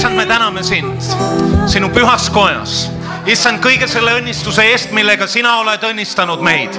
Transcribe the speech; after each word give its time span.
issand, 0.00 0.16
me 0.16 0.24
täname 0.24 0.62
sind? 0.64 1.02
Sinu 1.68 1.90
pühas 1.92 2.30
kojas 2.32 2.88
issand, 3.30 3.60
kõige 3.62 3.86
selle 3.86 4.16
õnnistuse 4.18 4.64
eest, 4.72 4.90
millega 4.96 5.26
sina 5.30 5.52
oled 5.60 5.84
õnnistanud 5.86 6.40
meid. 6.42 6.74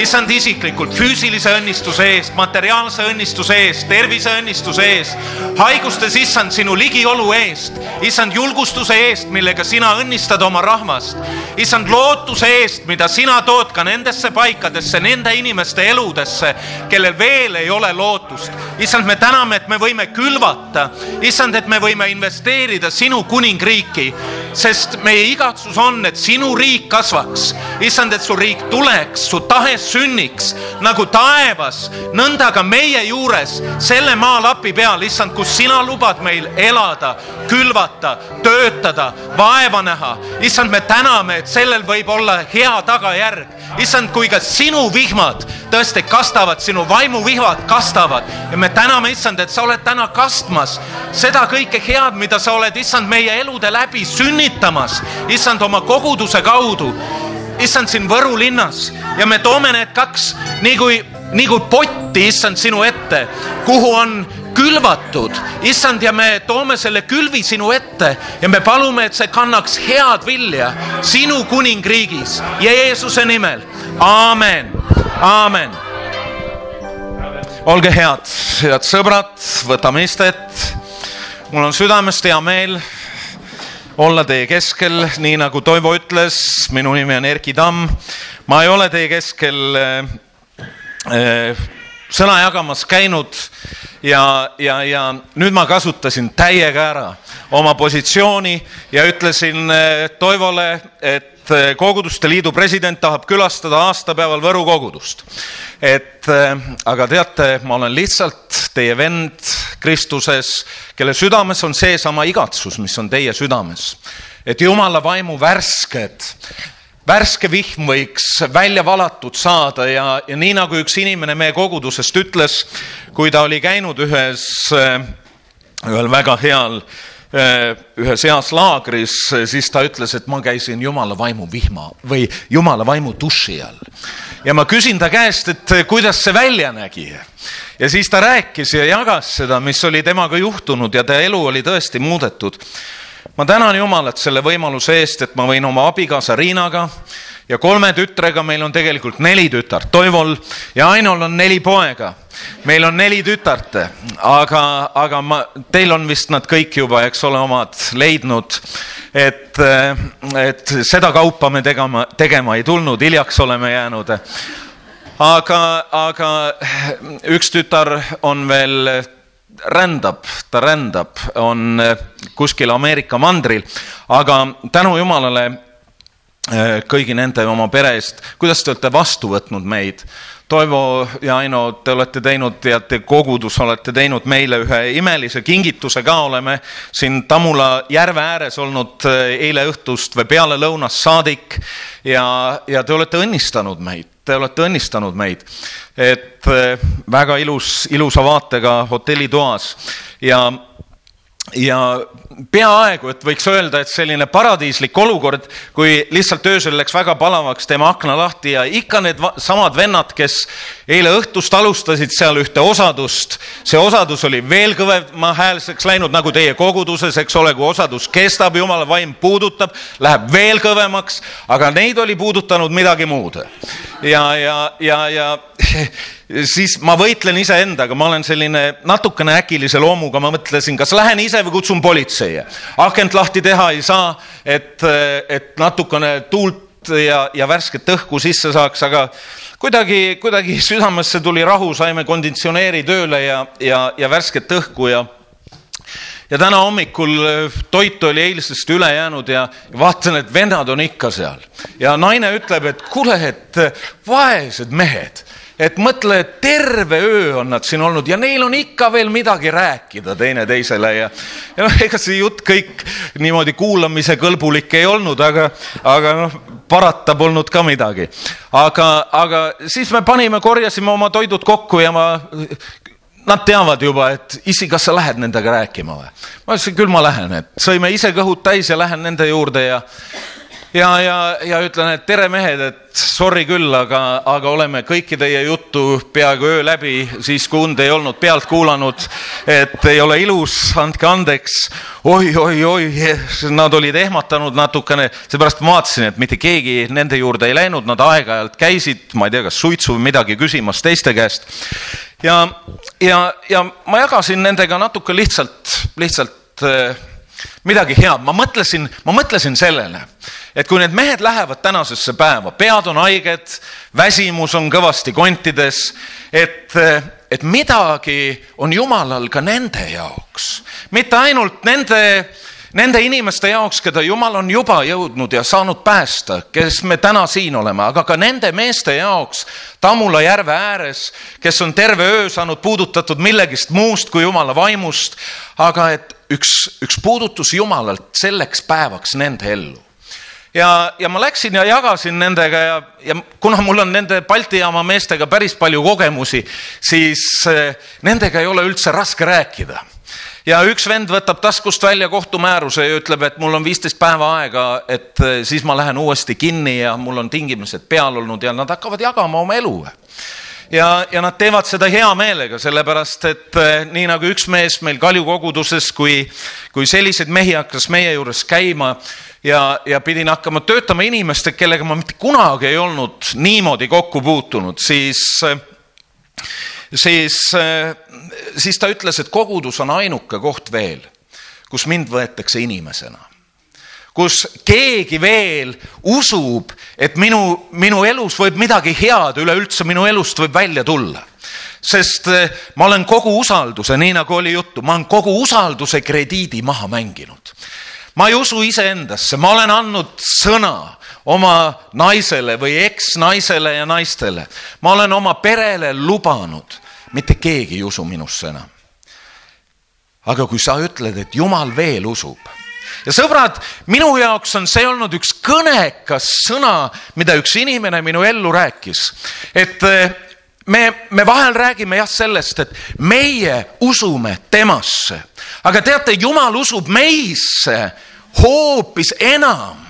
issand 0.00 0.30
isiklikult 0.30 0.92
füüsilise 0.92 1.52
õnnistuse 1.54 2.04
eest, 2.16 2.34
materiaalse 2.36 3.04
õnnistuse 3.08 3.54
eest, 3.66 3.86
tervise 3.88 4.32
õnnistuse 4.40 4.84
eest, 4.96 5.28
haigustes, 5.56 6.16
issand, 6.18 6.52
sinu 6.52 6.74
ligiolu 6.76 7.30
eest, 7.32 7.78
issand, 8.02 8.34
julgustuse 8.34 8.96
eest, 9.06 9.30
millega 9.30 9.64
sina 9.64 9.92
õnnistad 10.00 10.42
oma 10.42 10.60
rahvast, 10.66 11.16
issand, 11.62 11.88
lootuse 11.88 12.50
eest, 12.60 12.88
mida 12.90 13.08
sina 13.08 13.38
tood 13.46 13.72
ka 13.72 13.84
nendesse 13.86 14.32
paikadesse, 14.34 15.00
nende 15.00 15.32
inimeste 15.38 15.86
eludesse, 15.92 16.54
kellel 16.90 17.16
veel 17.18 17.60
ei 17.62 17.70
ole 17.70 17.92
lootust. 17.92 18.52
issand, 18.78 19.06
me 19.06 19.16
täname, 19.16 19.56
et 19.62 19.68
me 19.68 19.78
võime 19.78 20.10
külvata, 20.12 20.90
issand, 21.22 21.54
et 21.54 21.70
me 21.70 21.78
võime 21.78 22.10
investeerida 22.10 22.90
sinu 22.90 23.22
kuningriiki, 23.30 24.10
sest 24.52 24.98
meie 25.06 25.30
igatsus 25.30 25.78
on, 25.78 25.93
et 26.06 26.16
sinu 26.18 26.54
riik 26.58 26.88
kasvaks. 26.90 27.54
issand, 27.80 28.12
et 28.12 28.22
su 28.22 28.36
riik 28.36 28.62
tuleks, 28.70 29.28
su 29.30 29.40
tahe 29.48 29.76
sünniks 29.78 30.54
nagu 30.82 31.06
taevas, 31.06 31.90
nõnda 32.12 32.50
ka 32.54 32.62
meie 32.62 33.04
juures 33.08 33.60
selle 33.78 34.14
maalapi 34.16 34.72
peal, 34.72 35.02
issand, 35.02 35.34
kus 35.34 35.56
sina 35.56 35.82
lubad 35.82 36.22
meil 36.22 36.48
elada, 36.56 37.14
külvata, 37.48 38.16
töötada, 38.42 39.12
vaeva 39.36 39.82
näha. 39.82 40.16
issand, 40.40 40.70
me 40.70 40.80
täname, 40.80 41.38
et 41.38 41.48
sellel 41.48 41.82
võib 41.82 42.08
olla 42.08 42.40
hea 42.52 42.82
tagajärg. 42.86 43.46
issand, 43.78 44.10
kui 44.12 44.28
ka 44.28 44.40
sinu 44.40 44.90
vihmad 44.94 45.44
tõesti 45.70 46.04
kastavad, 46.06 46.60
sinu 46.60 46.84
vaimuvihmad 46.88 47.64
kastavad 47.66 48.24
ja 48.50 48.56
me 48.56 48.68
täname, 48.68 49.10
issand, 49.10 49.40
et 49.40 49.50
sa 49.50 49.62
oled 49.62 49.82
täna 49.84 50.08
kastmas 50.14 50.78
seda 51.14 51.44
kõike 51.50 51.80
head, 51.82 52.14
mida 52.18 52.38
sa 52.38 52.54
oled, 52.54 52.76
issand, 52.76 53.08
meie 53.10 53.32
elude 53.40 53.70
läbi 53.72 54.04
sünnitamas, 54.06 55.00
issand, 55.32 55.62
oma 55.62 55.73
koguduse 55.80 56.42
kaudu. 56.42 56.92
Issand 57.58 57.88
siin 57.88 58.08
Võru 58.10 58.38
linnas. 58.38 58.92
Ja 59.18 59.26
me 59.26 59.38
toome 59.38 59.72
need 59.72 59.92
kaks 59.94 60.34
nii 60.62 60.76
kui, 60.76 61.02
nii 61.32 61.46
kui 61.46 61.60
potti, 61.70 62.28
issand, 62.28 62.58
sinu 62.58 62.82
ette, 62.82 63.26
kuhu 63.66 63.92
on 63.94 64.16
külvatud, 64.54 65.34
issand, 65.62 66.02
ja 66.02 66.12
me 66.12 66.40
toome 66.46 66.76
selle 66.78 67.02
külvi 67.02 67.42
sinu 67.42 67.72
ette 67.74 68.14
ja 68.42 68.48
me 68.48 68.60
palume, 68.64 69.08
et 69.08 69.16
see 69.16 69.28
kannaks 69.34 69.76
head 69.82 70.26
vilja 70.26 70.70
sinu 71.02 71.42
kuningriigis, 71.50 72.38
Jeesuse 72.62 73.24
nimel, 73.26 73.64
aamen, 73.98 74.70
aamen. 75.20 75.74
olge 77.66 77.90
head, 77.90 78.34
head 78.62 78.86
sõbrad, 78.86 79.34
võtame 79.66 80.04
istet. 80.04 80.74
mul 81.50 81.64
on 81.64 81.72
südamest 81.72 82.24
hea 82.24 82.40
meel 82.40 82.78
olla 83.96 84.24
teie 84.26 84.46
keskel, 84.50 85.04
nii 85.22 85.36
nagu 85.38 85.60
Toivo 85.62 85.92
ütles, 85.94 86.36
minu 86.74 86.94
nimi 86.96 87.14
on 87.14 87.24
Erki 87.28 87.54
Tamm. 87.54 87.88
ma 88.46 88.62
ei 88.62 88.68
ole 88.68 88.88
teie 88.90 89.08
keskel 89.08 89.76
äh, 89.78 90.08
äh, 91.14 91.64
sõna 92.14 92.38
jagamas 92.44 92.84
käinud 92.86 93.34
ja, 94.02 94.50
ja, 94.58 94.78
ja 94.86 95.04
nüüd 95.34 95.54
ma 95.54 95.64
kasutasin 95.66 96.30
täiega 96.36 96.88
ära 96.92 97.06
oma 97.54 97.74
positsiooni 97.78 98.54
ja 98.94 99.06
ütlesin 99.08 99.70
äh, 99.72 100.04
Toivole, 100.18 100.68
et 101.02 101.50
äh, 101.50 101.72
Koguduste 101.76 102.30
Liidu 102.30 102.52
president 102.54 103.00
tahab 103.02 103.26
külastada 103.26 103.82
aastapäeval 103.88 104.42
Võru 104.44 104.64
kogudust. 104.68 105.24
et 105.82 106.28
äh, 106.30 106.54
aga 106.84 107.08
teate, 107.10 107.48
ma 107.64 107.80
olen 107.80 107.94
lihtsalt 107.94 108.70
teie 108.74 108.94
vend 108.96 109.50
Kristuses, 109.80 110.64
kelle 110.96 111.14
südames 111.14 111.64
on 111.64 111.74
seesama 111.74 112.24
igatsus, 112.30 112.78
mis 112.78 112.98
on 112.98 113.10
teie 113.10 113.32
südames. 113.32 113.96
et 114.46 114.60
Jumala 114.60 115.02
vaimu 115.02 115.40
värsked 115.40 116.30
värske 117.08 117.50
vihm 117.52 117.88
võiks 117.88 118.26
välja 118.52 118.84
valatud 118.84 119.36
saada 119.36 119.86
ja, 119.88 120.06
ja 120.26 120.36
nii 120.36 120.54
nagu 120.56 120.78
üks 120.80 120.96
inimene 121.02 121.36
meie 121.36 121.54
kogudusest 121.56 122.16
ütles, 122.20 122.60
kui 123.14 123.32
ta 123.32 123.44
oli 123.44 123.60
käinud 123.64 124.00
ühes, 124.06 124.46
ühel 124.72 126.08
väga 126.12 126.36
heal, 126.40 126.80
ühes 127.34 128.24
heas 128.24 128.52
laagris, 128.54 129.18
siis 129.50 129.68
ta 129.74 129.82
ütles, 129.84 130.14
et 130.16 130.28
ma 130.30 130.40
käisin 130.44 130.82
Jumala 130.82 131.16
vaimu 131.18 131.48
vihma 131.50 131.90
või 132.08 132.28
Jumala 132.50 132.86
vaimu 132.86 133.12
duši 133.20 133.60
all. 133.62 133.80
ja 134.44 134.54
ma 134.54 134.64
küsin 134.70 134.98
ta 134.98 135.10
käest, 135.12 135.52
et 135.52 135.76
kuidas 135.90 136.22
see 136.24 136.34
välja 136.34 136.72
nägi 136.72 137.10
ja 137.78 137.90
siis 137.90 138.08
ta 138.08 138.22
rääkis 138.24 138.74
ja 138.78 138.84
jagas 138.88 139.36
seda, 139.42 139.60
mis 139.60 139.84
oli 139.84 140.02
temaga 140.02 140.38
juhtunud 140.38 140.94
ja 140.94 141.04
ta 141.04 141.20
elu 141.20 141.46
oli 141.52 141.62
tõesti 141.66 142.00
muudetud 142.00 142.56
ma 143.36 143.44
tänan 143.44 143.76
Jumalat 143.76 144.18
selle 144.20 144.42
võimaluse 144.44 144.98
eest, 145.00 145.22
et 145.22 145.34
ma 145.36 145.46
võin 145.48 145.64
oma 145.64 145.88
abikaasa 145.88 146.36
Riinaga 146.36 146.88
ja 147.48 147.58
kolme 147.58 147.92
tütrega, 147.92 148.42
meil 148.42 148.62
on 148.62 148.72
tegelikult 148.72 149.18
neli 149.24 149.48
tütart, 149.52 149.90
Toivol 149.92 150.34
ja 150.74 150.88
Ainol 150.94 151.22
on 151.26 151.36
neli 151.36 151.60
poega. 151.60 152.14
meil 152.64 152.84
on 152.84 152.96
neli 152.96 153.22
tütart, 153.22 153.76
aga, 154.18 154.90
aga 154.94 155.22
ma, 155.22 155.44
teil 155.72 155.92
on 155.92 156.08
vist 156.08 156.30
nad 156.30 156.46
kõik 156.46 156.76
juba, 156.76 157.04
eks 157.06 157.24
ole, 157.24 157.38
omad 157.38 157.76
leidnud. 157.92 158.60
et, 159.14 159.58
et 160.40 160.74
seda 160.82 161.12
kaupa 161.12 161.50
me 161.50 161.62
tegema, 161.62 162.06
tegema 162.16 162.56
ei 162.56 162.64
tulnud, 162.64 163.00
hiljaks 163.00 163.40
oleme 163.40 163.72
jäänud. 163.72 164.16
aga, 165.18 165.60
aga 165.92 166.30
üks 167.24 167.50
tütar 167.50 168.00
on 168.22 168.48
veel 168.48 169.04
rändab, 169.62 170.26
ta 170.50 170.60
rändab, 170.60 171.18
on 171.34 171.80
kuskil 172.34 172.70
Ameerika 172.70 173.18
mandril, 173.18 173.62
aga 174.08 174.54
tänu 174.72 174.98
Jumalale 174.98 175.58
kõigi 176.88 177.14
nende 177.16 177.44
oma 177.48 177.68
pere 177.72 177.94
eest, 177.96 178.20
kuidas 178.38 178.62
te 178.62 178.72
olete 178.74 178.92
vastu 178.92 179.30
võtnud 179.32 179.64
meid. 179.64 180.04
Toivo 180.48 181.08
ja 181.24 181.38
Aino, 181.40 181.80
te 181.80 181.94
olete 181.96 182.20
teinud 182.20 182.66
ja 182.68 182.76
te 182.84 182.98
kogudus 183.00 183.56
olete 183.64 183.94
teinud 183.96 184.26
meile 184.28 184.58
ühe 184.60 184.80
imelise 184.98 185.40
kingituse 185.42 186.02
ka, 186.04 186.18
oleme 186.26 186.58
siin 186.92 187.22
Tammula 187.28 187.86
järve 187.88 188.20
ääres 188.20 188.58
olnud 188.60 189.06
eile 189.38 189.64
õhtust 189.70 190.18
või 190.18 190.28
peale 190.28 190.58
lõunast 190.60 191.00
saadik. 191.00 191.56
Ja, 192.04 192.60
ja 192.68 192.84
te 192.84 192.92
olete 192.92 193.22
õnnistanud 193.24 193.80
meid, 193.80 194.10
te 194.24 194.36
olete 194.36 194.66
õnnistanud 194.68 195.16
meid, 195.16 195.46
et 195.96 196.44
väga 197.10 197.40
ilus, 197.40 197.88
ilusa 197.90 198.24
vaatega 198.24 198.82
hotellitoas 198.92 199.72
ja 200.20 200.44
ja 201.54 201.78
peaaegu, 202.54 203.10
et 203.12 203.24
võiks 203.24 203.46
öelda, 203.50 203.80
et 203.82 203.90
selline 203.90 204.26
paradiislik 204.30 204.96
olukord, 204.98 205.46
kui 205.76 205.96
lihtsalt 206.14 206.46
öösel 206.50 206.76
läks 206.78 206.94
väga 206.94 207.14
palavaks, 207.20 207.68
teeme 207.68 207.86
akna 207.88 208.16
lahti 208.18 208.54
ja 208.54 208.64
ikka 208.64 209.00
need 209.04 209.20
samad 209.42 209.76
vennad, 209.76 210.12
kes 210.16 210.44
eile 210.88 211.12
õhtust 211.18 211.54
alustasid 211.54 212.12
seal 212.14 212.40
ühte 212.42 212.62
osadust, 212.62 213.38
see 213.66 213.80
osadus 213.80 214.24
oli 214.28 214.42
veel 214.48 214.76
kõvemahäälseks 214.78 215.88
läinud 215.88 216.14
nagu 216.14 216.32
teie 216.34 216.56
koguduses, 216.58 217.16
eks 217.22 217.38
ole, 217.40 217.54
kui 217.54 217.68
osadus 217.68 218.08
kestab, 218.12 218.56
jumala 218.58 218.88
vaim 218.88 219.14
puudutab, 219.20 219.74
läheb 220.02 220.28
veel 220.32 220.62
kõvemaks, 220.64 221.20
aga 221.48 221.70
neid 221.74 221.98
oli 222.02 222.16
puudutanud 222.18 222.74
midagi 222.74 223.06
muud. 223.06 223.40
ja, 224.02 224.26
ja, 224.36 224.58
ja, 224.80 225.00
ja 225.08 225.30
siis 226.28 226.78
ma 226.84 226.96
võitlen 226.98 227.38
iseendaga, 227.40 227.94
ma 227.94 228.08
olen 228.08 228.24
selline 228.24 228.64
natukene 228.88 229.36
äkilise 229.42 229.80
loomuga, 229.82 230.20
ma 230.22 230.32
mõtlesin, 230.34 230.78
kas 230.78 230.94
lähen 230.96 231.20
ise 231.20 231.42
või 231.44 231.58
kutsun 231.58 231.82
politsei. 231.84 232.40
akent 232.76 233.14
lahti 233.14 233.42
teha 233.42 233.70
ei 233.74 233.82
saa, 233.82 234.14
et, 234.44 234.80
et 235.28 235.52
natukene 235.60 236.20
tuult 236.30 236.88
ja, 236.88 237.28
ja 237.34 237.48
värsket 237.48 237.88
õhku 237.96 238.20
sisse 238.20 238.52
saaks, 238.52 238.82
aga 238.82 239.08
kuidagi, 239.58 240.16
kuidagi 240.20 240.60
südamesse 240.60 241.20
tuli 241.20 241.44
rahu, 241.44 241.74
saime 241.74 242.04
konditsioneeri 242.04 242.84
tööle 242.84 243.20
ja, 243.24 243.44
ja, 243.60 243.84
ja 243.98 244.10
värsket 244.10 244.52
õhku 244.60 244.88
ja 244.92 245.04
ja 246.30 246.38
täna 246.40 246.56
hommikul 246.64 247.18
toit 247.70 248.02
oli 248.08 248.22
eilsest 248.22 248.70
üle 248.72 248.88
jäänud 248.94 249.28
ja 249.28 249.44
vaatan, 249.78 250.16
et 250.22 250.32
vennad 250.32 250.68
on 250.72 250.80
ikka 250.80 251.10
seal 251.12 251.42
ja 251.78 251.98
naine 252.00 252.32
ütleb, 252.38 252.70
et 252.72 252.82
kuule, 252.88 253.18
et 253.28 253.60
vaesed 254.08 254.72
mehed 254.72 255.20
et 255.58 255.76
mõtle, 255.78 256.18
et 256.20 256.32
terve 256.42 256.98
öö 256.98 257.34
on 257.40 257.52
nad 257.54 257.64
siin 257.66 257.82
olnud 257.82 258.08
ja 258.08 258.16
neil 258.18 258.42
on 258.42 258.54
ikka 258.54 258.90
veel 258.92 259.10
midagi 259.14 259.50
rääkida 259.54 260.16
teineteisele 260.18 260.94
ja, 260.96 261.10
ja 261.56 261.66
noh, 261.68 261.76
ega 261.86 262.00
see 262.00 262.18
jutt 262.18 262.42
kõik 262.46 262.82
niimoodi 263.22 263.54
kuulamise 263.58 264.18
kõlbulik 264.20 264.74
ei 264.74 264.86
olnud, 264.90 265.20
aga, 265.20 265.50
aga 265.82 266.14
noh, 266.24 266.38
parata 266.68 267.14
polnud 267.14 267.50
ka 267.50 267.62
midagi. 267.62 268.08
aga, 268.52 268.88
aga 269.12 269.44
siis 269.66 269.92
me 269.94 270.02
panime, 270.02 270.40
korjasime 270.40 270.90
oma 270.90 271.10
toidud 271.14 271.44
kokku 271.44 271.84
ja 271.84 271.92
ma 271.94 272.08
Nad 273.24 273.40
teavad 273.48 273.80
juba, 273.80 274.10
et 274.12 274.34
issi, 274.52 274.66
kas 274.68 274.84
sa 274.84 274.92
lähed 274.92 275.16
nendega 275.16 275.52
rääkima 275.54 275.94
või? 275.96 276.10
ma 276.44 276.56
ütlesin, 276.58 276.74
küll 276.76 276.90
ma 276.92 277.00
lähen, 277.00 277.32
et 277.32 277.46
sõime 277.56 277.88
ise 277.94 278.10
kõhud 278.12 278.42
täis 278.44 278.68
ja 278.68 278.76
lähen 278.76 279.00
nende 279.00 279.24
juurde 279.24 279.62
ja 279.64 279.78
ja, 280.74 281.00
ja, 281.00 281.18
ja 281.44 281.60
ütlen, 281.62 281.92
et 281.94 282.04
tere 282.06 282.26
mehed, 282.32 282.60
et 282.60 282.98
sorry 282.98 283.44
küll, 283.46 283.70
aga, 283.74 284.00
aga 284.30 284.50
oleme 284.50 284.82
kõiki 284.86 285.16
teie 285.18 285.44
juttu 285.46 286.00
peaaegu 286.14 286.48
öö 286.50 286.64
läbi, 286.66 286.96
siis 287.24 287.46
kui 287.50 287.62
und 287.62 287.80
ei 287.82 287.92
olnud 287.94 288.18
pealt 288.20 288.46
kuulanud, 288.50 289.06
et 289.50 289.86
ei 289.90 290.00
ole 290.02 290.18
ilus, 290.22 290.56
andke 290.80 291.06
andeks 291.08 291.56
oi, 292.10 292.34
oi, 292.36 292.64
oi, 292.66 292.88
nad 293.54 293.74
olid 293.74 293.96
ehmatanud 294.02 294.56
natukene, 294.58 295.08
seepärast 295.28 295.62
ma 295.62 295.78
vaatasin, 295.78 296.10
et 296.10 296.20
mitte 296.22 296.38
keegi 296.40 296.84
nende 296.94 297.18
juurde 297.22 297.48
ei 297.50 297.56
läinud, 297.56 297.86
nad 297.88 298.02
aeg-ajalt 298.02 298.58
käisid, 298.60 299.08
ma 299.18 299.30
ei 299.30 299.36
tea, 299.36 299.46
kas 299.46 299.62
suitsu 299.62 299.94
või 299.94 300.08
midagi 300.10 300.38
küsimas 300.40 300.82
teiste 300.82 301.14
käest. 301.14 301.48
ja, 302.22 302.44
ja, 303.02 303.24
ja 303.48 303.64
ma 303.86 304.04
jagasin 304.04 304.42
nendega 304.42 304.78
natuke 304.78 305.14
lihtsalt, 305.14 305.78
lihtsalt 306.02 306.66
äh, 306.66 306.94
midagi 307.64 307.96
head, 307.98 308.22
ma 308.24 308.32
mõtlesin, 308.36 308.86
ma 309.04 309.14
mõtlesin 309.16 309.56
sellele, 309.56 310.00
et 310.54 310.68
kui 310.68 310.78
need 310.82 310.94
mehed 310.94 311.24
lähevad 311.24 311.62
tänasesse 311.64 312.14
päeva, 312.18 312.52
pead 312.52 312.88
on 312.92 313.00
haiged, 313.02 313.58
väsimus 313.96 314.54
on 314.54 314.70
kõvasti 314.72 315.14
kontides, 315.16 315.86
et, 316.32 316.72
et 317.30 317.42
midagi 317.42 318.34
on 318.58 318.72
Jumalal 318.72 319.28
ka 319.32 319.40
nende 319.44 319.86
jaoks, 319.92 320.62
mitte 320.90 321.16
ainult 321.16 321.64
nende 321.64 322.02
nende 322.74 323.00
inimeste 323.00 323.48
jaoks, 323.48 323.78
keda 323.80 324.02
Jumal 324.02 324.40
on 324.40 324.50
juba 324.50 324.80
jõudnud 324.84 325.32
ja 325.32 325.44
saanud 325.46 325.84
päästa, 325.86 326.40
kes 326.52 326.82
me 326.82 326.96
täna 326.98 327.22
siin 327.30 327.56
oleme, 327.56 327.84
aga 327.86 328.02
ka 328.04 328.16
nende 328.18 328.50
meeste 328.52 328.96
jaoks 328.96 329.44
Tammula 329.80 330.22
järve 330.24 330.52
ääres, 330.52 331.12
kes 331.40 331.62
on 331.62 331.74
terve 331.74 332.04
öö 332.04 332.28
saanud 332.28 332.58
puudutatud 332.58 333.22
millegist 333.22 333.70
muust 333.70 334.10
kui 334.10 334.22
Jumala 334.22 334.54
vaimust, 334.54 335.16
aga 335.58 335.90
et 335.94 336.13
üks, 336.32 336.78
üks 336.84 337.00
puudutus 337.02 337.54
Jumalalt 337.54 338.14
selleks 338.16 338.62
päevaks 338.68 339.14
nende 339.20 339.52
ellu. 339.52 339.80
Ja, 340.54 340.92
ja 340.98 341.08
ma 341.10 341.18
läksin 341.20 341.54
ja 341.54 341.64
jagasin 341.66 342.18
nendega 342.18 342.58
ja, 342.58 342.82
ja 343.02 343.16
kuna 343.42 343.58
mul 343.62 343.82
on 343.82 343.90
nende 343.92 344.20
Balti 344.22 344.60
jaama 344.60 344.84
meestega 344.86 345.26
päris 345.26 345.56
palju 345.58 345.82
kogemusi, 345.82 346.44
siis 346.80 347.24
eh, 347.50 347.74
nendega 348.06 348.40
ei 348.40 348.46
ole 348.46 348.62
üldse 348.62 348.92
raske 348.94 349.26
rääkida. 349.26 349.80
Ja 350.46 350.60
üks 350.68 350.86
vend 350.86 351.10
võtab 351.10 351.40
taskust 351.42 351.82
välja 351.82 352.06
kohtumääruse 352.12 352.86
ja 352.86 353.00
ütleb, 353.00 353.22
et 353.26 353.38
mul 353.42 353.56
on 353.58 353.64
viisteist 353.64 353.98
päeva 353.98 354.30
aega, 354.38 354.84
et 354.86 355.18
eh, 355.26 355.40
siis 355.42 355.64
ma 355.66 355.74
lähen 355.76 355.98
uuesti 355.98 356.38
kinni 356.38 356.78
ja 356.78 356.94
mul 356.96 357.18
on 357.24 357.30
tingimused 357.30 357.88
peal 357.88 358.22
olnud 358.22 358.42
ja 358.42 358.54
nad 358.54 358.70
hakkavad 358.70 359.02
jagama 359.02 359.42
oma 359.42 359.58
elu 359.58 359.74
ja, 360.74 360.88
ja 361.12 361.22
nad 361.22 361.38
teevad 361.38 361.68
seda 361.70 361.88
hea 361.90 362.08
meelega, 362.18 362.58
sellepärast 362.58 363.28
et 363.30 363.58
eh, 363.60 363.84
nii 363.92 364.08
nagu 364.10 364.26
üks 364.30 364.48
mees 364.52 364.80
meil 364.82 364.98
Kalju 365.02 365.24
koguduses, 365.26 365.92
kui, 365.96 366.22
kui 366.74 366.88
selliseid 366.90 367.30
mehi 367.32 367.54
hakkas 367.54 367.88
meie 367.94 368.12
juures 368.16 368.42
käima 368.48 368.94
ja, 369.46 369.78
ja 369.86 370.00
pidin 370.04 370.32
hakkama 370.32 370.64
töötama 370.66 371.06
inimestega, 371.06 371.56
kellega 371.58 371.86
ma 371.86 371.98
mitte 372.00 372.18
kunagi 372.18 372.72
ei 372.72 372.80
olnud 372.80 373.34
niimoodi 373.38 373.88
kokku 373.92 374.22
puutunud, 374.24 374.82
siis 374.82 375.22
äh, 375.46 375.60
siis, 376.94 377.54
äh, 377.54 377.96
siis 378.56 378.78
ta 378.78 378.88
ütles, 378.92 379.20
et 379.20 379.30
kogudus 379.32 379.80
on 379.80 379.92
ainuke 379.94 380.40
koht 380.42 380.72
veel, 380.72 381.04
kus 381.70 381.86
mind 381.90 382.10
võetakse 382.12 382.62
inimesena. 382.62 383.33
Kus 384.14 384.44
keegi 384.64 385.18
veel 385.20 385.74
usub, 386.14 386.70
et 386.96 387.16
minu, 387.18 387.68
minu 387.74 388.04
elus 388.06 388.38
võib 388.38 388.58
midagi 388.62 388.94
head 388.94 389.40
üleüldse 389.42 389.84
minu 389.84 390.06
elust 390.06 390.38
võib 390.38 390.54
välja 390.54 390.84
tulla 390.86 391.24
sest 391.84 392.28
äh, 392.32 392.50
ma 392.80 392.86
olen 392.86 393.04
kogu 393.04 393.34
usalduse, 393.38 393.96
nii 394.00 394.14
nagu 394.16 394.38
oli 394.38 394.54
juttu, 394.54 394.82
ma 394.82 394.94
olen 394.94 395.04
kogu 395.04 395.34
usalduse 395.42 396.00
krediidi 396.00 396.62
maha 396.62 396.88
mänginud. 396.88 397.52
ma 398.14 398.28
ei 398.28 398.34
usu 398.34 398.62
iseendasse, 398.62 399.36
ma 399.36 399.50
olen 399.50 399.70
andnud 399.70 400.14
sõna 400.22 400.94
oma 401.26 401.74
naisele 401.92 402.56
või 402.56 402.78
eksnaisele 402.86 403.74
ja 403.74 403.86
naistele. 403.86 404.46
ma 404.80 404.92
olen 404.92 405.12
oma 405.12 405.34
perele 405.34 405.92
lubanud, 405.92 406.80
mitte 407.12 407.34
keegi 407.34 407.74
ei 407.74 407.82
usu 407.82 408.04
minusse 408.04 408.48
enam. 408.48 408.68
aga 410.24 410.46
kui 410.46 410.58
sa 410.58 410.78
ütled, 410.80 411.18
et 411.18 411.34
Jumal 411.34 411.76
veel 411.76 412.06
usub 412.06 412.63
ja 413.06 413.12
sõbrad, 413.12 413.60
minu 413.86 414.14
jaoks 414.18 414.54
on 414.58 414.68
see 414.70 414.86
olnud 414.88 415.12
üks 415.18 415.34
kõnekas 415.44 416.28
sõna, 416.46 416.90
mida 417.20 417.36
üks 417.40 417.56
inimene 417.60 418.02
minu 418.02 418.24
ellu 418.24 418.52
rääkis. 418.52 419.02
et 419.54 419.82
eh, 419.82 420.10
me, 420.66 420.82
me 421.10 421.26
vahel 421.26 421.54
räägime 421.54 421.96
jah 421.96 422.08
sellest, 422.08 422.58
et 422.58 422.74
meie 422.98 423.64
usume 423.80 424.38
temasse, 424.50 425.20
aga 425.64 425.82
teate, 425.82 426.16
Jumal 426.20 426.56
usub 426.56 426.88
meisse 426.88 427.78
hoopis 428.42 429.14
enam 429.20 429.84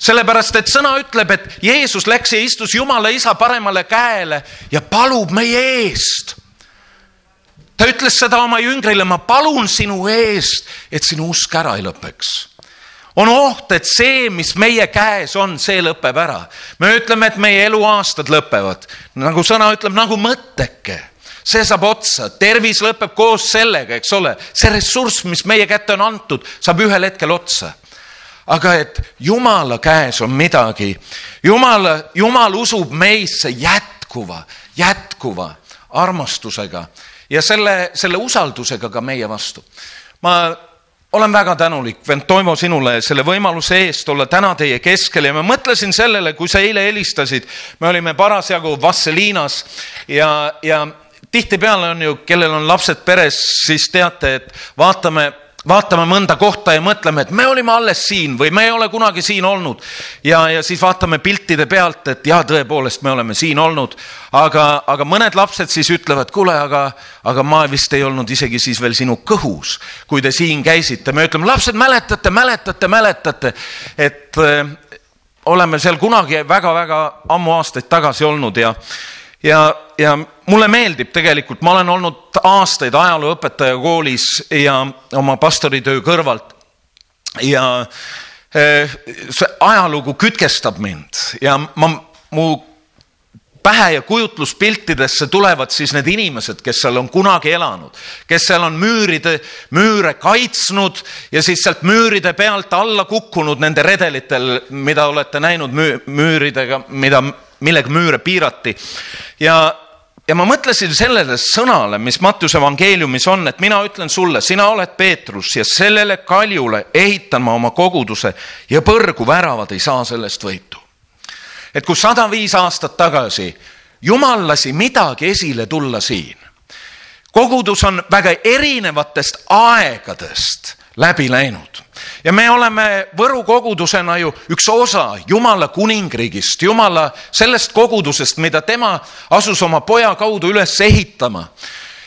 sellepärast, 0.00 0.56
et 0.56 0.70
sõna 0.72 0.94
ütleb, 1.00 1.34
et 1.34 1.58
Jeesus 1.64 2.06
läks 2.08 2.32
ja 2.32 2.40
istus 2.40 2.74
Jumala 2.74 3.10
isa 3.12 3.34
paremale 3.38 3.84
käele 3.84 4.42
ja 4.72 4.80
palub 4.80 5.32
meie 5.36 5.60
eest. 5.84 6.39
Ta 7.80 7.86
ütles 7.88 8.18
seda 8.20 8.42
oma 8.44 8.58
jüngrile, 8.60 9.06
ma 9.08 9.16
palun 9.24 9.68
sinu 9.68 10.04
eest, 10.12 10.66
et 10.92 11.06
sinu 11.06 11.30
usk 11.32 11.54
ära 11.56 11.78
ei 11.78 11.84
lõpeks. 11.86 12.32
On 13.20 13.28
oht, 13.32 13.72
et 13.72 13.88
see, 13.88 14.28
mis 14.30 14.52
meie 14.60 14.84
käes 14.92 15.32
on, 15.40 15.56
see 15.58 15.80
lõpeb 15.82 16.18
ära. 16.20 16.42
me 16.78 16.92
ütleme, 16.98 17.26
et 17.26 17.38
meie 17.40 17.64
eluaastad 17.64 18.28
lõpevad, 18.28 18.84
nagu 19.16 19.42
sõna 19.42 19.72
ütleb, 19.72 19.96
nagu 19.96 20.20
mõtteke. 20.20 20.98
See 21.40 21.64
saab 21.64 21.86
otsa, 21.88 22.28
tervis 22.38 22.82
lõpeb 22.84 23.14
koos 23.16 23.48
sellega, 23.48 23.96
eks 23.96 24.12
ole, 24.12 24.36
see 24.52 24.70
ressurss, 24.70 25.24
mis 25.24 25.46
meie 25.48 25.66
kätte 25.66 25.96
on 25.96 26.04
antud, 26.04 26.44
saab 26.60 26.84
ühel 26.84 27.08
hetkel 27.08 27.32
otsa. 27.32 27.72
Aga 28.46 28.74
et 28.76 29.00
Jumala 29.18 29.78
käes 29.80 30.20
on 30.20 30.36
midagi. 30.36 30.92
Jumal, 31.42 31.88
Jumal 32.14 32.54
usub 32.60 32.92
meisse 32.92 33.50
jätkuva, 33.56 34.42
jätkuva 34.76 35.54
armastusega 35.90 36.84
ja 37.30 37.42
selle, 37.42 37.90
selle 37.94 38.18
usaldusega 38.18 38.90
ka 38.90 39.00
meie 39.00 39.28
vastu. 39.28 39.64
ma 40.22 40.56
olen 41.12 41.32
väga 41.32 41.56
tänulik, 41.56 42.08
vend 42.08 42.22
Toivo, 42.26 42.54
sinule 42.56 43.00
selle 43.02 43.24
võimaluse 43.26 43.80
eest 43.86 44.08
olla 44.08 44.26
täna 44.30 44.54
teie 44.54 44.78
keskel 44.78 45.26
ja 45.26 45.34
ma 45.34 45.42
mõtlesin 45.42 45.92
sellele, 45.92 46.32
kui 46.38 46.48
sa 46.48 46.62
eile 46.62 46.84
helistasid, 46.86 47.46
me 47.80 47.88
olime 47.88 48.14
parasjagu 48.14 48.76
Vasseliinas 48.82 49.64
ja, 50.08 50.52
ja 50.62 50.86
tihtipeale 51.30 51.90
on 51.90 52.02
ju, 52.02 52.16
kellel 52.26 52.54
on 52.60 52.68
lapsed 52.68 53.02
peres, 53.04 53.40
siis 53.66 53.88
teate, 53.90 54.34
et 54.34 54.52
vaatame 54.78 55.30
vaatame 55.68 56.06
mõnda 56.08 56.36
kohta 56.40 56.72
ja 56.72 56.80
mõtleme, 56.80 57.26
et 57.26 57.30
me 57.36 57.44
olime 57.46 57.72
alles 57.72 58.00
siin 58.08 58.36
või 58.38 58.50
me 58.54 58.64
ei 58.64 58.70
ole 58.72 58.88
kunagi 58.88 59.22
siin 59.22 59.44
olnud. 59.44 59.82
ja, 60.24 60.48
ja 60.50 60.62
siis 60.62 60.80
vaatame 60.82 61.18
piltide 61.18 61.66
pealt, 61.66 62.08
et 62.08 62.26
jaa, 62.26 62.42
tõepoolest, 62.44 63.02
me 63.02 63.10
oleme 63.10 63.34
siin 63.34 63.58
olnud, 63.58 63.96
aga, 64.32 64.82
aga 64.86 65.04
mõned 65.04 65.36
lapsed 65.36 65.68
siis 65.68 65.90
ütlevad, 65.90 66.30
kuule, 66.30 66.54
aga, 66.56 66.90
aga 67.24 67.42
ma 67.42 67.66
vist 67.70 67.92
ei 67.92 68.04
olnud 68.04 68.30
isegi 68.30 68.58
siis 68.58 68.80
veel 68.80 68.94
sinu 68.96 69.20
kõhus, 69.24 69.78
kui 70.06 70.22
te 70.22 70.32
siin 70.32 70.62
käisite. 70.62 71.12
me 71.12 71.28
ütleme, 71.28 71.46
lapsed, 71.46 71.76
mäletate, 71.76 72.30
mäletate, 72.30 72.88
mäletate, 72.88 73.54
et 73.98 74.38
äh, 74.38 74.66
oleme 75.46 75.78
seal 75.78 75.96
kunagi 75.96 76.44
väga-väga 76.48 77.22
ammu 77.28 77.52
aastaid 77.52 77.88
tagasi 77.88 78.24
olnud 78.24 78.56
ja 78.56 78.74
ja, 79.42 79.74
ja 79.98 80.18
mulle 80.46 80.68
meeldib 80.68 81.12
tegelikult, 81.12 81.62
ma 81.62 81.76
olen 81.76 81.88
olnud 81.88 82.40
aastaid 82.44 82.94
ajalooõpetaja 82.94 83.76
koolis 83.80 84.26
ja 84.50 84.82
oma 85.16 85.36
pastoritöö 85.36 86.02
kõrvalt. 86.04 86.56
Ja 87.46 87.86
eh, 88.54 88.90
see 89.30 89.52
ajalugu 89.60 90.16
kütkestab 90.18 90.80
mind 90.82 91.38
ja 91.40 91.54
ma, 91.58 91.92
mu 92.34 92.48
pähe 93.62 93.92
ja 93.92 94.02
kujutluspiltidesse 94.02 95.26
tulevad 95.26 95.70
siis 95.70 95.92
need 95.94 96.06
inimesed, 96.08 96.62
kes 96.64 96.80
seal 96.82 96.96
on 96.96 97.10
kunagi 97.12 97.52
elanud, 97.52 97.92
kes 98.26 98.46
seal 98.48 98.64
on 98.66 98.78
müüride, 98.80 99.36
müüre 99.76 100.14
kaitsnud 100.18 101.02
ja 101.32 101.42
siis 101.42 101.62
sealt 101.64 101.84
müüride 101.86 102.32
pealt 102.32 102.72
alla 102.74 103.04
kukkunud 103.04 103.60
nende 103.60 103.84
redelitel, 103.84 104.62
mida 104.70 105.06
olete 105.12 105.40
näinud 105.40 105.76
müüridega, 106.06 106.82
mida 106.88 107.22
millega 107.60 107.90
müüre 107.90 108.18
piirati. 108.18 108.76
ja, 109.40 109.74
ja 110.28 110.34
ma 110.34 110.44
mõtlesin 110.44 110.94
sellele 110.94 111.36
sõnale, 111.40 111.98
mis 111.98 112.20
Mattiuse 112.20 112.58
evangeeliumis 112.58 113.26
on, 113.28 113.48
et 113.48 113.60
mina 113.60 113.82
ütlen 113.84 114.08
sulle, 114.08 114.40
sina 114.40 114.68
oled 114.68 114.96
Peetrus 114.96 115.56
ja 115.56 115.64
sellele 115.64 116.16
kaljule 116.16 116.86
ehitan 116.94 117.42
ma 117.42 117.54
oma 117.54 117.70
koguduse 117.70 118.34
ja 118.70 118.82
põrgu 118.82 119.26
väravad 119.26 119.72
ei 119.72 119.80
saa 119.80 120.04
sellest 120.04 120.44
võitu. 120.44 120.78
et 121.74 121.86
kui 121.86 121.96
sada 121.96 122.30
viis 122.30 122.54
aastat 122.54 122.96
tagasi 122.96 123.54
Jumal 124.02 124.46
lasi 124.48 124.72
midagi 124.72 125.28
esile 125.28 125.66
tulla 125.66 126.00
siin, 126.00 126.36
kogudus 127.32 127.84
on 127.84 128.02
väga 128.10 128.32
erinevatest 128.44 129.44
aegadest 129.48 130.79
läbi 131.00 131.30
läinud 131.32 131.80
ja 132.24 132.32
me 132.32 132.50
oleme 132.50 132.86
Võru 133.16 133.42
kogudusena 133.44 134.16
ju 134.20 134.32
üks 134.52 134.68
osa 134.72 135.04
Jumala 135.26 135.68
kuningriigist, 135.68 136.62
Jumala 136.62 137.10
sellest 137.32 137.72
kogudusest, 137.72 138.38
mida 138.38 138.62
tema 138.62 138.98
asus 139.30 139.62
oma 139.62 139.80
poja 139.80 140.14
kaudu 140.14 140.50
üles 140.52 140.80
ehitama. 140.80 141.48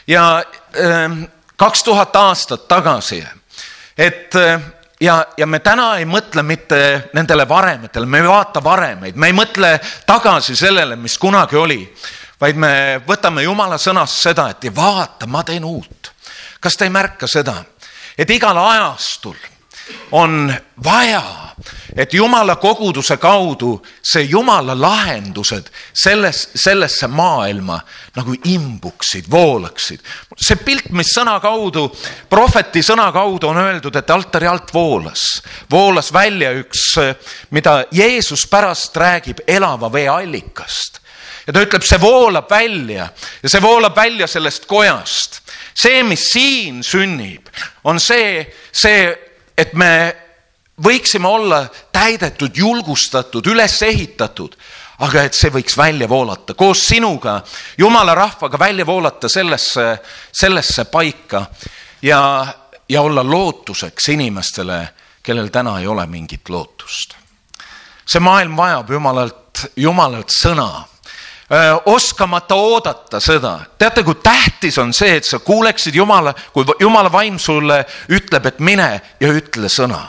ja 0.07 0.43
ähm, 0.77 1.23
kaks 1.55 1.83
tuhat 1.83 2.15
aastat 2.15 2.67
tagasi, 2.67 3.23
et 3.97 4.35
äh, 4.35 4.61
ja, 4.99 5.25
ja 5.37 5.47
me 5.47 5.59
täna 5.59 5.97
ei 5.97 6.05
mõtle 6.05 6.43
mitte 6.43 7.09
nendele 7.13 7.47
varemetele, 7.49 8.05
me 8.05 8.19
ei 8.19 8.27
vaata 8.27 8.63
varemeid, 8.63 9.15
me 9.15 9.27
ei 9.27 9.33
mõtle 9.33 9.77
tagasi 10.05 10.55
sellele, 10.55 10.95
mis 10.95 11.17
kunagi 11.17 11.55
oli, 11.55 11.79
vaid 12.41 12.59
me 12.59 12.73
võtame 13.07 13.43
jumala 13.43 13.77
sõnast 13.77 14.19
seda, 14.21 14.49
et 14.49 14.67
vaata, 14.75 15.27
ma 15.27 15.43
teen 15.43 15.63
uut. 15.63 16.11
kas 16.59 16.77
te 16.77 16.85
ei 16.85 16.89
märka 16.89 17.27
seda, 17.27 17.57
et 18.17 18.29
igal 18.29 18.57
ajastul 18.57 19.35
on 20.11 20.53
vaja, 20.83 21.23
et 21.95 22.13
jumala 22.13 22.55
koguduse 22.55 23.17
kaudu 23.17 23.81
see 24.01 24.23
jumala 24.31 24.75
lahendused 24.81 25.67
selles, 25.93 26.49
sellesse 26.55 27.07
maailma 27.07 27.79
nagu 28.15 28.35
imbuksid, 28.45 29.25
voolaksid. 29.31 29.99
see 30.37 30.55
pilt, 30.55 30.89
mis 30.89 31.11
sõna 31.17 31.35
kaudu, 31.41 31.89
prohveti 32.29 32.83
sõna 32.83 33.11
kaudu 33.13 33.51
on 33.51 33.57
öeldud, 33.57 33.95
et 33.95 34.09
altari 34.09 34.47
alt 34.47 34.73
voolas, 34.73 35.43
voolas 35.71 36.13
välja 36.13 36.53
üks, 36.63 36.87
mida 37.51 37.83
Jeesus 37.91 38.47
pärast 38.47 38.97
räägib 38.97 39.43
elava 39.47 39.91
vee 39.91 40.07
allikast 40.07 41.03
ja 41.47 41.53
ta 41.53 41.63
ütleb, 41.63 41.83
see 41.83 41.99
voolab 42.01 42.49
välja 42.49 43.09
ja 43.43 43.49
see 43.49 43.61
voolab 43.61 43.95
välja 43.95 44.27
sellest 44.27 44.65
kojast. 44.65 45.42
See, 45.73 46.03
mis 46.03 46.29
siin 46.33 46.83
sünnib, 46.83 47.49
on 47.83 47.99
see, 47.99 48.45
see 48.71 49.09
et 49.57 49.73
me 49.73 50.15
võiksime 50.83 51.27
olla 51.27 51.65
täidetud, 51.93 52.55
julgustatud, 52.57 53.45
üles 53.47 53.75
ehitatud, 53.85 54.55
aga 55.05 55.25
et 55.27 55.37
see 55.37 55.51
võiks 55.53 55.77
välja 55.77 56.07
voolata 56.09 56.55
koos 56.57 56.85
sinuga, 56.87 57.41
jumala 57.77 58.15
rahvaga 58.15 58.59
välja 58.59 58.85
voolata 58.85 59.29
sellesse, 59.29 59.97
sellesse 60.31 60.85
paika 60.85 61.45
ja, 62.01 62.21
ja 62.89 63.01
olla 63.01 63.23
lootuseks 63.23 64.09
inimestele, 64.13 64.79
kellel 65.23 65.49
täna 65.49 65.79
ei 65.79 65.87
ole 65.87 66.05
mingit 66.07 66.49
lootust. 66.49 67.15
see 68.05 68.19
maailm 68.19 68.57
vajab 68.57 68.89
jumalalt, 68.91 69.65
jumalalt 69.75 70.33
sõna 70.33 70.83
oskamata 71.85 72.55
oodata 72.55 73.19
seda. 73.19 73.59
teate, 73.77 74.03
kui 74.03 74.15
tähtis 74.15 74.77
on 74.77 74.93
see, 74.93 75.17
et 75.17 75.25
sa 75.25 75.39
kuuleksid 75.39 75.95
Jumala, 75.95 76.33
kui 76.53 76.65
Jumala 76.79 77.11
vaim 77.11 77.39
sulle 77.39 77.83
ütleb, 78.09 78.45
et 78.45 78.59
mine 78.59 79.01
ja 79.19 79.27
ütle 79.27 79.69
sõna. 79.69 80.01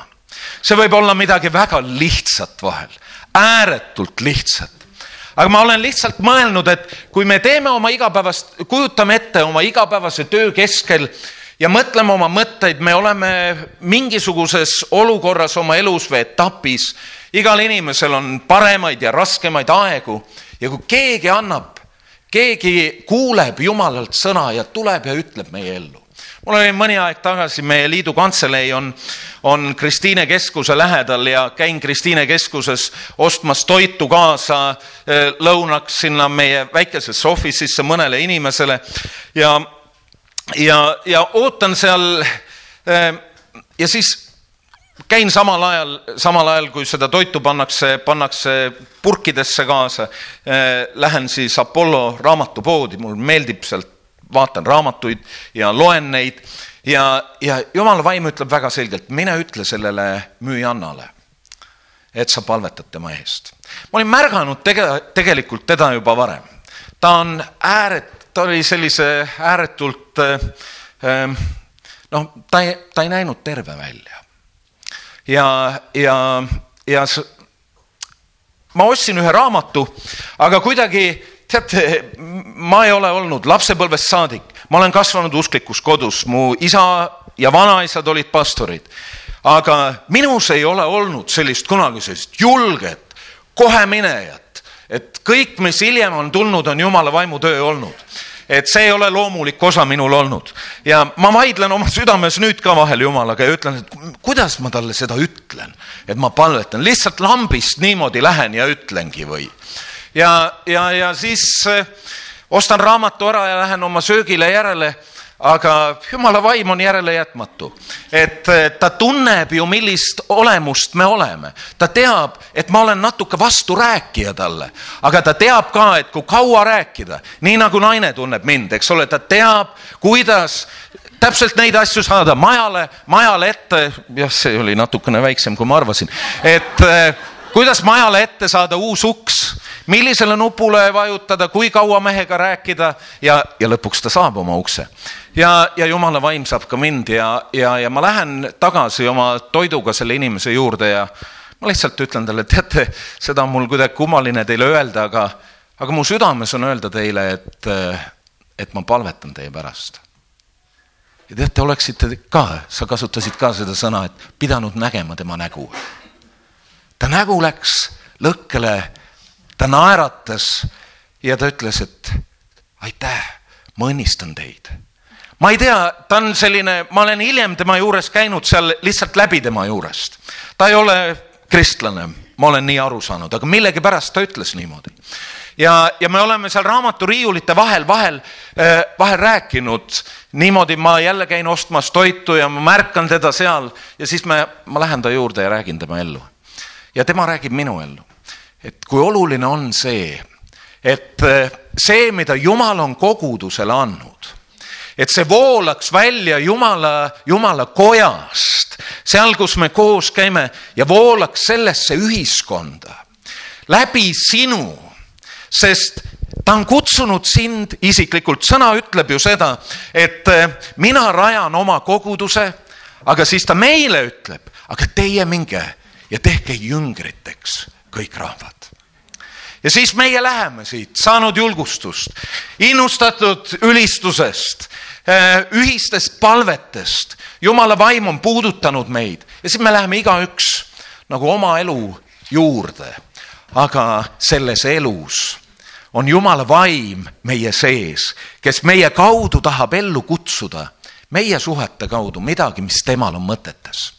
see 0.62 0.76
võib 0.76 0.92
olla 0.92 1.14
midagi 1.14 1.52
väga 1.52 1.80
lihtsat 1.82 2.62
vahel, 2.62 2.90
ääretult 3.34 4.20
lihtsat. 4.20 4.70
aga 5.36 5.48
ma 5.48 5.60
olen 5.60 5.82
lihtsalt 5.82 6.18
mõelnud, 6.18 6.68
et 6.68 7.08
kui 7.10 7.24
me 7.24 7.38
teeme 7.38 7.70
oma 7.70 7.90
igapäevast, 7.90 8.54
kujutame 8.68 9.14
ette 9.14 9.42
oma 9.42 9.60
igapäevase 9.60 10.24
töö 10.24 10.52
keskel 10.52 11.08
ja 11.58 11.68
mõtleme 11.70 12.14
oma 12.14 12.28
mõtteid, 12.28 12.80
me 12.80 12.94
oleme 12.94 13.30
mingisuguses 13.80 14.84
olukorras 14.90 15.56
oma 15.56 15.76
elus 15.76 16.08
või 16.10 16.22
etapis. 16.24 16.94
Igal 17.34 17.60
inimesel 17.60 18.14
on 18.14 18.40
paremaid 18.48 19.02
ja 19.02 19.12
raskemaid 19.12 19.70
aegu 19.70 20.20
ja 20.60 20.70
kui 20.70 20.86
keegi 20.88 21.30
annab, 21.30 21.80
keegi 22.30 23.04
kuuleb 23.06 23.60
Jumalalt 23.60 24.14
sõna 24.14 24.50
ja 24.54 24.64
tuleb 24.64 25.06
ja 25.06 25.14
ütleb 25.18 25.50
meie 25.52 25.76
ellu. 25.76 26.00
mul 26.46 26.56
oli 26.60 26.72
mõni 26.76 26.98
aeg 27.00 27.22
tagasi, 27.24 27.62
meie 27.62 27.88
liidu 27.90 28.12
kantselei 28.14 28.72
on, 28.72 28.92
on 29.42 29.74
Kristiine 29.74 30.26
keskuse 30.26 30.78
lähedal 30.78 31.26
ja 31.26 31.50
käin 31.56 31.80
Kristiine 31.80 32.26
keskuses 32.26 32.92
ostmas 33.18 33.64
toitu 33.64 34.08
kaasa 34.08 34.70
eh, 35.06 35.32
lõunaks 35.40 36.00
sinna 36.00 36.28
meie 36.28 36.66
väikesesse 36.74 37.28
office'isse 37.28 37.82
mõnele 37.82 38.20
inimesele 38.20 38.80
ja, 39.34 39.60
ja, 40.56 40.96
ja 41.06 41.26
ootan 41.32 41.76
seal 41.76 42.22
eh, 42.22 43.14
ja 43.78 43.88
siis 43.88 44.23
käin 45.08 45.30
samal 45.30 45.62
ajal, 45.62 45.98
samal 46.16 46.48
ajal 46.48 46.68
kui 46.74 46.86
seda 46.88 47.08
toitu 47.08 47.40
pannakse, 47.40 47.98
pannakse 48.04 48.72
purkidesse 49.02 49.64
kaasa 49.64 50.08
eh,. 50.46 50.88
Lähen 50.94 51.28
siis 51.28 51.58
Apollo 51.58 52.16
raamatupoodi, 52.20 52.96
mul 52.96 53.14
meeldib 53.14 53.62
sealt, 53.62 53.88
vaatan 54.34 54.66
raamatuid 54.66 55.18
ja 55.54 55.72
loen 55.72 56.10
neid 56.10 56.40
ja, 56.86 57.24
ja 57.40 57.58
jumala 57.74 58.04
vaim 58.04 58.28
ütleb 58.30 58.50
väga 58.50 58.70
selgelt, 58.70 59.08
mine 59.08 59.36
ütle 59.40 59.64
sellele 59.64 60.06
müüjannale, 60.44 61.08
et 62.14 62.30
sa 62.30 62.42
palvetad 62.42 62.90
tema 62.90 63.12
eest. 63.14 63.52
ma 63.92 64.00
olin 64.00 64.10
märganud 64.10 64.64
tege-, 64.64 65.12
tegelikult 65.14 65.66
teda 65.66 65.92
juba 65.92 66.16
varem. 66.16 66.42
ta 67.00 67.16
on 67.20 67.36
ääret-, 67.60 68.28
ta 68.34 68.42
oli 68.42 68.62
sellise 68.62 69.28
ääretult 69.38 70.18
äh, 70.18 71.46
noh, 72.10 72.32
ta 72.50 72.60
ei, 72.62 72.76
ta 72.94 73.02
ei 73.02 73.08
näinud 73.08 73.44
terve 73.44 73.76
välja 73.78 74.23
ja, 75.26 75.80
ja, 75.94 76.42
ja 76.86 77.04
ma 78.74 78.84
ostsin 78.84 79.18
ühe 79.18 79.32
raamatu, 79.32 79.86
aga 80.38 80.60
kuidagi 80.60 81.06
teate, 81.48 81.84
ma 82.56 82.84
ei 82.86 82.92
ole 82.92 83.10
olnud 83.10 83.46
lapsepõlvest 83.46 84.10
saadik, 84.10 84.54
ma 84.70 84.80
olen 84.80 84.92
kasvanud 84.92 85.34
usklikus 85.34 85.80
kodus, 85.84 86.24
mu 86.26 86.52
isa 86.60 86.84
ja 87.38 87.52
vanaisad 87.52 88.08
olid 88.08 88.30
pastorid. 88.32 88.88
aga 89.44 89.94
minus 90.08 90.50
ei 90.50 90.64
ole 90.64 90.84
olnud 90.84 91.28
sellist 91.28 91.66
kunagi 91.68 92.00
sellist 92.00 92.40
julget, 92.40 93.14
koheminejat, 93.54 94.62
et 94.88 95.20
kõik, 95.24 95.58
mis 95.60 95.80
hiljem 95.80 96.12
on 96.16 96.30
tulnud, 96.32 96.66
on 96.66 96.80
jumala 96.80 97.12
vaimutöö 97.12 97.64
olnud 97.64 97.94
et 98.48 98.68
see 98.68 98.88
ei 98.88 98.92
ole 98.92 99.10
loomulik 99.10 99.62
osa 99.62 99.84
minul 99.84 100.12
olnud. 100.12 100.52
Ja 100.84 101.06
ma 101.16 101.32
vaidlen 101.32 101.72
oma 101.72 101.88
südames 101.90 102.38
nüüd 102.42 102.60
ka 102.64 102.76
vahel 102.76 103.06
Jumalaga 103.06 103.46
ja 103.46 103.56
ütlen, 103.56 103.80
et 103.80 104.18
kuidas 104.22 104.58
ma 104.64 104.70
talle 104.70 104.94
seda 104.96 105.16
ütlen, 105.20 105.72
et 106.08 106.18
ma 106.20 106.30
palvetan, 106.30 106.84
lihtsalt 106.84 107.20
lambist 107.24 107.80
niimoodi 107.84 108.22
lähen 108.22 108.54
ja 108.54 108.68
ütlengi 108.70 109.28
või. 109.28 109.48
ja, 110.14 110.52
ja, 110.66 110.90
ja 110.92 111.14
siis 111.14 111.44
eh, 111.70 111.86
ostan 112.50 112.80
raamatu 112.80 113.28
ära 113.28 113.46
ja 113.48 113.58
lähen 113.64 113.82
oma 113.82 114.00
söögile 114.00 114.50
järele 114.50 114.94
aga 115.40 115.96
jumala 116.12 116.42
vaim 116.42 116.70
on 116.70 116.80
järelejätmatu, 116.80 117.74
et 118.12 118.46
ta 118.80 118.90
tunneb 118.90 119.52
ju, 119.52 119.66
millist 119.66 120.20
olemust 120.28 120.94
me 120.94 121.04
oleme. 121.04 121.52
ta 121.78 121.88
teab, 121.88 122.34
et 122.54 122.68
ma 122.68 122.80
olen 122.80 123.02
natuke 123.02 123.38
vasturääkija 123.38 124.34
talle, 124.34 124.70
aga 125.02 125.22
ta 125.22 125.34
teab 125.34 125.72
ka, 125.72 125.96
et 125.98 126.10
kui 126.10 126.22
kaua 126.22 126.64
rääkida, 126.64 127.20
nii 127.40 127.56
nagu 127.56 127.78
naine 127.78 128.12
tunneb 128.12 128.44
mind, 128.44 128.72
eks 128.72 128.90
ole, 128.90 129.06
ta 129.06 129.18
teab, 129.18 129.74
kuidas 130.00 130.66
täpselt 131.20 131.56
neid 131.56 131.74
asju 131.74 132.02
saada 132.02 132.34
majale, 132.34 132.88
majale 133.06 133.48
ette, 133.48 133.92
jah, 134.16 134.32
see 134.32 134.58
oli 134.58 134.74
natukene 134.74 135.22
väiksem, 135.22 135.56
kui 135.56 135.66
ma 135.66 135.76
arvasin, 135.76 136.08
et 136.44 136.80
eh, 136.86 137.14
kuidas 137.52 137.82
majale 137.82 138.22
ette 138.22 138.48
saada 138.48 138.76
uus 138.76 139.04
uks, 139.04 139.56
millisele 139.86 140.36
nupule 140.36 140.92
vajutada, 140.92 141.48
kui 141.48 141.70
kaua 141.70 142.00
mehega 142.00 142.36
rääkida 142.36 142.94
ja, 143.22 143.42
ja 143.60 143.68
lõpuks 143.68 144.02
ta 144.04 144.12
saab 144.12 144.36
oma 144.40 144.56
ukse 144.56 144.86
ja, 145.36 145.68
ja 145.76 145.86
jumala 145.86 146.22
vaim 146.22 146.46
saab 146.46 146.66
ka 146.70 146.76
mind 146.76 147.08
ja, 147.08 147.42
ja, 147.52 147.78
ja 147.78 147.90
ma 147.90 148.02
lähen 148.02 148.52
tagasi 148.60 149.08
oma 149.08 149.38
toiduga 149.52 149.92
selle 149.92 150.14
inimese 150.14 150.52
juurde 150.52 150.90
ja 150.90 151.06
ma 151.60 151.68
lihtsalt 151.68 152.00
ütlen 152.00 152.26
talle, 152.26 152.44
teate, 152.44 152.86
seda 153.20 153.42
on 153.42 153.52
mul 153.54 153.68
kuidagi 153.70 153.94
kummaline 153.96 154.44
teile 154.44 154.68
öelda, 154.68 155.08
aga, 155.08 155.28
aga 155.80 155.96
mu 155.96 156.04
südames 156.04 156.54
on 156.54 156.68
öelda 156.68 156.90
teile, 156.92 157.28
et, 157.38 157.68
et 158.58 158.74
ma 158.74 158.82
palvetan 158.82 159.34
teie 159.34 159.50
pärast. 159.50 160.00
ja 161.30 161.36
teate, 161.36 161.62
oleksite 161.62 162.10
ka, 162.28 162.46
sa 162.68 162.86
kasutasid 162.86 163.38
ka 163.40 163.52
seda 163.56 163.74
sõna, 163.74 164.04
et 164.06 164.28
pidanud 164.38 164.76
nägema 164.76 165.16
tema 165.16 165.36
nägu. 165.40 165.70
ta 166.98 167.08
nägu 167.08 167.40
läks 167.42 167.90
lõkkele, 168.20 168.82
ta 169.58 169.66
naeratas 169.66 170.66
ja 171.22 171.36
ta 171.36 171.48
ütles, 171.48 171.80
et 171.80 172.12
aitäh, 172.84 173.30
ma 173.78 173.88
õnnistan 173.88 174.34
teid 174.34 174.68
ma 175.38 175.50
ei 175.50 175.58
tea, 175.58 175.92
ta 176.08 176.16
on 176.16 176.34
selline, 176.34 176.86
ma 176.90 177.02
olen 177.02 177.20
hiljem 177.20 177.56
tema 177.56 177.76
juures 177.78 178.10
käinud 178.10 178.44
seal 178.46 178.72
lihtsalt 178.82 179.16
läbi 179.16 179.40
tema 179.40 179.66
juurest. 179.66 180.18
ta 180.58 180.68
ei 180.68 180.74
ole 180.74 181.16
kristlane, 181.50 182.08
ma 182.36 182.46
olen 182.46 182.66
nii 182.66 182.78
aru 182.78 183.00
saanud, 183.00 183.34
aga 183.34 183.46
millegipärast 183.46 184.14
ta 184.14 184.22
ütles 184.22 184.54
niimoodi. 184.54 184.94
ja, 185.58 185.90
ja 186.00 186.08
me 186.08 186.20
oleme 186.20 186.48
seal 186.48 186.64
raamaturiiulite 186.64 187.56
vahel, 187.56 187.86
vahel, 187.86 188.20
äh, 188.58 188.84
vahel 188.98 189.18
rääkinud 189.18 190.02
niimoodi, 190.32 190.76
ma 190.76 191.00
jälle 191.00 191.26
käin 191.26 191.46
ostmas 191.46 191.90
toitu 191.90 192.34
ja 192.34 192.48
ma 192.48 192.60
märkan 192.60 193.08
teda 193.08 193.32
seal 193.32 193.70
ja 193.98 194.06
siis 194.06 194.24
me, 194.24 194.46
ma 194.66 194.80
lähen 194.80 195.02
ta 195.02 195.10
juurde 195.10 195.42
ja 195.42 195.50
räägin 195.50 195.78
tema 195.78 195.98
ellu. 195.98 196.22
ja 196.94 197.04
tema 197.04 197.26
räägib 197.26 197.52
minu 197.52 197.80
ellu. 197.80 198.02
et 198.64 198.76
kui 198.88 199.00
oluline 199.00 199.46
on 199.46 199.72
see, 199.72 200.22
et 200.84 201.22
äh, 201.22 201.50
see, 201.78 202.12
mida 202.12 202.34
Jumal 202.34 202.78
on 202.78 202.96
kogudusele 202.96 203.72
andnud 203.72 204.34
et 204.98 205.10
see 205.10 205.28
voolaks 205.28 205.92
välja 205.92 206.38
Jumala, 206.38 207.10
Jumala 207.26 207.66
kojast, 207.66 208.78
seal, 209.04 209.34
kus 209.34 209.56
me 209.56 209.68
koos 209.68 210.10
käime 210.10 210.50
ja 210.76 210.88
voolaks 210.88 211.46
sellesse 211.46 211.96
ühiskonda 211.98 213.04
läbi 213.68 214.12
sinu, 214.14 214.78
sest 215.50 216.02
ta 216.44 216.52
on 216.52 216.66
kutsunud 216.66 217.24
sind 217.24 217.78
isiklikult, 217.82 218.44
sõna 218.44 218.72
ütleb 218.78 219.14
ju 219.14 219.20
seda, 219.22 219.54
et 219.94 220.28
eh, 220.28 220.48
mina 220.82 221.06
rajan 221.12 221.54
oma 221.54 221.80
koguduse, 221.86 222.44
aga 223.06 223.24
siis 223.24 223.46
ta 223.46 223.56
meile 223.56 224.04
ütleb, 224.08 224.50
aga 224.68 224.88
teie 224.94 225.24
minge 225.28 225.62
ja 226.10 226.20
tehke 226.20 226.56
jüngriteks 226.58 227.64
kõik 227.94 228.18
rahvad. 228.18 228.70
Ja 229.64 229.70
siis 229.70 229.94
meie 229.94 230.22
läheme 230.22 230.64
siit, 230.64 230.96
saanud 230.96 231.36
julgustust, 231.36 232.10
innustatud 232.58 233.58
ülistusest, 233.62 234.68
eh, 235.06 235.46
ühistest 235.52 236.20
palvetest. 236.20 237.16
jumala 237.40 237.78
vaim 237.78 238.08
on 238.08 238.20
puudutanud 238.20 238.88
meid 238.88 239.24
ja 239.42 239.50
siis 239.50 239.62
me 239.62 239.72
läheme 239.72 239.96
igaüks 239.96 240.64
nagu 241.08 241.30
oma 241.30 241.58
elu 241.58 242.00
juurde. 242.30 242.94
aga 243.54 244.04
selles 244.18 244.64
elus 244.64 245.38
on 245.94 246.08
Jumala 246.08 246.48
vaim 246.48 247.06
meie 247.22 247.52
sees, 247.52 248.14
kes 248.42 248.62
meie 248.62 248.90
kaudu 248.90 249.40
tahab 249.40 249.74
ellu 249.78 250.02
kutsuda, 250.02 250.66
meie 251.10 251.38
suhete 251.38 251.88
kaudu 251.88 252.20
midagi, 252.20 252.62
mis 252.62 252.82
temal 252.84 253.14
on 253.14 253.22
mõtetes. 253.22 253.92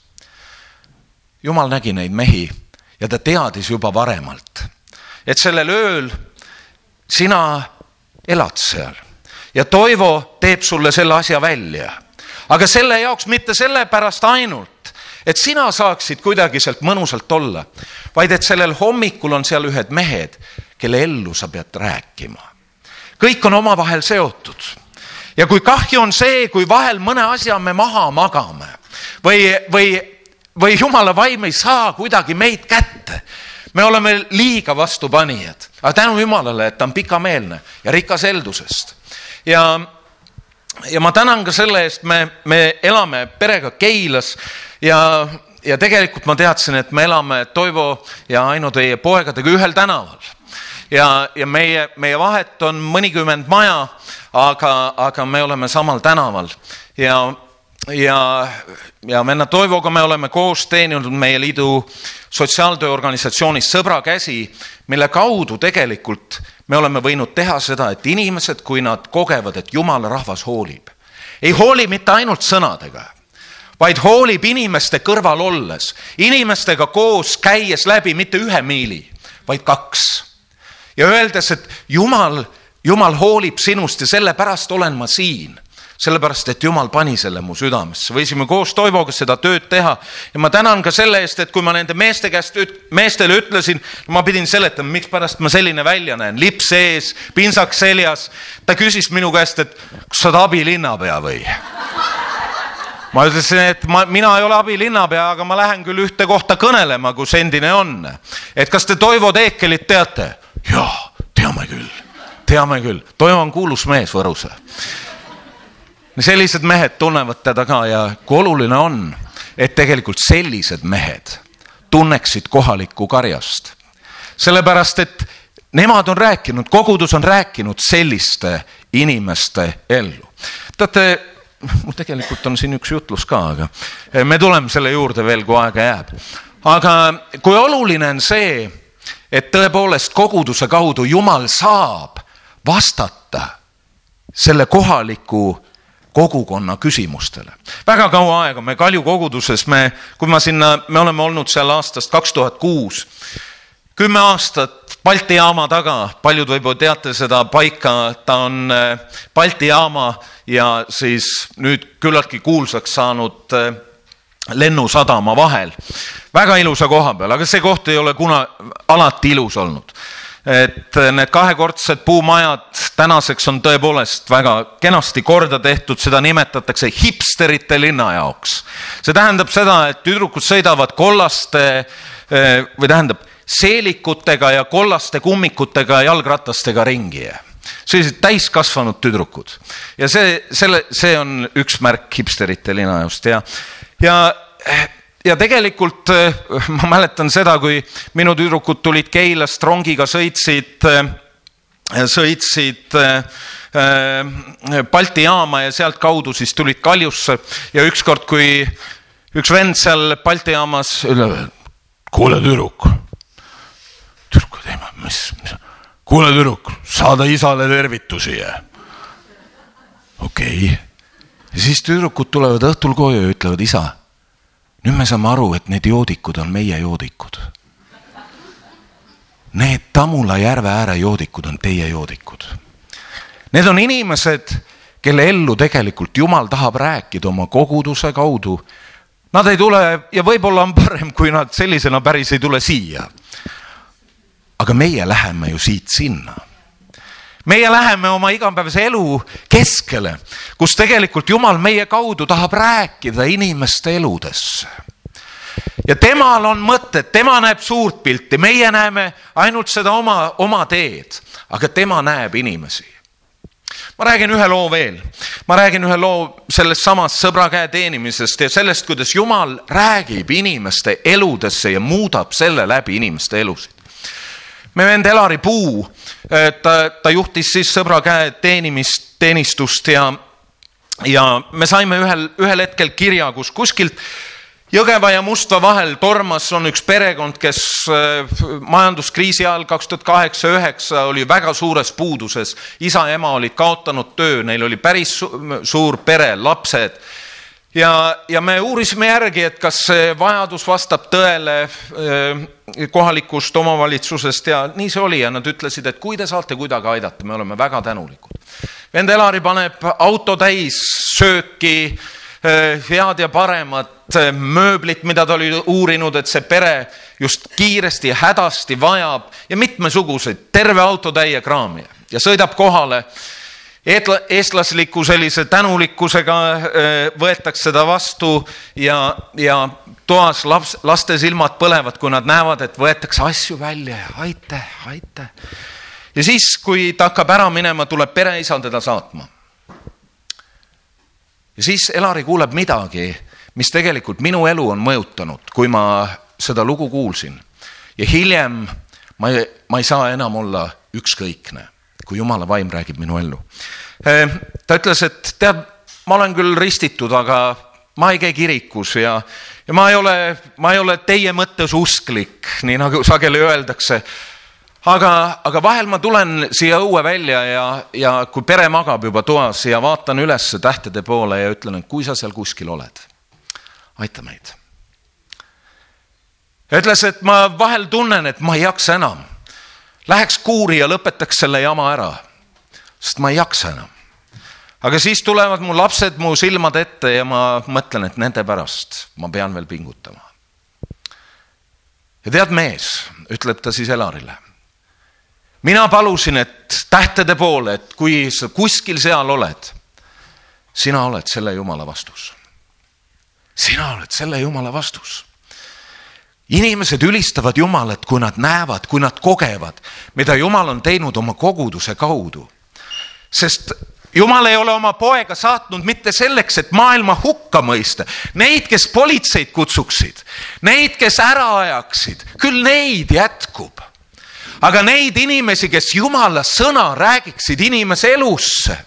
Jumal 1.44 1.70
nägi 1.72 1.94
neid 1.94 2.12
mehi 2.12 2.50
ja 3.00 3.08
ta 3.08 3.20
teadis 3.20 3.70
juba 3.70 3.94
varemalt, 3.94 4.66
et 5.28 5.38
sellel 5.38 5.70
ööl 5.70 6.10
sina 7.08 7.62
elad 8.28 8.58
seal 8.58 8.96
ja 9.56 9.66
Toivo 9.66 10.38
teeb 10.42 10.62
sulle 10.62 10.92
selle 10.92 11.14
asja 11.14 11.42
välja. 11.42 11.92
aga 12.50 12.68
selle 12.68 13.00
jaoks 13.02 13.26
mitte 13.28 13.54
sellepärast 13.54 14.24
ainult, 14.24 14.94
et 15.26 15.38
sina 15.38 15.72
saaksid 15.72 16.22
kuidagi 16.22 16.60
sealt 16.60 16.82
mõnusalt 16.82 17.32
olla, 17.32 17.66
vaid 18.16 18.32
et 18.32 18.44
sellel 18.44 18.76
hommikul 18.80 19.34
on 19.34 19.46
seal 19.46 19.66
ühed 19.66 19.90
mehed, 19.90 20.38
kelle 20.78 21.04
ellu 21.04 21.34
sa 21.34 21.48
pead 21.48 21.76
rääkima. 21.76 22.42
kõik 23.24 23.46
on 23.46 23.54
omavahel 23.54 24.02
seotud 24.02 24.62
ja 25.38 25.48
kui 25.48 25.60
kahju 25.60 26.02
on 26.02 26.14
see, 26.14 26.48
kui 26.48 26.68
vahel 26.68 27.00
mõne 27.00 27.24
asja 27.34 27.60
me 27.60 27.74
maha 27.74 28.12
magame 28.12 28.68
või, 29.24 29.56
või, 29.72 29.96
või 30.62 30.78
jumala 30.80 31.16
vaim 31.16 31.44
ei 31.44 31.52
saa 31.52 31.94
kuidagi 31.94 32.34
meid 32.34 32.66
kätte. 32.70 33.22
Me 33.76 33.84
oleme 33.84 34.16
liiga 34.32 34.76
vastupanijad, 34.76 35.68
aga 35.82 35.94
tänu 35.94 36.20
jumalale, 36.20 36.68
et 36.68 36.78
ta 36.78 36.88
on 36.88 36.94
pikameelne 36.94 37.60
ja 37.84 37.92
rikas 37.92 38.24
heldusest 38.24 38.96
ja 39.46 39.66
ja 40.92 41.00
ma 41.00 41.12
tänan 41.12 41.44
ka 41.44 41.52
selle 41.52 41.84
eest, 41.84 42.04
me, 42.04 42.28
me 42.46 42.80
elame 42.84 43.26
perega 43.40 43.72
Keilas 43.72 44.36
ja, 44.82 45.28
ja 45.64 45.78
tegelikult 45.78 46.26
ma 46.26 46.36
teadsin, 46.36 46.76
et 46.76 46.92
me 46.92 47.04
elame 47.04 47.46
Toivo 47.54 48.06
ja 48.30 48.48
Aino 48.50 48.72
teie 48.72 48.98
poegadega 48.98 49.50
ühel 49.50 49.74
tänaval. 49.74 50.20
Ja, 50.92 51.30
ja 51.36 51.48
meie, 51.50 51.88
meie 51.98 52.18
vahet 52.20 52.62
on 52.62 52.78
mõnikümmend 52.78 53.48
maja, 53.50 53.88
aga, 54.34 54.94
aga 55.08 55.26
me 55.26 55.42
oleme 55.44 55.68
samal 55.68 56.00
tänaval. 56.00 56.52
Ja, 56.98 57.34
ja, 57.88 58.48
ja 59.08 59.26
venna 59.26 59.46
Toivoga 59.46 59.90
me 59.90 60.02
oleme 60.02 60.30
koos 60.30 60.68
teeninud 60.68 61.12
meie 61.12 61.40
liidu 61.40 61.86
sotsiaaltööorganisatsioonis 62.30 63.70
Sõbra 63.72 64.02
käsi, 64.02 64.44
mille 64.88 65.08
kaudu 65.08 65.58
tegelikult 65.62 66.40
me 66.68 66.78
oleme 66.78 67.00
võinud 67.00 67.34
teha 67.36 67.60
seda, 67.60 67.92
et 67.92 68.06
inimesed, 68.06 68.62
kui 68.66 68.82
nad 68.82 69.08
kogevad, 69.12 69.58
et 69.58 69.74
jumala 69.74 70.10
rahvas 70.10 70.46
hoolib, 70.46 70.90
ei 71.42 71.52
hooli 71.52 71.88
mitte 71.88 72.12
ainult 72.12 72.42
sõnadega 72.42 73.12
vaid 73.80 74.00
hoolib 74.00 74.46
inimeste 74.46 75.02
kõrval 75.04 75.42
olles, 75.44 75.90
inimestega 76.18 76.88
koos 76.88 77.36
käies 77.38 77.84
läbi 77.86 78.14
mitte 78.16 78.40
ühe 78.40 78.62
miili, 78.62 79.02
vaid 79.48 79.66
kaks. 79.68 80.24
Ja 80.98 81.10
öeldes, 81.12 81.52
et 81.52 81.68
Jumal, 81.90 82.46
Jumal 82.84 83.18
hoolib 83.20 83.60
sinust 83.60 84.02
ja 84.02 84.08
sellepärast 84.08 84.72
olen 84.72 84.96
ma 84.96 85.08
siin 85.12 85.60
sellepärast, 85.98 86.50
et 86.50 86.64
Jumal 86.64 86.90
pani 86.92 87.16
selle 87.18 87.42
mu 87.42 87.56
südamesse, 87.56 88.14
võisime 88.16 88.48
koos 88.48 88.74
Toivoga 88.76 89.14
seda 89.16 89.38
tööd 89.42 89.70
teha 89.72 89.96
ja 90.34 90.42
ma 90.42 90.52
tänan 90.54 90.84
ka 90.84 90.92
selle 90.92 91.22
eest, 91.24 91.40
et 91.40 91.54
kui 91.56 91.64
ma 91.64 91.74
nende 91.76 91.96
meeste 91.98 92.32
käest, 92.34 92.58
meestele 92.96 93.40
ütlesin, 93.40 93.80
ma 94.12 94.24
pidin 94.28 94.48
seletama, 94.48 94.92
mikspärast 94.98 95.40
ma 95.44 95.52
selline 95.52 95.86
välja 95.88 96.18
näen, 96.20 96.40
lips 96.40 96.72
ees, 96.76 97.14
pintsak 97.36 97.74
seljas. 97.74 98.30
ta 98.66 98.76
küsis 98.76 99.12
minu 99.12 99.32
käest, 99.32 99.60
et 99.60 99.76
kas 100.10 100.22
sa 100.22 100.30
oled 100.30 100.42
abilinnapea 100.44 101.20
või? 101.24 101.40
ma 103.16 103.26
ütlesin, 103.30 103.62
et 103.72 103.88
ma, 103.88 104.04
mina 104.06 104.34
ei 104.38 104.44
ole 104.44 104.56
abilinnapea, 104.56 105.30
aga 105.32 105.48
ma 105.48 105.58
lähen 105.58 105.86
küll 105.88 106.04
ühte 106.04 106.28
kohta 106.28 106.60
kõnelema, 106.60 107.14
kus 107.16 107.34
endine 107.40 107.72
on. 107.74 107.98
et 108.56 108.70
kas 108.70 108.86
te 108.86 109.00
Toivo 109.00 109.32
Teekelit 109.34 109.88
teate? 109.88 110.34
jaa, 110.72 111.14
teame 111.34 111.68
küll, 111.72 111.90
teame 112.46 112.82
küll, 112.84 113.00
Toivo 113.18 113.40
on 113.40 113.52
kuulus 113.56 113.88
mees 113.88 114.12
Võrus. 114.12 114.48
Sellised 116.20 116.64
mehed 116.64 116.98
tunnevad 117.00 117.44
teda 117.44 117.66
ka 117.66 117.86
ja 117.86 118.02
kui 118.26 118.40
oluline 118.40 118.78
on, 118.78 119.16
et 119.58 119.76
tegelikult 119.76 120.20
sellised 120.28 120.84
mehed 120.84 121.38
tunneksid 121.92 122.48
kohalikku 122.50 123.08
karjast. 123.08 123.74
sellepärast, 124.38 125.00
et 125.00 125.28
nemad 125.72 126.08
on 126.08 126.18
rääkinud, 126.18 126.70
kogudus 126.70 127.14
on 127.14 127.24
rääkinud 127.24 127.76
selliste 127.80 128.62
inimeste 128.94 129.74
ellu. 129.90 130.30
teate, 130.78 131.22
mul 131.84 131.94
tegelikult 131.96 132.46
on 132.46 132.58
siin 132.58 132.74
üks 132.74 132.92
jutlus 132.92 133.26
ka, 133.26 133.48
aga 133.50 133.68
me 134.24 134.40
tuleme 134.40 134.70
selle 134.70 134.92
juurde 134.92 135.24
veel, 135.24 135.46
kui 135.46 135.58
aega 135.58 135.82
jääb. 135.82 136.16
aga 136.64 137.14
kui 137.42 137.58
oluline 137.58 138.10
on 138.10 138.22
see 138.22 138.72
et 139.32 139.52
tõepoolest 139.52 140.14
koguduse 140.16 140.68
kaudu 140.68 141.04
Jumal 141.04 141.48
saab 141.52 142.22
vastata 142.66 143.48
selle 144.34 144.66
kohaliku 144.66 145.58
kogukonna 146.16 146.78
küsimustele. 146.78 147.52
väga 147.88 148.10
kaua 148.10 148.44
aega 148.46 148.62
me 148.62 148.76
Kalju 148.76 149.04
koguduses, 149.04 149.68
me, 149.68 149.92
kui 150.18 150.32
ma 150.32 150.40
sinna, 150.40 150.78
me 150.88 151.00
oleme 151.00 151.24
olnud 151.24 151.52
seal 151.52 151.70
aastast 151.70 152.12
kaks 152.12 152.34
tuhat 152.34 152.58
kuus, 152.62 153.06
kümme 153.96 154.20
aastat 154.20 154.96
Balti 155.06 155.36
jaama 155.36 155.68
taga, 155.70 156.10
paljud 156.22 156.50
võib-olla 156.50 156.80
teate 156.82 157.14
seda 157.14 157.44
paika, 157.46 158.14
ta 158.26 158.40
on 158.48 158.72
äh, 158.74 159.20
Balti 159.36 159.68
jaama 159.70 160.14
ja 160.48 160.86
siis 160.90 161.28
nüüd 161.62 161.86
küllaltki 162.02 162.40
kuulsaks 162.40 162.96
saanud 162.96 163.54
äh, 163.54 163.76
lennusadama 164.54 165.36
vahel. 165.36 165.72
väga 166.34 166.58
ilusa 166.58 166.88
koha 166.88 167.14
peal, 167.14 167.32
aga 167.32 167.46
see 167.46 167.62
koht 167.62 167.88
ei 167.88 167.98
ole 167.98 168.14
kuna 168.14 168.46
alati 168.88 169.36
ilus 169.36 169.58
olnud. 169.58 169.94
Et 170.46 170.98
need 171.12 171.32
kahekordsed 171.34 172.04
puumajad 172.06 172.68
tänaseks 172.96 173.48
on 173.50 173.62
tõepoolest 173.66 174.30
väga 174.30 174.56
kenasti 174.82 175.24
korda 175.26 175.60
tehtud, 175.60 176.00
seda 176.00 176.22
nimetatakse 176.22 176.92
hipsterite 176.94 177.80
linna 177.82 178.12
jaoks. 178.14 178.60
see 179.02 179.14
tähendab 179.14 179.50
seda, 179.50 179.88
et 179.90 180.04
tüdrukud 180.06 180.46
sõidavad 180.46 180.94
kollaste 180.98 181.86
või 182.30 182.88
tähendab 182.88 183.26
seelikutega 183.46 184.52
ja 184.52 184.64
kollaste 184.70 185.20
kummikutega 185.20 186.02
jalgratastega 186.08 186.84
ringi 186.84 187.28
sellised 187.86 188.20
täiskasvanud 188.22 189.00
tüdrukud 189.02 189.54
ja 189.98 190.10
see, 190.10 190.38
selle, 190.52 190.84
see 190.94 191.14
on 191.18 191.48
üks 191.58 191.80
märk 191.86 192.10
hipsterite 192.20 192.76
linnajaost 192.78 193.30
ja, 193.30 193.42
ja, 194.02 194.18
ja 195.26 195.36
tegelikult 195.40 196.10
eh, 196.14 196.36
ma 196.78 196.90
mäletan 196.96 197.32
seda, 197.34 197.58
kui 197.62 197.80
minu 198.18 198.36
tüdrukud 198.38 198.82
tulid 198.86 199.10
Keilast 199.14 199.64
rongiga, 199.66 200.08
sõitsid, 200.10 200.86
eh, 200.92 202.06
sõitsid 202.12 202.98
eh, 203.02 203.44
Balti 204.92 205.26
jaama 205.26 205.66
ja 205.66 205.72
sealtkaudu 205.76 206.32
siis 206.34 206.54
tulid 206.56 206.80
Kaljusse 206.84 207.36
ja 207.76 207.84
ükskord, 207.84 208.24
kui 208.30 208.64
üks 209.36 209.52
vend 209.52 209.76
seal 209.76 210.16
Balti 210.24 210.56
jaamas 210.56 211.02
kuule 212.16 212.40
tüdruk, 212.40 212.88
tüdruk 214.32 214.62
teema, 214.64 214.94
mis, 215.04 215.20
mis, 215.42 215.58
kuule 216.08 216.32
tüdruk, 216.32 216.72
saada 216.88 217.28
isale 217.28 217.68
tervitusi. 217.68 218.40
okei 220.24 220.70
okay., 220.70 220.78
ja 221.52 221.68
siis 221.68 221.84
tüdrukud 221.84 222.32
tulevad 222.32 222.64
õhtul 222.72 222.96
koju 222.96 223.26
ja 223.26 223.36
ütlevad, 223.36 223.62
isa 223.68 223.84
nüüd 224.86 224.98
me 224.98 225.06
saame 225.06 225.30
aru, 225.32 225.54
et 225.58 225.70
need 225.70 225.88
joodikud 225.90 226.38
on 226.38 226.52
meie 226.54 226.78
joodikud. 226.80 227.40
Need 229.56 229.90
Tamula 229.94 230.38
järve 230.38 230.70
ääre 230.70 230.96
joodikud 231.00 231.46
on 231.50 231.58
teie 231.58 231.88
joodikud. 231.90 232.44
Need 233.54 233.68
on 233.68 233.80
inimesed, 233.80 234.56
kelle 235.02 235.30
ellu 235.30 235.56
tegelikult 235.56 236.18
Jumal 236.18 236.48
tahab 236.52 236.76
rääkida 236.76 237.30
oma 237.30 237.48
koguduse 237.48 238.12
kaudu. 238.14 238.60
Nad 239.34 239.48
ei 239.48 239.58
tule 239.58 239.82
ja 240.12 240.24
võib-olla 240.24 240.64
on 240.64 240.74
parem, 240.76 241.14
kui 241.14 241.32
nad 241.32 241.54
sellisena 241.56 242.02
päris 242.02 242.32
ei 242.32 242.40
tule 242.40 242.60
siia. 242.60 243.08
aga 244.60 244.74
meie 244.74 245.08
läheme 245.08 245.50
ju 245.50 245.58
siit 245.60 245.88
sinna 245.92 246.34
meie 247.46 247.72
läheme 247.72 248.10
oma 248.10 248.30
igapäevase 248.30 248.86
elu 248.86 249.22
keskele, 249.50 250.18
kus 250.58 250.76
tegelikult 250.76 251.30
Jumal 251.30 251.58
meie 251.58 251.86
kaudu 251.86 252.26
tahab 252.26 252.54
rääkida 252.54 253.24
inimeste 253.24 253.96
eludesse. 253.96 254.68
ja 255.88 255.96
temal 255.96 256.46
on 256.46 256.60
mõtted, 256.60 257.12
tema 257.12 257.40
näeb 257.42 257.60
suurt 257.60 258.04
pilti, 258.04 258.38
meie 258.38 258.72
näeme 258.72 259.14
ainult 259.36 259.68
seda 259.68 259.92
oma, 259.92 260.36
oma 260.38 260.66
teed, 260.66 261.22
aga 261.50 261.70
tema 261.70 262.02
näeb 262.02 262.36
inimesi. 262.36 262.86
ma 263.98 264.06
räägin 264.06 264.32
ühe 264.32 264.48
loo 264.48 264.72
veel, 264.72 265.02
ma 265.48 265.56
räägin 265.56 265.84
ühe 265.84 265.98
loo 265.98 266.46
sellest 266.50 266.84
samast 266.84 267.22
sõbra 267.22 267.50
käe 267.50 267.68
teenimisest 267.68 268.42
ja 268.42 268.50
sellest, 268.50 268.86
kuidas 268.86 269.16
Jumal 269.16 269.60
räägib 269.70 270.32
inimeste 270.32 271.00
eludesse 271.06 271.72
ja 271.72 271.80
muudab 271.80 272.32
selle 272.32 272.68
läbi 272.68 272.96
inimeste 272.96 273.42
elusid. 273.42 273.75
Me 274.76 274.86
vend 274.86 275.06
Elari 275.08 275.38
Puu, 275.38 275.86
ta, 276.30 276.76
ta 276.90 277.12
juhtis 277.14 277.54
siis 277.56 277.72
sõbra 277.72 278.02
käe 278.04 278.32
teenimist, 278.44 279.16
teenistust 279.20 279.88
ja, 279.88 280.10
ja 281.08 281.26
me 281.52 281.68
saime 281.68 282.00
ühel, 282.04 282.30
ühel 282.44 282.66
hetkel 282.66 282.92
kirja, 282.96 283.32
kus 283.36 283.52
kuskilt 283.56 284.00
Jõgeva 284.74 285.12
ja 285.14 285.22
Mustva 285.22 285.60
vahel 285.62 285.94
tormas 286.02 286.48
on 286.58 286.66
üks 286.66 286.82
perekond, 286.84 287.38
kes 287.40 287.60
äh, 287.94 288.32
majanduskriisi 288.66 289.46
ajal 289.46 289.68
kaks 289.70 289.88
tuhat 289.88 290.04
kaheksa, 290.04 290.50
üheksa 290.58 291.04
oli 291.12 291.24
väga 291.28 291.54
suures 291.54 291.92
puuduses. 291.94 292.56
isa 292.80 293.06
ja 293.08 293.20
ema 293.20 293.32
olid 293.38 293.54
kaotanud 293.56 294.16
töö, 294.18 294.42
neil 294.44 294.66
oli 294.66 294.78
päris 294.78 295.14
suur 295.64 295.98
pere, 295.98 296.34
lapsed. 296.36 296.98
Ja, 297.76 298.16
ja 298.30 298.42
me 298.42 298.60
uurisime 298.60 299.08
järgi, 299.08 299.44
et 299.44 299.60
kas 299.60 299.84
see 299.88 300.14
vajadus 300.20 300.68
vastab 300.68 301.08
tõele 301.12 301.58
äh, 301.66 302.90
kohalikust 302.92 303.58
omavalitsusest 303.58 304.48
ja 304.48 304.66
nii 304.76 304.90
see 304.90 305.04
oli 305.04 305.22
ja 305.22 305.32
nad 305.32 305.48
ütlesid, 305.48 305.88
et 305.88 306.00
kui 306.00 306.18
te 306.18 306.28
saate 306.28 306.56
kuidagi 306.56 306.96
aidata, 306.96 307.26
me 307.26 307.36
oleme 307.36 307.58
väga 307.58 307.82
tänulikud. 307.82 308.44
vend 308.94 309.10
Elari 309.10 309.42
paneb 309.42 309.84
auto 310.00 310.38
täis 310.38 310.80
sööki 311.18 311.76
Äh, 312.46 312.82
head 312.90 313.20
ja 313.20 313.30
paremat 313.30 314.16
äh, 314.16 314.30
mööblit, 314.32 315.04
mida 315.04 315.24
ta 315.26 315.34
oli 315.34 315.48
uurinud, 315.66 316.14
et 316.20 316.30
see 316.30 316.44
pere 316.46 316.92
just 317.20 317.48
kiiresti 317.58 318.12
ja 318.12 318.18
hädasti 318.20 318.76
vajab 318.78 319.32
ja 319.50 319.58
mitmesuguseid, 319.58 320.44
terve 320.54 320.84
autotäie 320.84 321.42
kraami 321.42 321.82
ja 322.12 322.22
sõidab 322.22 322.54
kohale. 322.54 323.02
Eestlasliku 323.86 325.04
sellise 325.06 325.46
tänulikkusega 325.46 326.36
võetakse 327.20 327.74
ta 327.74 327.86
vastu 327.88 328.40
ja, 328.76 329.16
ja 329.38 329.60
toas 330.08 330.46
laps, 330.46 330.78
laste 330.84 331.20
silmad 331.22 331.60
põlevad, 331.62 332.00
kui 332.02 332.10
nad 332.10 332.26
näevad, 332.26 332.66
et 332.66 332.80
võetakse 332.82 333.24
asju 333.26 333.60
välja 333.60 333.98
ja 333.98 334.10
aitäh, 334.26 334.74
aitäh. 334.88 335.30
ja 336.16 336.24
siis, 336.24 336.58
kui 336.64 336.94
ta 336.98 337.12
hakkab 337.12 337.30
ära 337.38 337.50
minema, 337.50 337.86
tuleb 337.86 338.14
pereisa 338.14 338.60
teda 338.60 338.82
saatma 338.82 339.28
ja 341.58 341.64
siis 341.64 341.92
Elari 341.94 342.24
kuuleb 342.24 342.54
midagi, 342.54 343.16
mis 343.56 343.72
tegelikult 343.72 344.22
minu 344.22 344.46
elu 344.48 344.70
on 344.70 344.82
mõjutanud, 344.84 345.52
kui 345.54 345.68
ma 345.72 346.08
seda 346.40 346.64
lugu 346.64 346.90
kuulsin. 346.90 347.40
ja 347.98 348.06
hiljem 348.06 348.66
ma 349.18 349.30
ei, 349.30 349.46
ma 349.70 349.80
ei 349.80 349.84
saa 349.84 350.10
enam 350.12 350.36
olla 350.36 350.70
ükskõikne, 350.96 351.68
kui 352.06 352.18
jumala 352.18 352.48
vaim 352.48 352.70
räägib 352.72 353.00
minu 353.02 353.18
ellu. 353.20 353.40
Ehm, 354.06 354.38
ta 354.68 354.78
ütles, 354.80 355.02
et 355.08 355.36
tead, 355.40 355.64
ma 356.06 356.20
olen 356.20 356.36
küll 356.38 356.56
ristitud, 356.60 357.12
aga 357.12 357.40
ma 357.98 358.12
ei 358.12 358.22
käi 358.22 358.34
kirikus 358.34 358.96
ja, 359.02 359.18
ja 359.68 359.74
ma 359.74 359.90
ei 359.90 359.96
ole, 359.96 360.16
ma 360.62 360.74
ei 360.74 360.80
ole 360.80 360.98
teie 361.08 361.34
mõttes 361.34 361.74
usklik, 361.74 362.62
nii 362.64 362.80
nagu 362.82 363.04
sageli 363.04 363.42
öeldakse 363.42 364.02
aga, 364.86 365.12
aga 365.44 365.62
vahel 365.64 365.90
ma 365.90 366.00
tulen 366.02 366.50
siia 366.54 366.80
õue 366.84 367.02
välja 367.06 367.42
ja, 367.48 367.66
ja 367.94 368.14
kui 368.32 368.46
pere 368.48 368.68
magab 368.70 369.04
juba 369.06 369.24
toas 369.26 369.66
ja 369.66 369.82
vaatan 369.82 370.22
üles 370.24 370.52
tähtede 370.62 371.02
poole 371.06 371.42
ja 371.42 371.54
ütlen, 371.54 371.80
et 371.80 371.90
kui 371.90 372.06
sa 372.06 372.16
seal 372.18 372.34
kuskil 372.36 372.70
oled, 372.74 373.02
aita 374.02 374.26
meid. 374.26 374.54
ütles, 376.76 377.04
et 377.08 377.24
ma 377.26 377.46
vahel 377.58 377.90
tunnen, 377.90 378.26
et 378.26 378.42
ma 378.42 378.58
ei 378.58 378.66
jaksa 378.66 379.00
enam. 379.00 379.24
Läheks 380.08 380.38
kuuri 380.38 380.78
ja 380.78 380.88
lõpetaks 380.88 381.40
selle 381.42 381.62
jama 381.64 381.90
ära, 381.94 382.12
sest 383.00 383.20
ma 383.20 383.32
ei 383.34 383.40
jaksa 383.40 383.72
enam. 383.74 383.90
aga 384.86 385.00
siis 385.00 385.24
tulevad 385.26 385.62
mu 385.66 385.74
lapsed 385.74 386.18
mu 386.22 386.36
silmade 386.36 386.82
ette 386.82 387.16
ja 387.16 387.26
ma 387.26 387.62
mõtlen, 387.68 388.06
et 388.06 388.18
nende 388.22 388.44
pärast 388.44 389.08
ma 389.18 389.30
pean 389.30 389.54
veel 389.54 389.66
pingutama. 389.66 390.22
ja 392.26 392.32
tead, 392.32 392.52
mees, 392.52 393.10
ütleb 393.30 393.62
ta 393.62 393.72
siis 393.72 393.90
Elarile 393.90 394.38
mina 395.66 395.88
palusin, 395.88 396.38
et 396.38 396.86
tähtede 396.90 397.36
poole, 397.36 397.74
et 397.74 397.94
kui 397.98 398.30
sa 398.32 398.50
kuskil 398.54 399.00
seal 399.02 399.30
oled, 399.30 399.70
sina 400.74 401.06
oled 401.10 401.26
selle 401.32 401.54
Jumala 401.54 401.86
vastus. 401.86 402.34
sina 403.56 403.94
oled 403.96 404.12
selle 404.12 404.40
Jumala 404.40 404.74
vastus. 404.74 405.25
Inimesed 406.50 407.04
ülistavad 407.04 407.58
Jumalat, 407.58 408.06
kui 408.06 408.20
nad 408.20 408.38
näevad, 408.38 408.88
kui 408.88 409.00
nad 409.00 409.20
kogevad, 409.22 409.82
mida 410.16 410.36
Jumal 410.36 410.70
on 410.70 410.82
teinud 410.82 411.18
oma 411.18 411.34
koguduse 411.34 411.96
kaudu. 411.96 412.50
sest 413.32 413.72
jumal 414.16 414.46
ei 414.46 414.56
ole 414.56 414.72
oma 414.72 414.94
poega 414.94 415.36
saatnud 415.36 415.84
mitte 415.84 416.12
selleks, 416.12 416.58
et 416.58 416.72
maailma 416.72 417.18
hukka 417.24 417.60
mõista. 417.62 418.06
Neid, 418.34 418.68
kes 418.68 418.88
politseid 418.88 419.52
kutsuksid, 419.52 420.22
neid, 420.62 420.96
kes 420.96 421.20
ära 421.20 421.58
ajaksid, 421.58 422.24
küll 422.40 422.64
neid 422.64 423.12
jätkub 423.12 423.82
aga 424.62 424.82
neid 424.82 425.18
inimesi, 425.18 425.70
kes 425.70 425.92
jumala 425.96 426.44
sõna 426.48 426.94
räägiksid 426.98 427.60
inimese 427.68 428.14
elusse, 428.16 428.78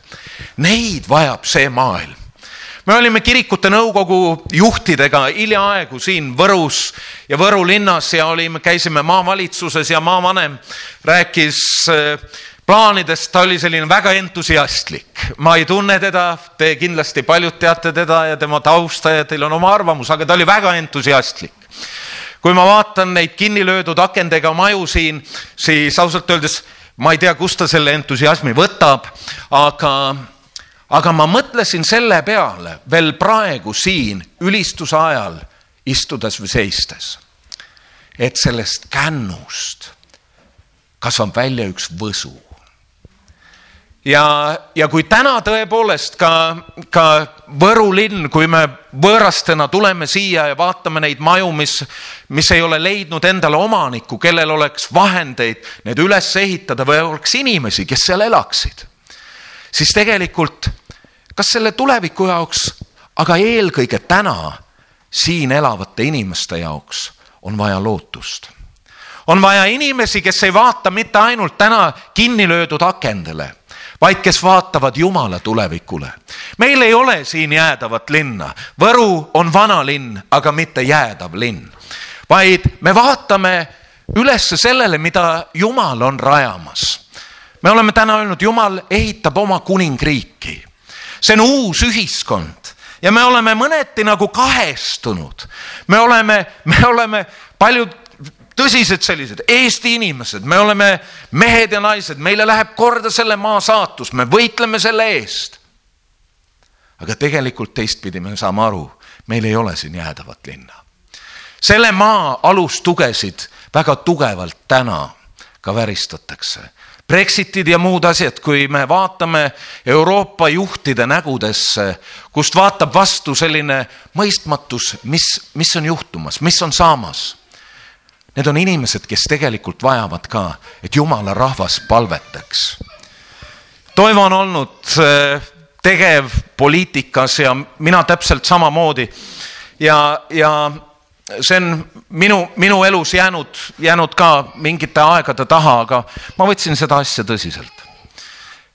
neid 0.64 1.06
vajab 1.08 1.44
see 1.46 1.68
maailm 1.68 2.17
me 2.88 2.94
olime 2.96 3.20
kirikute 3.20 3.68
nõukogu 3.68 4.46
juhtidega 4.56 5.26
hiljaaegu 5.36 5.98
siin 6.00 6.30
Võrus 6.36 6.94
ja 7.28 7.36
Võru 7.36 7.60
linnas 7.68 8.06
ja 8.16 8.30
olime, 8.32 8.62
käisime 8.64 9.02
maavalitsuses 9.04 9.90
ja 9.92 10.00
maavanem 10.00 10.54
rääkis 11.04 11.58
äh, 11.92 12.38
plaanidest, 12.66 13.28
ta 13.32 13.42
oli 13.44 13.58
selline 13.60 13.88
väga 13.88 14.14
entusiastlik. 14.16 15.20
ma 15.44 15.56
ei 15.56 15.66
tunne 15.68 15.98
teda, 16.00 16.38
te 16.58 16.74
kindlasti 16.80 17.22
paljud 17.22 17.58
teate 17.60 17.92
teda 17.92 18.24
ja 18.26 18.36
tema 18.36 18.60
tausta 18.60 19.10
ja 19.10 19.24
teil 19.24 19.44
on 19.44 19.52
oma 19.52 19.74
arvamus, 19.74 20.10
aga 20.10 20.26
ta 20.26 20.34
oli 20.34 20.46
väga 20.46 20.74
entusiastlik. 20.80 21.52
Kui 22.40 22.54
ma 22.54 22.64
vaatan 22.64 23.12
neid 23.14 23.36
kinni 23.36 23.66
löödud 23.66 23.98
akendega 23.98 24.52
maju 24.54 24.86
siin, 24.86 25.20
siis 25.56 25.98
ausalt 25.98 26.30
öeldes 26.30 26.62
ma 26.96 27.12
ei 27.12 27.18
tea, 27.18 27.34
kust 27.34 27.58
ta 27.58 27.68
selle 27.68 27.92
entusiasmi 27.98 28.56
võtab, 28.56 29.10
aga, 29.50 29.92
aga 30.88 31.12
ma 31.12 31.26
mõtlesin 31.28 31.84
selle 31.84 32.22
peale 32.24 32.78
veel 32.90 33.14
praegu 33.20 33.74
siin 33.76 34.22
ülistuse 34.40 34.96
ajal 34.96 35.38
istudes 35.88 36.40
või 36.40 36.50
seistes, 36.52 37.16
et 38.18 38.36
sellest 38.40 38.88
kännust 38.92 39.92
kasvab 40.98 41.36
välja 41.36 41.68
üks 41.70 41.90
võsu. 41.98 42.32
Ja, 44.08 44.56
ja 44.78 44.86
kui 44.88 45.04
täna 45.04 45.36
tõepoolest 45.44 46.16
ka, 46.16 46.30
ka 46.90 47.04
Võru 47.60 47.90
linn, 47.92 48.28
kui 48.32 48.46
me 48.48 48.62
võõrastena 48.92 49.66
tuleme 49.72 50.06
siia 50.08 50.46
ja 50.50 50.56
vaatame 50.56 51.00
neid 51.00 51.20
maju, 51.24 51.50
mis, 51.56 51.78
mis 52.32 52.50
ei 52.52 52.62
ole 52.64 52.78
leidnud 52.80 53.24
endale 53.24 53.56
omanikku, 53.56 54.18
kellel 54.20 54.52
oleks 54.54 54.88
vahendeid 54.94 55.64
need 55.88 56.00
üles 56.04 56.28
ehitada 56.40 56.86
või 56.88 57.02
oleks 57.04 57.34
inimesi, 57.40 57.84
kes 57.88 58.06
seal 58.08 58.24
elaksid, 58.24 58.84
siis 59.72 59.88
tegelikult 59.94 60.70
kas 61.34 61.46
selle 61.52 61.72
tuleviku 61.72 62.26
jaoks, 62.26 62.74
aga 63.16 63.36
eelkõige 63.36 63.98
täna 63.98 64.52
siin 65.10 65.52
elavate 65.52 66.02
inimeste 66.02 66.58
jaoks 66.58 67.12
on 67.42 67.58
vaja 67.58 67.82
lootust 67.82 68.50
on 69.28 69.42
vaja 69.42 69.64
inimesi, 69.64 70.22
kes 70.22 70.42
ei 70.42 70.54
vaata 70.54 70.90
mitte 70.90 71.18
ainult 71.18 71.58
täna 71.58 71.92
kinni 72.14 72.48
löödud 72.48 72.82
akendele 72.82 73.50
vaid 74.00 74.16
kes 74.22 74.42
vaatavad 74.42 74.96
Jumala 74.96 75.38
tulevikule. 75.38 76.12
meil 76.58 76.82
ei 76.82 76.94
ole 76.94 77.24
siin 77.24 77.52
jäädavat 77.52 78.10
linna, 78.10 78.54
Võru 78.80 79.30
on 79.34 79.52
vana 79.52 79.86
linn, 79.86 80.22
aga 80.30 80.52
mitte 80.52 80.82
jäädav 80.82 81.34
linn, 81.34 81.68
vaid 82.30 82.60
me 82.80 82.94
vaatame 82.94 83.68
ülesse 84.16 84.56
sellele, 84.56 84.98
mida 84.98 85.46
Jumal 85.54 86.02
on 86.02 86.20
rajamas. 86.20 87.07
Me 87.62 87.70
oleme 87.70 87.92
täna 87.92 88.18
öelnud, 88.18 88.42
Jumal 88.42 88.80
ehitab 88.90 89.36
oma 89.36 89.60
kuningriiki. 89.60 90.64
see 91.20 91.34
on 91.34 91.40
uus 91.40 91.82
ühiskond 91.82 92.74
ja 93.02 93.12
me 93.12 93.24
oleme 93.24 93.54
mõneti 93.54 94.04
nagu 94.04 94.28
kahestunud. 94.28 95.48
me 95.86 95.98
oleme, 95.98 96.46
me 96.64 96.86
oleme 96.86 97.26
paljud 97.58 97.94
tõsised 98.58 99.02
sellised 99.02 99.44
Eesti 99.48 99.94
inimesed, 99.94 100.42
me 100.42 100.58
oleme 100.58 100.98
mehed 101.30 101.72
ja 101.72 101.80
naised, 101.80 102.18
meile 102.18 102.46
läheb 102.46 102.74
korda 102.76 103.10
selle 103.10 103.36
maa 103.36 103.60
saatus, 103.60 104.12
me 104.12 104.26
võitleme 104.26 104.78
selle 104.82 105.06
eest. 105.18 105.58
aga 106.98 107.14
tegelikult 107.14 107.74
teistpidi 107.74 108.20
me 108.20 108.36
saame 108.36 108.62
aru, 108.62 108.84
meil 109.26 109.44
ei 109.44 109.56
ole 109.56 109.76
siin 109.76 109.94
jäädavat 109.94 110.46
linna. 110.46 110.84
selle 111.60 111.92
maa 111.92 112.40
alustugesid 112.42 113.46
väga 113.74 113.96
tugevalt 113.96 114.56
täna 114.68 115.08
ka 115.60 115.74
väristatakse. 115.74 116.60
Brexitid 117.08 117.68
ja 117.68 117.78
muud 117.78 118.04
asjad, 118.04 118.40
kui 118.44 118.66
me 118.68 118.82
vaatame 118.88 119.50
Euroopa 119.86 120.48
juhtide 120.48 121.06
nägudesse, 121.06 121.94
kust 122.32 122.56
vaatab 122.56 122.94
vastu 122.94 123.34
selline 123.34 123.86
mõistmatus, 124.14 124.96
mis, 125.08 125.26
mis 125.54 125.76
on 125.76 125.88
juhtumas, 125.88 126.40
mis 126.44 126.62
on 126.62 126.72
saamas 126.72 127.38
Need 128.38 128.46
on 128.46 128.56
inimesed, 128.56 129.02
kes 129.10 129.24
tegelikult 129.26 129.82
vajavad 129.82 130.28
ka, 130.30 130.42
et 130.78 130.94
jumala 130.94 131.32
rahvas 131.34 131.80
palvetaks. 131.88 132.76
Toivo 133.98 134.22
on 134.28 134.32
olnud 134.32 134.92
tegev 135.82 136.28
poliitikas 136.56 137.38
ja 137.42 137.56
mina 137.78 138.04
täpselt 138.04 138.44
samamoodi. 138.44 139.08
ja, 139.80 140.20
ja 140.30 140.70
see 141.40 141.56
on 141.56 141.84
minu, 142.08 142.48
minu 142.56 142.84
elus 142.84 143.14
jäänud, 143.14 143.58
jäänud 143.78 144.14
ka 144.14 144.52
mingite 144.54 145.00
aegade 145.00 145.44
taha, 145.44 145.80
aga 145.80 146.02
ma 146.38 146.46
võtsin 146.48 146.76
seda 146.76 147.02
asja 147.04 147.24
tõsiselt. 147.24 147.84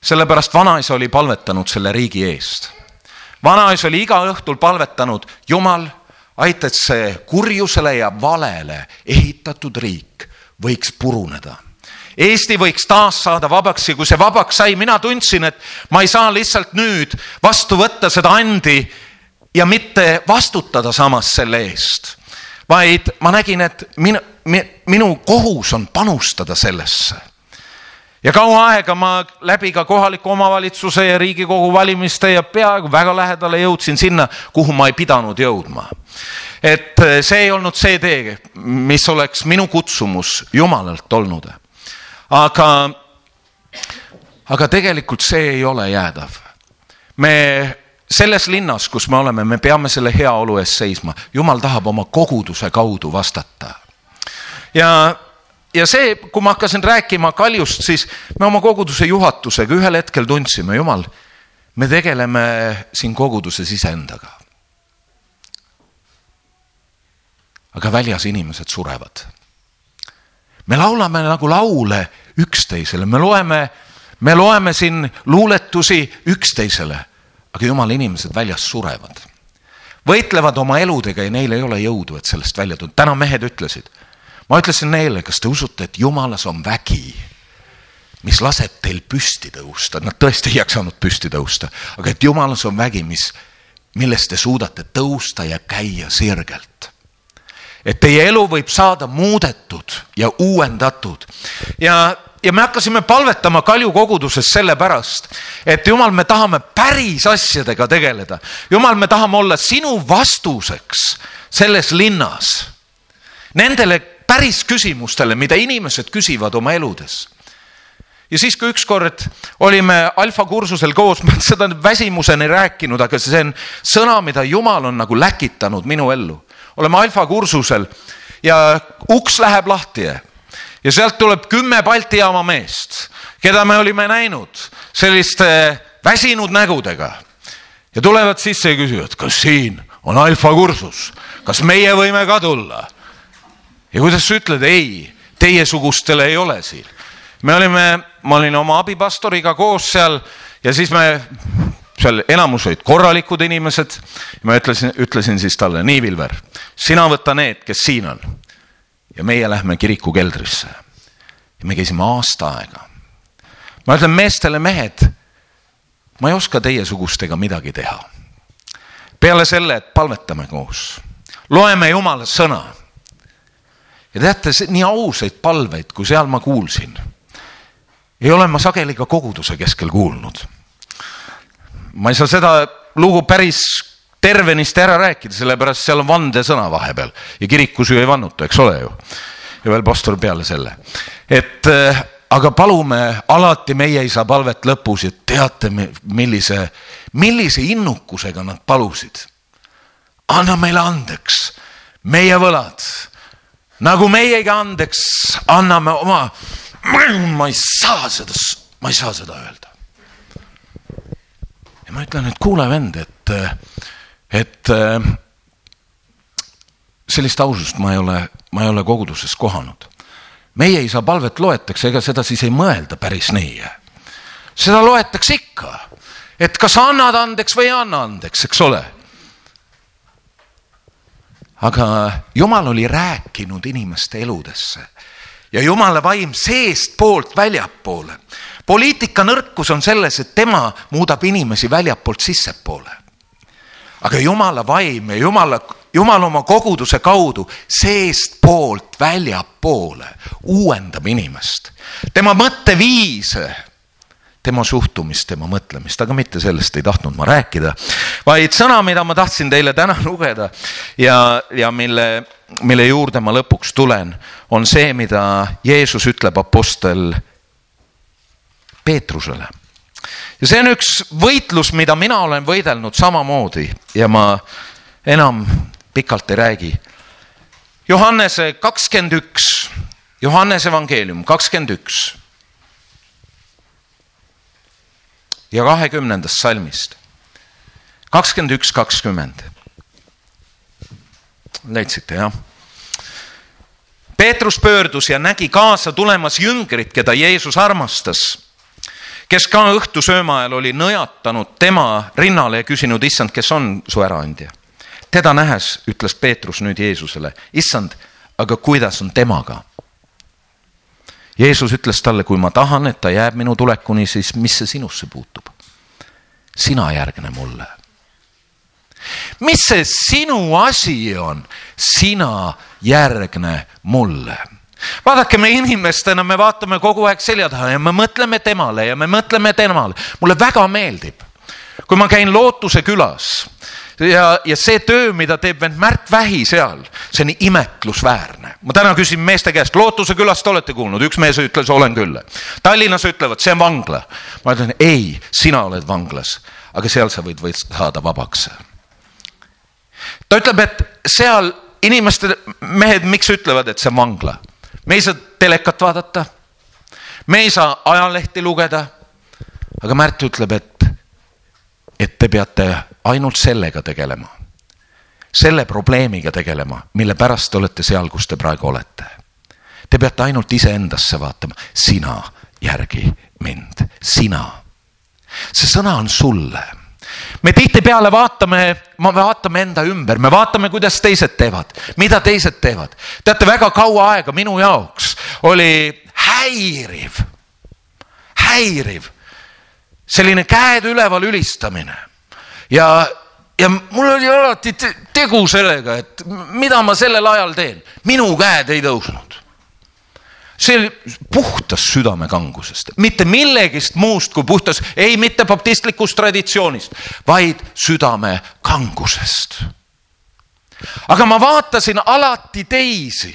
sellepärast 0.04 0.54
vanaisa 0.54 0.94
oli 0.94 1.08
palvetanud 1.08 1.68
selle 1.68 1.92
riigi 1.92 2.24
eest. 2.30 2.70
vanaisa 3.44 3.88
oli 3.88 4.02
iga 4.02 4.24
õhtul 4.32 4.58
palvetanud, 4.58 5.26
Jumal, 5.50 5.88
aita, 6.38 6.68
et 6.68 6.76
see 6.76 7.14
kurjusele 7.26 7.96
ja 7.96 8.12
valele 8.22 8.86
ehitatud 9.06 9.78
riik 9.78 10.30
võiks 10.64 10.92
puruneda 11.00 11.58
Eesti 12.18 12.60
võiks 12.62 12.86
taas 12.86 13.24
saada 13.24 13.50
vabaks 13.50 13.90
ja 13.90 13.96
kui 13.98 14.06
see 14.06 14.20
vabaks 14.20 14.60
sai, 14.62 14.76
mina 14.78 15.00
tundsin, 15.02 15.48
et 15.50 15.58
ma 15.90 16.04
ei 16.04 16.08
saa 16.08 16.30
lihtsalt 16.34 16.76
nüüd 16.78 17.16
vastu 17.42 17.78
võtta 17.80 18.10
seda 18.14 18.36
andi 18.38 18.78
ja 19.56 19.66
mitte 19.66 20.22
vastutada 20.28 20.92
samas 20.94 21.32
selle 21.34 21.64
eest, 21.66 22.14
vaid 22.74 23.14
ma 23.22 23.32
nägin, 23.32 23.62
et 23.62 23.86
minu, 23.98 24.20
minu 24.90 25.16
kohus 25.26 25.74
on 25.78 25.88
panustada 25.94 26.56
sellesse 26.58 27.16
ja 28.24 28.32
kaua 28.34 28.68
aega 28.68 28.96
ma 28.96 29.26
läbi 29.42 29.72
ka 29.72 29.86
kohaliku 29.86 30.32
omavalitsuse 30.32 31.06
ja 31.08 31.18
riigikogu 31.18 31.74
valimiste 31.74 32.32
ja 32.34 32.44
peaaegu 32.44 32.92
väga 32.92 33.16
lähedale 33.16 33.60
jõudsin 33.62 33.98
sinna, 33.98 34.28
kuhu 34.54 34.74
ma 34.74 34.88
ei 34.88 34.94
pidanud 34.94 35.40
jõudma. 35.40 35.86
et 36.64 36.96
see 37.22 37.46
ei 37.46 37.52
olnud 37.52 37.76
see 37.76 38.00
tee, 38.00 38.38
mis 38.64 39.10
oleks 39.10 39.46
minu 39.46 39.68
kutsumus 39.68 40.46
Jumalalt 40.54 41.14
olnud 41.14 41.52
aga, 42.30 42.90
aga 44.50 44.68
tegelikult 44.68 45.22
see 45.22 45.50
ei 45.58 45.66
ole 45.66 45.90
jäädav. 45.90 46.30
me 47.18 47.78
selles 48.14 48.48
linnas, 48.48 48.90
kus 48.90 49.08
me 49.10 49.18
oleme, 49.18 49.44
me 49.44 49.58
peame 49.58 49.90
selle 49.90 50.12
heaolu 50.14 50.60
eest 50.62 50.78
seisma, 50.78 51.16
jumal 51.34 51.62
tahab 51.64 51.88
oma 51.90 52.06
koguduse 52.06 52.70
kaudu 52.72 53.12
vastata. 53.12 53.74
ja, 54.74 55.16
ja 55.74 55.88
see, 55.88 56.16
kui 56.16 56.42
ma 56.42 56.54
hakkasin 56.54 56.84
rääkima 56.84 57.32
Kaljust, 57.32 57.82
siis 57.82 58.08
me 58.40 58.46
oma 58.46 58.62
koguduse 58.62 59.06
juhatusega 59.10 59.74
ühel 59.74 59.98
hetkel 59.98 60.30
tundsime, 60.30 60.76
jumal, 60.76 61.04
me 61.76 61.88
tegeleme 61.88 62.44
siin 62.94 63.16
koguduses 63.16 63.72
iseendaga. 63.72 64.40
aga 67.74 67.92
väljas 67.92 68.26
inimesed 68.30 68.70
surevad. 68.70 69.26
me 70.68 70.78
laulame 70.78 71.24
nagu 71.24 71.50
laule 71.50 72.08
üksteisele, 72.38 73.06
me 73.06 73.18
loeme, 73.18 73.70
me 74.20 74.36
loeme 74.36 74.74
siin 74.74 75.10
luuletusi 75.26 76.14
üksteisele, 76.26 77.00
aga 77.54 77.66
jumala 77.66 77.94
inimesed 77.94 78.34
väljas 78.36 78.66
surevad. 78.70 79.22
võitlevad 80.08 80.58
oma 80.58 80.80
eludega 80.80 81.24
ja 81.24 81.32
neil 81.32 81.52
ei 81.52 81.62
ole 81.64 81.80
jõudu, 81.80 82.18
et 82.18 82.26
sellest 82.26 82.58
välja 82.58 82.78
tulla. 82.78 82.94
täna 82.96 83.16
mehed 83.16 83.44
ütlesid, 83.44 83.90
ma 84.50 84.60
ütlesin 84.60 84.92
neile, 84.92 85.22
kas 85.22 85.40
te 85.40 85.48
usute, 85.48 85.84
et 85.84 86.00
jumalas 86.00 86.46
on 86.46 86.64
vägi, 86.64 87.16
mis 88.24 88.42
laseb 88.42 88.82
teil 88.82 89.02
püsti 89.02 89.52
tõusta, 89.52 90.00
nad 90.04 90.18
tõesti 90.20 90.50
ei 90.50 90.58
jaksanud 90.62 91.00
püsti 91.00 91.30
tõusta, 91.30 91.70
aga 91.98 92.10
et 92.10 92.24
jumalas 92.24 92.66
on 92.66 92.78
vägi, 92.78 93.04
mis, 93.04 93.32
millest 93.96 94.30
te 94.30 94.38
suudate 94.38 94.84
tõusta 94.84 95.46
ja 95.48 95.60
käia 95.60 96.10
sirgelt 96.10 96.94
et 97.86 98.00
teie 98.00 98.28
elu 98.30 98.46
võib 98.48 98.70
saada 98.72 99.08
muudetud 99.12 99.98
ja 100.18 100.30
uuendatud 100.40 101.26
ja, 101.82 102.16
ja 102.44 102.52
me 102.52 102.62
hakkasime 102.62 103.02
palvetama 103.02 103.62
Kalju 103.62 103.92
koguduses 103.92 104.50
sellepärast, 104.54 105.28
et 105.66 105.88
jumal, 105.88 106.12
me 106.12 106.24
tahame 106.24 106.60
päris 106.60 107.28
asjadega 107.28 107.88
tegeleda. 107.88 108.40
jumal, 108.70 108.96
me 108.96 109.08
tahame 109.08 109.38
olla 109.38 109.58
sinu 109.58 110.08
vastuseks 110.08 111.18
selles 111.50 111.92
linnas. 111.92 112.68
Nendele 113.54 114.00
päris 114.00 114.64
küsimustele, 114.66 115.36
mida 115.36 115.56
inimesed 115.56 116.10
küsivad 116.10 116.56
oma 116.56 116.74
eludes 116.74 117.28
ja 118.32 118.40
siis, 118.40 118.56
kui 118.58 118.72
ükskord 118.74 119.28
olime 119.60 120.12
alfa 120.18 120.46
kursusel 120.46 120.94
koos, 120.94 121.24
ma 121.28 121.38
seda 121.40 121.70
väsimuseni 121.84 122.48
rääkinud, 122.48 123.02
aga 123.02 123.20
see 123.20 123.44
on 123.46 123.54
sõna, 123.84 124.22
mida 124.22 124.44
Jumal 124.44 124.90
on 124.90 124.98
nagu 124.98 125.20
läkitanud 125.20 125.86
minu 125.86 126.12
ellu 126.12 126.40
oleme 126.78 126.98
alfa 126.98 127.26
kursusel 127.26 127.86
ja 128.44 128.80
uks 129.10 129.40
läheb 129.40 129.68
lahti 129.68 130.08
ja 130.84 130.92
sealt 130.92 131.18
tuleb 131.18 131.48
kümme 131.50 131.84
Balti 131.84 132.18
jaama 132.18 132.44
meest, 132.44 133.08
keda 133.42 133.66
me 133.66 133.78
olime 133.78 134.08
näinud 134.08 134.60
selliste 134.94 135.80
väsinud 136.06 136.52
nägudega. 136.52 137.12
ja 137.96 138.02
tulevad 138.02 138.38
sisse 138.38 138.70
ja 138.70 138.76
küsivad, 138.76 139.16
kas 139.16 139.42
siin 139.42 139.82
on 140.04 140.18
alfa 140.18 140.50
kursus, 140.54 141.14
kas 141.44 141.64
meie 141.64 141.94
võime 141.94 142.26
ka 142.28 142.40
tulla? 142.40 142.88
ja 143.94 144.02
kuidas 144.02 144.28
sa 144.28 144.36
ütled, 144.36 144.64
ei, 144.64 145.14
teiesugustel 145.40 146.20
ei 146.20 146.38
ole 146.38 146.62
siin. 146.62 146.86
me 147.42 147.56
olime, 147.56 148.00
ma 148.24 148.36
olin 148.36 148.56
oma 148.56 148.80
abipastoriga 148.80 149.54
koos 149.54 149.92
seal 149.92 150.20
ja 150.64 150.74
siis 150.74 150.92
me 150.92 151.22
seal 152.00 152.24
enamus 152.28 152.68
olid 152.68 152.84
korralikud 152.84 153.42
inimesed. 153.42 153.98
ma 154.44 154.58
ütlesin, 154.60 154.94
ütlesin 154.98 155.40
siis 155.40 155.58
talle, 155.58 155.84
nii 155.84 156.02
Vilver, 156.02 156.36
sina 156.76 157.08
võta 157.10 157.36
need, 157.38 157.64
kes 157.66 157.86
siin 157.86 158.10
on. 158.10 158.20
Ja 159.16 159.24
meie 159.24 159.50
lähme 159.50 159.78
kiriku 159.78 160.14
keldrisse. 160.14 160.68
ja 161.60 161.66
me 161.66 161.76
käisime 161.76 162.04
aasta 162.04 162.50
aega. 162.50 162.90
ma 163.88 163.96
ütlen 163.96 164.12
meestele, 164.12 164.60
mehed, 164.60 165.06
ma 166.22 166.30
ei 166.30 166.36
oska 166.36 166.62
teiesugustega 166.62 167.36
midagi 167.36 167.74
teha. 167.74 168.00
peale 169.20 169.46
selle, 169.46 169.76
et 169.76 169.94
palvetame 169.94 170.48
koos, 170.48 171.02
loeme 171.50 171.90
Jumala 171.90 172.26
sõna. 172.26 172.64
ja 174.14 174.22
teate, 174.22 174.52
nii 174.68 174.84
ausaid 174.84 175.42
palveid, 175.42 175.94
kui 175.94 176.06
seal 176.06 176.28
ma 176.28 176.40
kuulsin, 176.40 176.98
ei 178.22 178.32
ole 178.32 178.48
ma 178.48 178.60
sageli 178.60 178.96
ka 178.96 179.06
koguduse 179.06 179.58
keskel 179.58 179.90
kuulnud 179.90 180.46
ma 181.94 182.10
ei 182.10 182.16
saa 182.16 182.28
seda 182.28 182.54
lugu 182.96 183.22
päris 183.28 183.60
tervenisti 184.24 184.82
ära 184.82 184.98
rääkida, 185.02 185.36
sellepärast 185.36 185.84
seal 185.84 186.04
on 186.04 186.08
vandesõna 186.08 186.70
vahepeal 186.72 187.12
ja 187.42 187.50
kirikus 187.50 187.92
ju 187.92 188.00
ei 188.00 188.08
vannuta, 188.08 188.48
eks 188.48 188.60
ole 188.64 188.80
ju. 188.80 188.92
ja 189.64 189.72
veel 189.72 189.84
pastor 189.84 190.18
peale 190.20 190.46
selle, 190.48 190.78
et 191.30 191.68
äh, 191.72 192.04
aga 192.34 192.52
palume 192.56 193.02
alati 193.28 193.76
meie 193.78 194.04
isa 194.08 194.26
palvet 194.26 194.66
lõpus 194.68 195.06
ja 195.08 195.12
teate, 195.26 195.70
millise, 196.04 196.60
millise 197.20 197.62
innukusega 197.62 198.44
nad 198.44 198.64
palusid. 198.66 199.26
anna 200.28 200.56
meile 200.56 200.80
andeks 200.80 201.42
meie 202.04 202.38
võlad, 202.40 202.80
nagu 203.84 204.08
meiegi 204.08 204.50
andeks 204.50 205.04
anname 205.48 205.92
oma. 205.92 206.30
ma 207.38 207.48
ei 207.48 207.56
saa 207.56 208.10
seda, 208.10 208.34
ma 208.80 208.90
ei 208.90 208.96
saa 208.96 209.14
seda 209.14 209.36
öelda 209.40 209.74
ja 211.88 211.94
ma 211.94 212.04
ütlen, 212.04 212.28
et 212.28 212.40
kuule, 212.42 212.66
vend, 212.70 212.98
et, 212.98 213.34
et 214.34 214.70
sellist 217.10 217.40
ausust 217.40 217.78
ma 217.78 217.94
ei 217.94 217.98
ole, 218.02 218.18
ma 218.52 218.64
ei 218.64 218.70
ole 218.70 218.84
koguduses 218.84 219.36
kohanud. 219.36 219.90
meie 220.56 220.82
isa 220.82 221.02
palvet 221.02 221.40
loetakse, 221.40 221.88
ega 221.88 222.02
seda 222.02 222.24
siis 222.24 222.44
ei 222.44 222.50
mõelda 222.54 222.98
päris 222.98 223.32
nii. 223.32 223.64
seda 224.56 224.82
loetakse 224.86 225.34
ikka, 225.34 225.80
et 226.40 226.58
kas 226.58 226.78
annad 226.78 227.16
andeks 227.16 227.58
või 227.58 227.70
ei 227.70 227.76
anna 227.78 228.04
andeks, 228.04 228.46
eks 228.46 228.62
ole. 228.62 228.84
aga 231.62 232.12
jumal 232.36 232.68
oli 232.68 232.88
rääkinud 232.88 233.66
inimeste 233.66 234.22
eludesse 234.22 234.88
ja 235.52 235.62
jumala 235.62 236.04
vaim 236.04 236.34
seestpoolt 236.34 237.36
väljapoole 237.36 238.18
poliitika 238.66 239.24
nõrkus 239.24 239.72
on 239.74 239.82
selles, 239.82 240.20
et 240.20 240.36
tema 240.36 240.72
muudab 240.92 241.24
inimesi 241.24 241.70
väljapoolt 241.70 242.20
sissepoole. 242.20 243.03
Aga 244.04 244.20
jumala 244.20 244.64
vaim 244.68 245.10
ja 245.14 245.18
jumala, 245.18 245.60
jumal 245.94 246.24
oma 246.24 246.44
koguduse 246.44 247.00
kaudu 247.00 247.48
seestpoolt 247.68 249.00
väljapoole 249.00 250.08
uuendab 250.44 251.08
inimest, 251.08 251.72
tema 252.14 252.34
mõtteviise 252.38 253.48
tema 254.44 254.64
suhtumist, 254.68 255.28
tema 255.28 255.48
mõtlemist, 255.48 256.02
aga 256.04 256.14
mitte 256.14 256.40
sellest 256.44 256.76
ei 256.76 256.84
tahtnud 256.84 257.16
ma 257.16 257.26
rääkida, 257.30 257.72
vaid 258.28 258.52
sõna, 258.52 258.82
mida 258.84 259.06
ma 259.08 259.16
tahtsin 259.16 259.48
teile 259.50 259.72
täna 259.74 259.96
lugeda 260.08 260.50
ja, 261.00 261.42
ja 261.56 261.72
mille, 261.72 262.26
mille 262.62 262.88
juurde 262.90 263.24
ma 263.24 263.32
lõpuks 263.40 263.72
tulen, 263.76 264.12
on 264.52 264.68
see, 264.68 264.92
mida 264.94 265.24
Jeesus 265.64 266.08
ütleb 266.12 266.38
Apostel 266.38 267.14
Peetrusele. 268.84 269.48
Ja 270.44 270.48
see 270.50 270.60
on 270.60 270.74
üks 270.74 270.90
võitlus, 271.16 271.70
mida 271.72 271.96
mina 271.96 272.18
olen 272.26 272.44
võidelnud 272.44 272.98
samamoodi 273.00 273.70
ja 273.96 274.10
ma 274.12 274.36
enam 275.08 275.46
pikalt 275.96 276.34
ei 276.34 276.36
räägi. 276.36 276.72
Johannese 277.88 278.50
kakskümmend 278.60 279.16
üks, 279.22 279.46
Johannese 280.22 280.68
evangeelium 280.68 281.24
kakskümmend 281.24 281.72
üks. 281.78 282.18
ja 285.54 285.64
kahekümnendast 285.64 286.42
salmist. 286.42 286.96
kakskümmend 288.12 288.52
üks, 288.60 288.72
kakskümmend. 288.72 289.44
leidsite 291.72 292.16
jah? 292.16 292.34
Peetrus 294.18 294.60
pöördus 294.60 295.10
ja 295.10 295.20
nägi 295.20 295.50
kaasa 295.50 295.92
tulemas 295.92 296.40
jüngrit, 296.40 296.94
keda 296.94 297.14
Jeesus 297.14 297.58
armastas, 297.58 298.20
kes 299.30 299.48
ka 299.48 299.66
õhtusööma 299.74 300.40
ajal 300.40 300.58
oli 300.60 300.74
nõjatanud 300.74 301.56
tema 301.60 302.12
rinnale 302.18 302.62
ja 302.62 302.68
küsinud, 302.68 303.04
issand, 303.04 303.32
kes 303.32 303.52
on 303.52 303.82
su 303.88 304.02
äraandja. 304.02 304.52
teda 305.12 305.34
nähes 305.34 305.80
ütles 305.88 306.16
Peetrus 306.16 306.62
nüüd 306.62 306.80
Jeesusele, 306.80 307.34
issand, 307.54 307.92
aga 308.38 308.58
kuidas 308.58 309.02
on 309.02 309.12
temaga? 309.12 309.64
Jeesus 311.38 311.74
ütles 311.74 312.02
talle, 312.02 312.24
kui 312.24 312.38
ma 312.38 312.52
tahan, 312.52 312.88
et 312.88 313.02
ta 313.02 313.10
jääb 313.10 313.36
minu 313.36 313.56
tulekuni, 313.56 314.08
siis 314.08 314.36
mis 314.36 314.58
see 314.58 314.68
sinusse 314.68 315.08
puutub? 315.08 315.50
sina 316.58 316.92
järgne 316.92 317.30
mulle. 317.30 317.66
mis 319.40 319.66
see 319.68 319.84
sinu 319.84 320.56
asi 320.56 321.18
on? 321.18 321.46
sina 321.78 322.54
järgne 322.82 323.68
mulle 323.84 324.38
vaadake, 325.06 325.38
me 325.38 325.50
inimestena, 325.50 326.24
me 326.24 326.38
vaatame 326.38 326.80
kogu 326.80 327.06
aeg 327.10 327.22
selja 327.22 327.50
taha 327.50 327.74
ja 327.76 327.80
me 327.80 327.92
mõtleme 327.96 328.40
temale 328.44 328.88
ja 328.88 328.96
me 328.96 329.08
mõtleme 329.08 329.54
temale. 329.54 329.94
mulle 330.20 330.36
väga 330.40 330.68
meeldib, 330.68 331.24
kui 331.88 331.98
ma 331.98 332.08
käin 332.08 332.34
Lootuse 332.34 332.82
külas 332.82 333.46
ja, 334.00 334.40
ja 334.46 334.58
see 334.58 334.80
töö, 334.80 335.14
mida 335.14 335.38
teeb 335.42 335.62
vend 335.62 335.78
Märt 335.80 336.12
Vähi 336.12 336.44
seal, 336.46 336.84
see 337.12 337.26
on 337.26 337.34
imetlusväärne. 337.40 338.56
ma 338.62 338.74
täna 338.74 338.94
küsin 338.96 339.20
meeste 339.20 339.54
käest, 339.54 339.76
Lootuse 339.76 340.16
külast 340.16 340.48
olete 340.48 340.74
kuulnud, 340.74 341.02
üks 341.02 341.20
mees 341.22 341.40
ütles, 341.42 341.70
olen 341.70 341.96
küll. 341.96 342.18
Tallinnas 342.64 343.06
ütlevad, 343.06 343.42
see 343.44 343.54
on 343.54 343.60
vangla. 343.60 344.04
ma 344.46 344.56
ütlen 344.56 344.74
ei, 344.80 345.20
sina 345.32 345.64
oled 345.70 345.88
vanglas, 345.88 346.40
aga 346.74 346.90
seal 346.90 347.12
sa 347.14 347.22
võid, 347.26 347.42
võid 347.42 347.60
saada 347.60 348.04
vabaks. 348.04 348.50
ta 350.30 350.42
ütleb, 350.42 350.60
et 350.60 350.84
seal 351.08 351.54
inimeste, 351.84 352.36
mehed, 352.62 353.06
miks 353.06 353.30
ütlevad, 353.30 353.68
et 353.68 353.80
see 353.80 353.92
on 353.92 354.02
vangla? 354.02 354.38
Me 354.86 354.96
ei 354.96 355.02
saa 355.02 355.16
telekat 355.40 355.82
vaadata. 355.82 356.26
me 357.28 357.40
ei 357.40 357.50
saa 357.50 357.82
ajalehti 357.86 358.42
lugeda. 358.42 358.86
aga 359.84 359.96
Märt 359.96 360.24
ütleb, 360.24 360.52
et, 360.52 360.86
et 362.00 362.18
te 362.20 362.28
peate 362.28 362.76
ainult 363.04 363.36
sellega 363.36 363.82
tegelema. 363.82 364.28
selle 365.34 365.66
probleemiga 365.66 366.32
tegelema, 366.32 366.82
mille 366.94 367.16
pärast 367.16 367.52
te 367.52 367.58
olete 367.58 367.84
seal, 367.84 368.10
kus 368.10 368.28
te 368.28 368.36
praegu 368.36 368.68
olete. 368.68 369.04
Te 369.90 369.98
peate 369.98 370.24
ainult 370.24 370.54
iseendasse 370.54 371.20
vaatama, 371.20 371.56
sina 371.74 372.22
järgi 372.62 373.14
mind, 373.40 373.88
sina. 374.02 374.62
see 375.54 375.68
sõna 375.68 375.96
on 375.98 376.10
sulle 376.10 376.83
me 377.42 377.54
tihtipeale 377.54 378.12
vaatame, 378.12 378.62
me 378.98 379.14
vaatame 379.16 379.62
enda 379.62 379.84
ümber, 379.88 380.18
me 380.18 380.32
vaatame, 380.32 380.70
kuidas 380.70 381.02
teised 381.02 381.36
teevad, 381.38 381.74
mida 381.98 382.20
teised 382.22 382.60
teevad. 382.62 382.96
teate, 383.24 383.46
väga 383.46 383.70
kaua 383.72 384.12
aega 384.14 384.32
minu 384.32 384.60
jaoks 384.60 385.16
oli 385.44 386.04
häiriv, 386.14 387.20
häiriv 388.48 389.10
selline 390.06 390.44
käed 390.44 390.86
üleval 390.86 391.24
ülistamine 391.24 391.96
ja, 392.70 393.08
ja 393.60 393.70
mul 393.70 394.10
oli 394.16 394.28
alati 394.30 394.76
tegu 395.14 395.48
sellega, 395.48 395.98
et 395.98 396.26
mida 396.54 396.82
ma 396.82 396.96
sellel 396.96 397.28
ajal 397.28 397.54
teen, 397.58 397.82
minu 398.10 398.34
käed 398.38 398.74
ei 398.74 398.82
tõusnud. 398.84 399.43
See 400.64 400.78
oli 400.80 400.92
puhtast 401.34 401.92
südamekangusest, 401.92 402.94
mitte 402.98 403.26
millegist 403.26 403.96
muust 404.00 404.34
kui 404.34 404.44
puhtas, 404.48 404.82
ei 404.96 405.18
mitte 405.18 405.46
baptistlikust 405.46 406.16
traditsioonist, 406.16 406.94
vaid 407.28 407.64
südamekangusest. 407.76 409.64
aga 411.08 411.26
ma 411.26 411.40
vaatasin 411.40 412.00
alati 412.06 412.64
teisi 412.64 413.34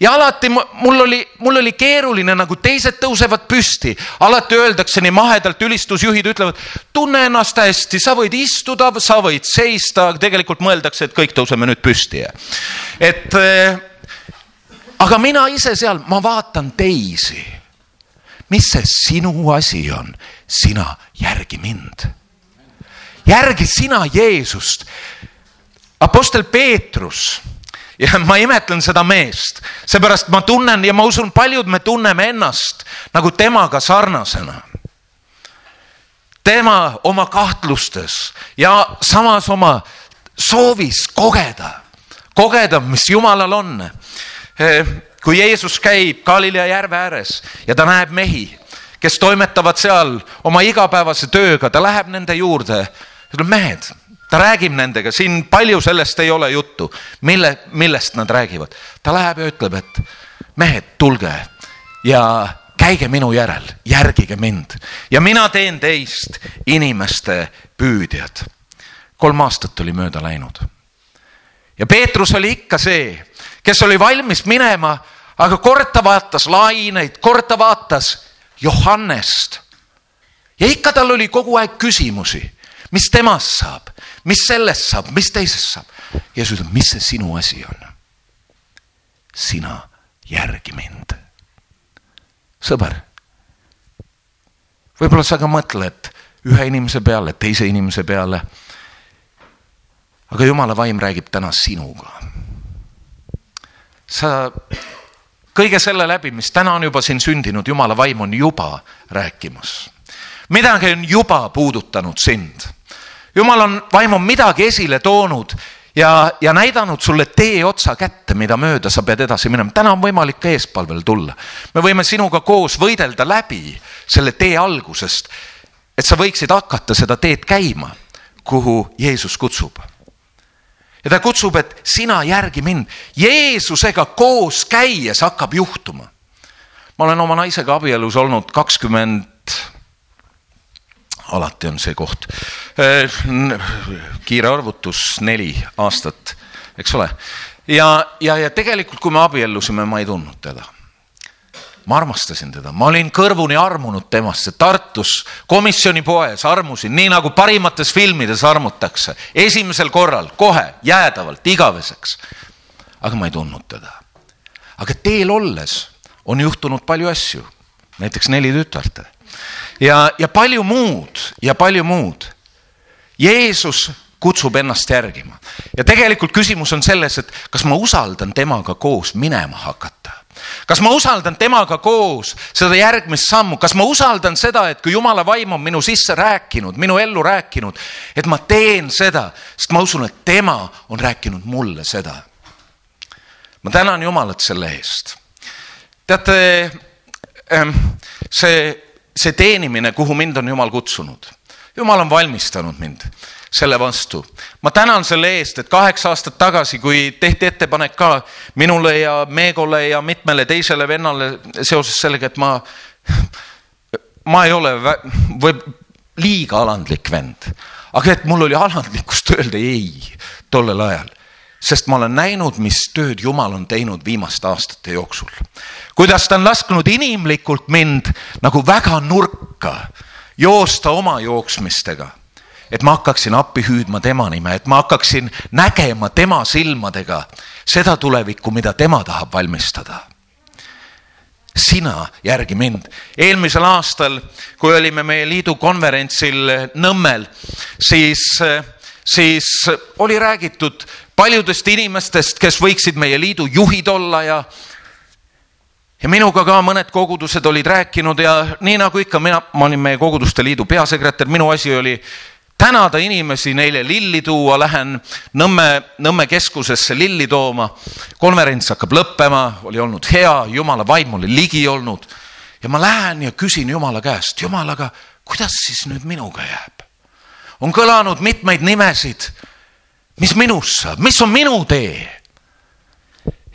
ja 0.00 0.14
alati 0.14 0.48
mul 0.48 1.00
oli, 1.00 1.28
mul 1.38 1.56
oli 1.56 1.72
keeruline, 1.72 2.34
nagu 2.34 2.56
teised 2.56 2.98
tõusevad 3.00 3.46
püsti, 3.48 3.94
alati 4.26 4.58
öeldakse 4.58 5.00
nii 5.00 5.14
mahedalt, 5.14 5.62
ülistusjuhid 5.62 6.26
ütlevad, 6.34 6.58
tunne 6.92 7.24
ennast 7.28 7.58
hästi, 7.62 8.00
sa 8.02 8.16
võid 8.18 8.34
istuda, 8.34 8.90
sa 8.98 9.20
võid 9.22 9.46
seista, 9.48 10.10
tegelikult 10.20 10.62
mõeldakse, 10.66 11.08
et 11.08 11.16
kõik 11.16 11.34
tõuseme 11.36 11.70
nüüd 11.70 11.82
püsti. 11.82 12.24
et 13.00 13.34
äh, 13.38 13.78
aga 14.98 15.18
mina 15.18 15.46
ise 15.48 15.76
seal, 15.76 15.98
ma 16.06 16.22
vaatan 16.22 16.72
teisi. 16.72 17.44
mis 18.50 18.70
see 18.70 18.82
sinu 18.84 19.50
asi 19.50 19.90
on? 19.92 20.14
sina 20.46 20.96
järgi 21.20 21.58
mind. 21.58 22.10
järgi 23.26 23.66
sina 23.66 24.06
Jeesust. 24.12 24.84
Apostel 26.00 26.44
Peetrus 26.44 27.40
ja 27.98 28.18
ma 28.18 28.36
imetlen 28.36 28.82
seda 28.82 29.04
meest, 29.04 29.62
seepärast 29.86 30.28
ma 30.28 30.42
tunnen 30.42 30.84
ja 30.84 30.92
ma 30.92 31.04
usun, 31.04 31.32
paljud 31.32 31.66
me 31.66 31.78
tunneme 31.80 32.28
ennast 32.28 32.84
nagu 33.14 33.30
temaga 33.30 33.80
sarnasena. 33.80 34.60
tema 36.44 36.98
oma 37.04 37.26
kahtlustes 37.26 38.34
ja 38.56 38.86
samas 39.00 39.48
oma 39.48 39.80
soovis 40.38 41.08
kogeda, 41.14 41.70
kogeda, 42.34 42.80
mis 42.80 43.10
Jumalal 43.10 43.52
on. 43.52 43.90
Kui 45.24 45.38
Jeesus 45.38 45.80
käib 45.80 46.22
Galilea 46.24 46.66
järve 46.66 46.96
ääres 46.96 47.42
ja 47.66 47.74
ta 47.74 47.86
näeb 47.88 48.10
mehi, 48.10 48.58
kes 49.00 49.18
toimetavad 49.18 49.76
seal 49.80 50.18
oma 50.44 50.60
igapäevase 50.60 51.26
tööga, 51.26 51.70
ta 51.70 51.82
läheb 51.82 52.12
nende 52.12 52.34
juurde, 52.38 52.84
ütleb 53.34 53.48
mehed 53.50 53.90
ta 54.34 54.38
räägib 54.38 54.74
nendega, 54.74 55.12
siin 55.14 55.44
palju 55.46 55.80
sellest 55.80 56.18
ei 56.24 56.30
ole 56.30 56.50
juttu, 56.50 56.88
mille, 57.20 57.58
millest 57.72 58.16
nad 58.18 58.30
räägivad. 58.30 58.74
ta 59.02 59.14
läheb 59.14 59.38
ja 59.38 59.46
ütleb, 59.46 59.74
et 59.74 60.00
mehed, 60.56 60.84
tulge 60.98 61.32
ja 62.04 62.48
käige 62.78 63.08
minu 63.08 63.32
järel, 63.32 63.68
järgige 63.84 64.36
mind 64.36 64.74
ja 65.10 65.20
mina 65.20 65.48
teen 65.48 65.80
teist 65.80 66.40
inimeste 66.66 67.48
püüdjad. 67.78 68.44
kolm 69.16 69.40
aastat 69.40 69.80
oli 69.80 69.92
mööda 69.92 70.22
läinud. 70.22 70.58
ja 71.78 71.86
Peetrus 71.86 72.34
oli 72.34 72.50
ikka 72.50 72.78
see, 72.78 73.24
kes 73.64 73.82
oli 73.82 73.98
valmis 73.98 74.44
minema, 74.46 74.98
aga 75.38 75.58
kord 75.58 75.92
ta 75.92 76.04
vaatas 76.04 76.46
laineid, 76.46 77.18
kord 77.20 77.48
ta 77.48 77.58
vaatas 77.58 78.26
Johannest. 78.60 79.60
ja 80.60 80.66
ikka 80.66 80.92
tal 80.92 81.10
oli 81.10 81.28
kogu 81.28 81.56
aeg 81.56 81.78
küsimusi, 81.78 82.42
mis 82.90 83.10
temast 83.10 83.58
saab 83.58 83.94
mis 84.24 84.44
sellest 84.48 84.88
saab, 84.90 85.10
mis 85.14 85.30
teisest 85.32 85.76
saab? 85.76 85.90
Jeesus 86.36 86.58
ütleb, 86.58 86.72
mis 86.74 86.92
see 86.94 87.02
sinu 87.12 87.36
asi 87.38 87.64
on? 87.68 87.90
sina 89.34 89.80
järgi 90.30 90.70
mind. 90.78 91.10
sõber, 92.62 92.94
võib-olla 95.00 95.24
sa 95.26 95.40
ka 95.42 95.48
mõtled 95.50 96.06
ühe 96.46 96.66
inimese 96.70 97.00
peale, 97.02 97.34
teise 97.34 97.66
inimese 97.66 98.04
peale. 98.06 98.40
aga 100.30 100.46
jumala 100.46 100.76
vaim 100.76 101.00
räägib 101.02 101.32
täna 101.34 101.50
sinuga. 101.52 102.14
Sa 104.06 104.50
kõige 105.54 105.78
selle 105.78 106.06
läbi, 106.08 106.30
mis 106.30 106.50
täna 106.50 106.74
on 106.74 106.82
juba 106.82 107.02
siin 107.02 107.20
sündinud, 107.20 107.68
jumala 107.68 107.96
vaim 107.96 108.20
on 108.20 108.34
juba 108.34 108.78
rääkimas. 109.10 109.90
midagi 110.48 110.92
on 110.92 111.08
juba 111.08 111.48
puudutanud 111.48 112.18
sind 112.18 112.74
jumal 113.34 113.60
on, 113.60 113.82
vaim 113.92 114.12
on 114.12 114.22
midagi 114.22 114.66
esile 114.66 114.98
toonud 114.98 115.54
ja, 115.96 116.32
ja 116.40 116.52
näidanud 116.52 117.00
sulle 117.00 117.26
tee 117.26 117.64
otsa 117.64 117.96
kätte, 117.96 118.34
mida 118.34 118.56
mööda 118.56 118.90
sa 118.90 119.02
pead 119.02 119.24
edasi 119.26 119.48
minema. 119.48 119.70
täna 119.74 119.92
on 119.92 120.02
võimalik 120.02 120.40
ka 120.40 120.48
eespalvel 120.48 121.02
tulla. 121.04 121.34
me 121.74 121.80
võime 121.80 122.04
sinuga 122.04 122.40
koos 122.40 122.78
võidelda 122.80 123.26
läbi 123.28 123.74
selle 124.06 124.32
tee 124.32 124.56
algusest, 124.58 125.28
et 125.98 126.06
sa 126.06 126.16
võiksid 126.16 126.50
hakata 126.50 126.94
seda 126.94 127.16
teed 127.16 127.44
käima, 127.46 127.90
kuhu 128.44 128.94
Jeesus 128.98 129.38
kutsub. 129.38 129.78
Ja 131.04 131.10
ta 131.10 131.20
kutsub, 131.20 131.56
et 131.56 131.76
sina 131.84 132.22
järgi 132.24 132.62
mind. 132.62 132.86
Jeesusega 133.16 134.04
koos 134.04 134.64
käies 134.64 135.20
hakkab 135.20 135.54
juhtuma. 135.54 136.08
ma 136.98 137.04
olen 137.04 137.20
oma 137.20 137.34
naisega 137.34 137.74
abielus 137.74 138.16
olnud 138.16 138.52
kakskümmend 138.52 139.50
alati 141.32 141.68
on 141.68 141.78
see 141.78 141.94
koht. 141.94 142.26
Äh, 142.78 143.10
kiire 144.24 144.48
arvutus, 144.48 145.02
neli 145.20 145.54
aastat, 145.78 146.36
eks 146.78 146.94
ole. 146.94 147.08
ja, 147.68 148.06
ja, 148.20 148.36
ja 148.36 148.50
tegelikult, 148.50 149.00
kui 149.00 149.12
me 149.12 149.22
abiellusime, 149.24 149.84
ma 149.84 149.98
ei 149.98 150.06
tundnud 150.06 150.40
teda. 150.40 150.73
Ma 151.86 151.96
armastasin 151.96 152.52
teda, 152.52 152.72
ma 152.72 152.88
olin 152.88 153.10
kõrvuni 153.14 153.56
armunud 153.60 154.06
temasse 154.10 154.54
Tartus 154.58 155.24
komisjoni 155.50 156.02
poes, 156.02 156.44
armusin, 156.48 156.94
nii 156.96 157.10
nagu 157.12 157.30
parimates 157.36 157.92
filmides 157.92 158.44
armutakse. 158.44 159.16
esimesel 159.34 159.90
korral, 159.90 160.30
kohe, 160.36 160.74
jäädavalt, 160.82 161.46
igaveseks. 161.46 162.18
aga 163.00 163.16
ma 163.16 163.26
ei 163.26 163.30
tundnud 163.30 163.68
teda. 163.68 163.92
aga 164.78 164.94
teel 164.94 165.30
olles 165.30 165.88
on 166.24 166.40
juhtunud 166.40 166.86
palju 166.86 167.08
asju, 167.08 167.46
näiteks 167.98 168.28
neli 168.28 168.52
tütart 168.52 169.04
ja, 169.80 170.10
ja 170.18 170.28
palju 170.28 170.62
muud 170.62 171.18
ja 171.42 171.54
palju 171.54 171.84
muud. 171.84 172.24
Jeesus 173.18 173.90
kutsub 174.20 174.56
ennast 174.56 174.90
järgima 174.90 175.36
ja 175.76 175.84
tegelikult 175.84 176.32
küsimus 176.32 176.72
on 176.72 176.82
selles, 176.82 177.18
et 177.18 177.32
kas 177.50 177.64
ma 177.64 177.76
usaldan 177.76 178.32
temaga 178.32 178.74
koos 178.74 179.14
minema 179.14 179.56
hakata 179.56 180.23
kas 180.66 180.80
ma 180.80 180.90
usaldan 180.94 181.36
temaga 181.36 181.78
koos 181.78 182.34
seda 182.52 182.76
järgmist 182.76 183.28
sammu, 183.30 183.58
kas 183.60 183.74
ma 183.74 183.86
usaldan 183.88 184.36
seda, 184.36 184.68
et 184.70 184.82
kui 184.82 184.92
jumala 184.92 185.24
vaim 185.26 185.52
on 185.52 185.62
minu 185.62 185.82
sisse 185.82 186.14
rääkinud, 186.14 186.78
minu 186.80 186.98
ellu 186.98 187.22
rääkinud, 187.22 187.78
et 188.16 188.26
ma 188.26 188.38
teen 188.38 188.90
seda, 188.90 189.28
sest 189.56 189.74
ma 189.74 189.82
usun, 189.84 190.06
et 190.08 190.24
tema 190.24 190.56
on 190.88 191.00
rääkinud 191.00 191.44
mulle 191.44 191.84
seda. 191.84 192.14
ma 193.62 193.70
tänan 193.70 194.02
Jumalat 194.02 194.40
selle 194.40 194.72
eest. 194.76 195.16
teate, 196.06 196.70
ähm, 197.52 197.70
see, 198.30 198.74
see 199.16 199.32
teenimine, 199.32 199.92
kuhu 199.92 200.14
mind 200.14 200.36
on 200.36 200.48
Jumal 200.48 200.70
kutsunud, 200.70 201.26
Jumal 201.76 202.00
on 202.00 202.10
valmistanud 202.10 202.78
mind 202.78 203.08
selle 203.54 203.78
vastu. 203.78 204.24
ma 204.62 204.70
tänan 204.70 205.04
selle 205.04 205.28
eest, 205.38 205.58
et 205.58 205.68
kaheksa 205.68 206.08
aastat 206.10 206.38
tagasi, 206.38 206.78
kui 206.78 207.16
tehti 207.20 207.46
ettepanek 207.46 207.96
ka 207.96 208.22
minule 208.54 208.98
ja 208.98 209.26
Meegole 209.30 209.88
ja 209.88 210.02
mitmele 210.02 210.44
teisele 210.44 210.88
vennale 210.88 211.38
seoses 211.62 212.00
sellega, 212.00 212.26
et 212.26 212.36
ma, 212.36 212.58
ma 214.26 214.44
ei 214.46 214.52
ole 214.52 214.74
võib 215.42 215.62
liiga 216.16 216.62
alandlik 216.64 217.10
vend, 217.10 217.46
aga 217.92 218.12
et 218.12 218.24
mul 218.24 218.48
oli 218.48 218.58
alandlikkust 218.58 219.36
öelda 219.36 219.58
ei 219.58 220.02
tollel 220.50 220.80
ajal 220.80 221.12
sest 221.64 221.86
ma 221.88 221.96
olen 221.96 222.12
näinud, 222.12 222.58
mis 222.60 222.76
tööd 222.92 223.22
Jumal 223.24 223.54
on 223.56 223.62
teinud 223.66 224.02
viimaste 224.04 224.50
aastate 224.50 224.98
jooksul. 224.98 225.30
kuidas 225.94 226.28
ta 226.28 226.36
on 226.36 226.44
lasknud 226.44 226.88
inimlikult 226.88 227.68
mind 227.68 228.10
nagu 228.42 228.66
väga 228.66 229.00
nurka 229.00 229.76
joosta 230.36 230.90
oma 230.90 231.20
jooksmistega 231.20 232.10
et 232.74 232.82
ma 232.82 232.96
hakkaksin 232.96 233.34
appi 233.38 233.62
hüüdma 233.62 234.00
tema 234.02 234.26
nime, 234.30 234.56
et 234.58 234.66
ma 234.66 234.80
hakkaksin 234.82 235.30
nägema 235.54 236.08
tema 236.10 236.42
silmadega 236.44 237.22
seda 237.66 237.96
tulevikku, 237.96 238.50
mida 238.50 238.72
tema 238.72 239.04
tahab 239.04 239.32
valmistada. 239.32 240.00
sina 241.56 242.06
järgi 242.24 242.54
mind. 242.54 242.82
eelmisel 243.18 243.64
aastal, 243.64 244.20
kui 244.58 244.74
olime 244.76 245.02
meie 245.02 245.28
liidu 245.28 245.54
konverentsil 245.54 246.50
Nõmmel, 246.74 247.26
siis, 247.78 248.42
siis 249.04 249.70
oli 249.98 250.18
räägitud 250.18 250.84
paljudest 251.16 251.68
inimestest, 251.68 252.38
kes 252.38 252.60
võiksid 252.60 252.98
meie 252.98 253.20
liidu 253.20 253.46
juhid 253.46 253.88
olla 253.88 254.22
ja 254.22 254.44
ja 256.02 256.08
minuga 256.08 256.44
ka 256.44 256.58
mõned 256.60 256.90
kogudused 256.90 257.46
olid 257.46 257.66
rääkinud 257.66 258.18
ja 258.18 258.56
nii 258.60 258.76
nagu 258.78 258.98
ikka, 258.98 259.20
mina, 259.20 259.40
ma 259.52 259.64
olin 259.64 259.80
meie 259.80 259.98
koguduste 259.98 260.44
liidu 260.44 260.64
peasekretär, 260.64 261.30
minu 261.30 261.48
asi 261.50 261.74
oli 261.74 261.94
tänada 262.58 262.98
inimesi, 262.98 263.54
neile 263.54 263.82
lilli 263.86 264.22
tuua, 264.22 264.58
lähen 264.58 265.00
Nõmme, 265.34 265.82
Nõmme 265.98 266.26
keskusesse 266.26 266.94
lilli 266.98 267.26
tooma. 267.26 267.68
konverents 268.18 268.68
hakkab 268.68 268.92
lõppema, 268.92 269.52
oli 269.64 269.78
olnud 269.78 270.06
hea, 270.12 270.46
jumala 270.48 270.86
vaim 270.86 271.14
oli 271.14 271.34
ligi 271.34 271.68
olnud. 271.68 272.06
ja 272.62 272.68
ma 272.68 272.80
lähen 272.80 273.22
ja 273.22 273.32
küsin 273.32 273.70
jumala 273.70 274.00
käest, 274.00 274.40
jumal, 274.40 274.68
aga 274.68 274.90
kuidas 275.24 275.52
siis 275.66 275.86
nüüd 275.86 276.04
minuga 276.04 276.42
jääb? 276.42 276.86
on 277.60 277.72
kõlanud 277.72 278.20
mitmeid 278.20 278.62
nimesid. 278.62 279.30
mis 280.20 280.34
minust 280.34 280.82
saab, 280.82 280.98
mis 280.98 281.20
on 281.22 281.30
minu 281.30 281.64
tee? 281.64 282.08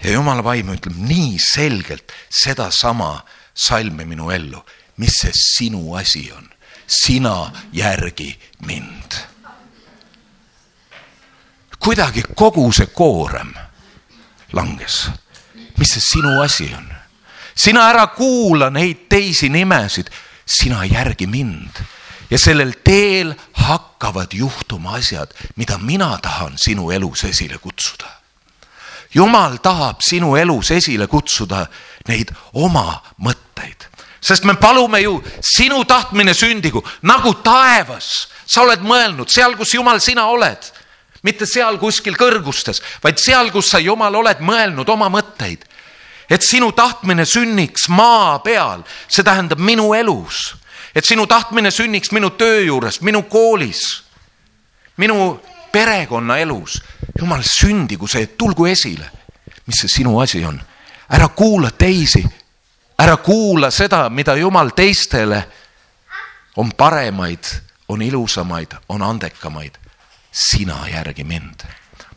ja 0.03 0.11
jumala 0.11 0.43
vaim 0.43 0.69
ütleb 0.75 0.95
nii 0.97 1.37
selgelt 1.39 2.11
sedasama 2.29 3.25
salmi 3.53 4.05
minu 4.05 4.31
ellu, 4.31 4.63
mis 4.97 5.21
see 5.21 5.31
sinu 5.33 5.95
asi 5.95 6.31
on 6.31 6.58
sina 6.89 7.51
järgi 7.73 8.39
mind. 8.65 9.13
kuidagi 11.79 12.23
kogu 12.35 12.71
see 12.73 12.87
koorem 12.87 13.53
langes. 14.53 15.09
mis 15.77 15.87
see 15.87 16.01
sinu 16.01 16.41
asi 16.41 16.73
on? 16.73 16.89
sina 17.55 17.89
ära 17.89 18.07
kuula 18.07 18.69
neid 18.69 19.05
teisi 19.09 19.49
nimesid, 19.49 20.09
sina 20.45 20.85
järgi 20.85 21.27
mind 21.27 21.81
ja 22.29 22.37
sellel 22.39 22.73
teel 22.83 23.33
hakkavad 23.53 24.33
juhtuma 24.33 24.97
asjad, 24.97 25.33
mida 25.55 25.77
mina 25.77 26.17
tahan 26.17 26.57
sinu 26.57 26.91
elus 26.91 27.23
esile 27.23 27.57
kutsuda. 27.57 28.09
jumal 29.13 29.57
tahab 29.61 30.01
sinu 30.01 30.35
elus 30.35 30.71
esile 30.71 31.07
kutsuda 31.07 31.67
neid 32.07 32.33
oma 32.53 33.01
mõtteid 33.21 33.89
sest 34.21 34.43
me 34.43 34.53
palume 34.53 35.01
ju 35.01 35.23
sinu 35.41 35.83
tahtmine 35.85 36.33
sündigu 36.33 36.83
nagu 37.01 37.33
taevas. 37.33 38.27
sa 38.45 38.61
oled 38.61 38.81
mõelnud 38.81 39.29
seal, 39.29 39.55
kus 39.55 39.73
Jumal, 39.73 39.99
sina 40.01 40.25
oled, 40.25 40.71
mitte 41.23 41.45
seal 41.45 41.77
kuskil 41.77 42.15
kõrgustes, 42.17 42.81
vaid 43.03 43.19
seal, 43.21 43.51
kus 43.51 43.69
sa, 43.69 43.79
Jumal, 43.79 44.15
oled 44.15 44.41
mõelnud 44.41 44.89
oma 44.89 45.09
mõtteid. 45.09 45.65
et 46.29 46.41
sinu 46.41 46.71
tahtmine 46.71 47.25
sünniks 47.25 47.89
maa 47.89 48.39
peal, 48.39 48.83
see 49.07 49.23
tähendab 49.23 49.59
minu 49.59 49.93
elus, 49.93 50.55
et 50.95 51.05
sinu 51.05 51.25
tahtmine 51.27 51.71
sünniks 51.71 52.11
minu 52.11 52.29
töö 52.29 52.61
juures, 52.65 53.01
minu 53.01 53.23
koolis, 53.23 54.03
minu 54.97 55.39
perekonna 55.71 56.37
elus. 56.37 56.81
Jumal, 57.19 57.41
sündigu 57.43 58.07
see, 58.07 58.27
tulgu 58.37 58.65
esile, 58.65 59.09
mis 59.65 59.81
see 59.81 59.87
sinu 59.87 60.19
asi 60.19 60.45
on. 60.45 60.61
ära 61.09 61.27
kuula 61.27 61.71
teisi 61.71 62.21
ära 62.99 63.17
kuula 63.17 63.71
seda, 63.71 64.09
mida 64.09 64.35
Jumal 64.35 64.73
teistele 64.75 65.43
on 66.57 66.71
paremaid, 66.77 67.43
on 67.87 68.01
ilusamaid, 68.01 68.75
on 68.89 69.01
andekamaid. 69.01 69.77
sina 70.31 70.87
järgi 70.87 71.23
mind. 71.23 71.63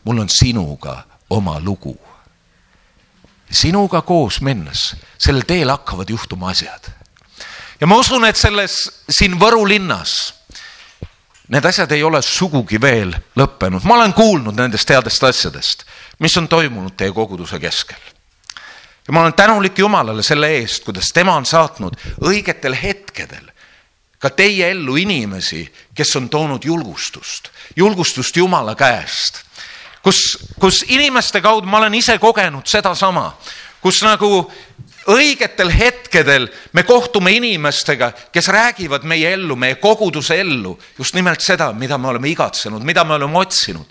mul 0.03 0.17
on 0.17 0.29
sinuga 0.29 1.03
oma 1.29 1.59
lugu. 1.59 1.97
sinuga 3.51 4.01
koos 4.01 4.41
minnes, 4.41 4.95
sellel 5.17 5.43
teel 5.47 5.69
hakkavad 5.69 6.09
juhtuma 6.09 6.49
asjad. 6.49 6.91
ja 7.81 7.87
ma 7.87 7.95
usun, 7.95 8.25
et 8.25 8.35
selles 8.35 9.03
siin 9.09 9.39
Võru 9.39 9.67
linnas 9.67 10.33
need 11.47 11.65
asjad 11.65 11.91
ei 11.91 12.03
ole 12.03 12.21
sugugi 12.21 12.81
veel 12.81 13.15
lõppenud, 13.35 13.83
ma 13.83 13.95
olen 13.95 14.13
kuulnud 14.13 14.55
nendest 14.55 14.89
headest 14.89 15.23
asjadest, 15.23 15.85
mis 16.19 16.37
on 16.37 16.47
toimunud 16.47 16.95
teie 16.97 17.11
koguduse 17.11 17.59
keskel 17.59 18.12
ja 19.07 19.13
ma 19.13 19.21
olen 19.21 19.33
tänulik 19.33 19.79
Jumalale 19.79 20.23
selle 20.23 20.49
eest, 20.57 20.83
kuidas 20.83 21.11
tema 21.13 21.35
on 21.35 21.45
saatnud 21.45 21.97
õigetel 22.23 22.75
hetkedel 22.83 23.51
ka 24.23 24.29
teie 24.31 24.69
ellu 24.71 24.95
inimesi, 24.95 25.65
kes 25.95 26.15
on 26.15 26.29
toonud 26.31 26.63
julgustust, 26.63 27.49
julgustust 27.75 28.37
Jumala 28.37 28.75
käest. 28.75 29.43
kus, 30.03 30.37
kus 30.59 30.85
inimeste 30.87 31.41
kaudu 31.41 31.67
ma 31.67 31.77
olen 31.77 31.93
ise 31.93 32.17
kogenud 32.19 32.67
sedasama, 32.67 33.37
kus 33.81 34.01
nagu 34.03 34.51
õigetel 35.11 35.71
hetkedel 35.71 36.47
me 36.71 36.83
kohtume 36.83 37.31
inimestega, 37.31 38.11
kes 38.31 38.47
räägivad 38.47 39.03
meie 39.03 39.33
ellu, 39.33 39.55
meie 39.55 39.75
koguduse 39.75 40.39
ellu 40.39 40.79
just 40.97 41.15
nimelt 41.15 41.41
seda, 41.41 41.73
mida 41.73 41.97
me 41.97 42.07
oleme 42.07 42.31
igatsenud, 42.31 42.83
mida 42.83 43.03
me 43.03 43.13
oleme 43.13 43.37
otsinud. 43.37 43.85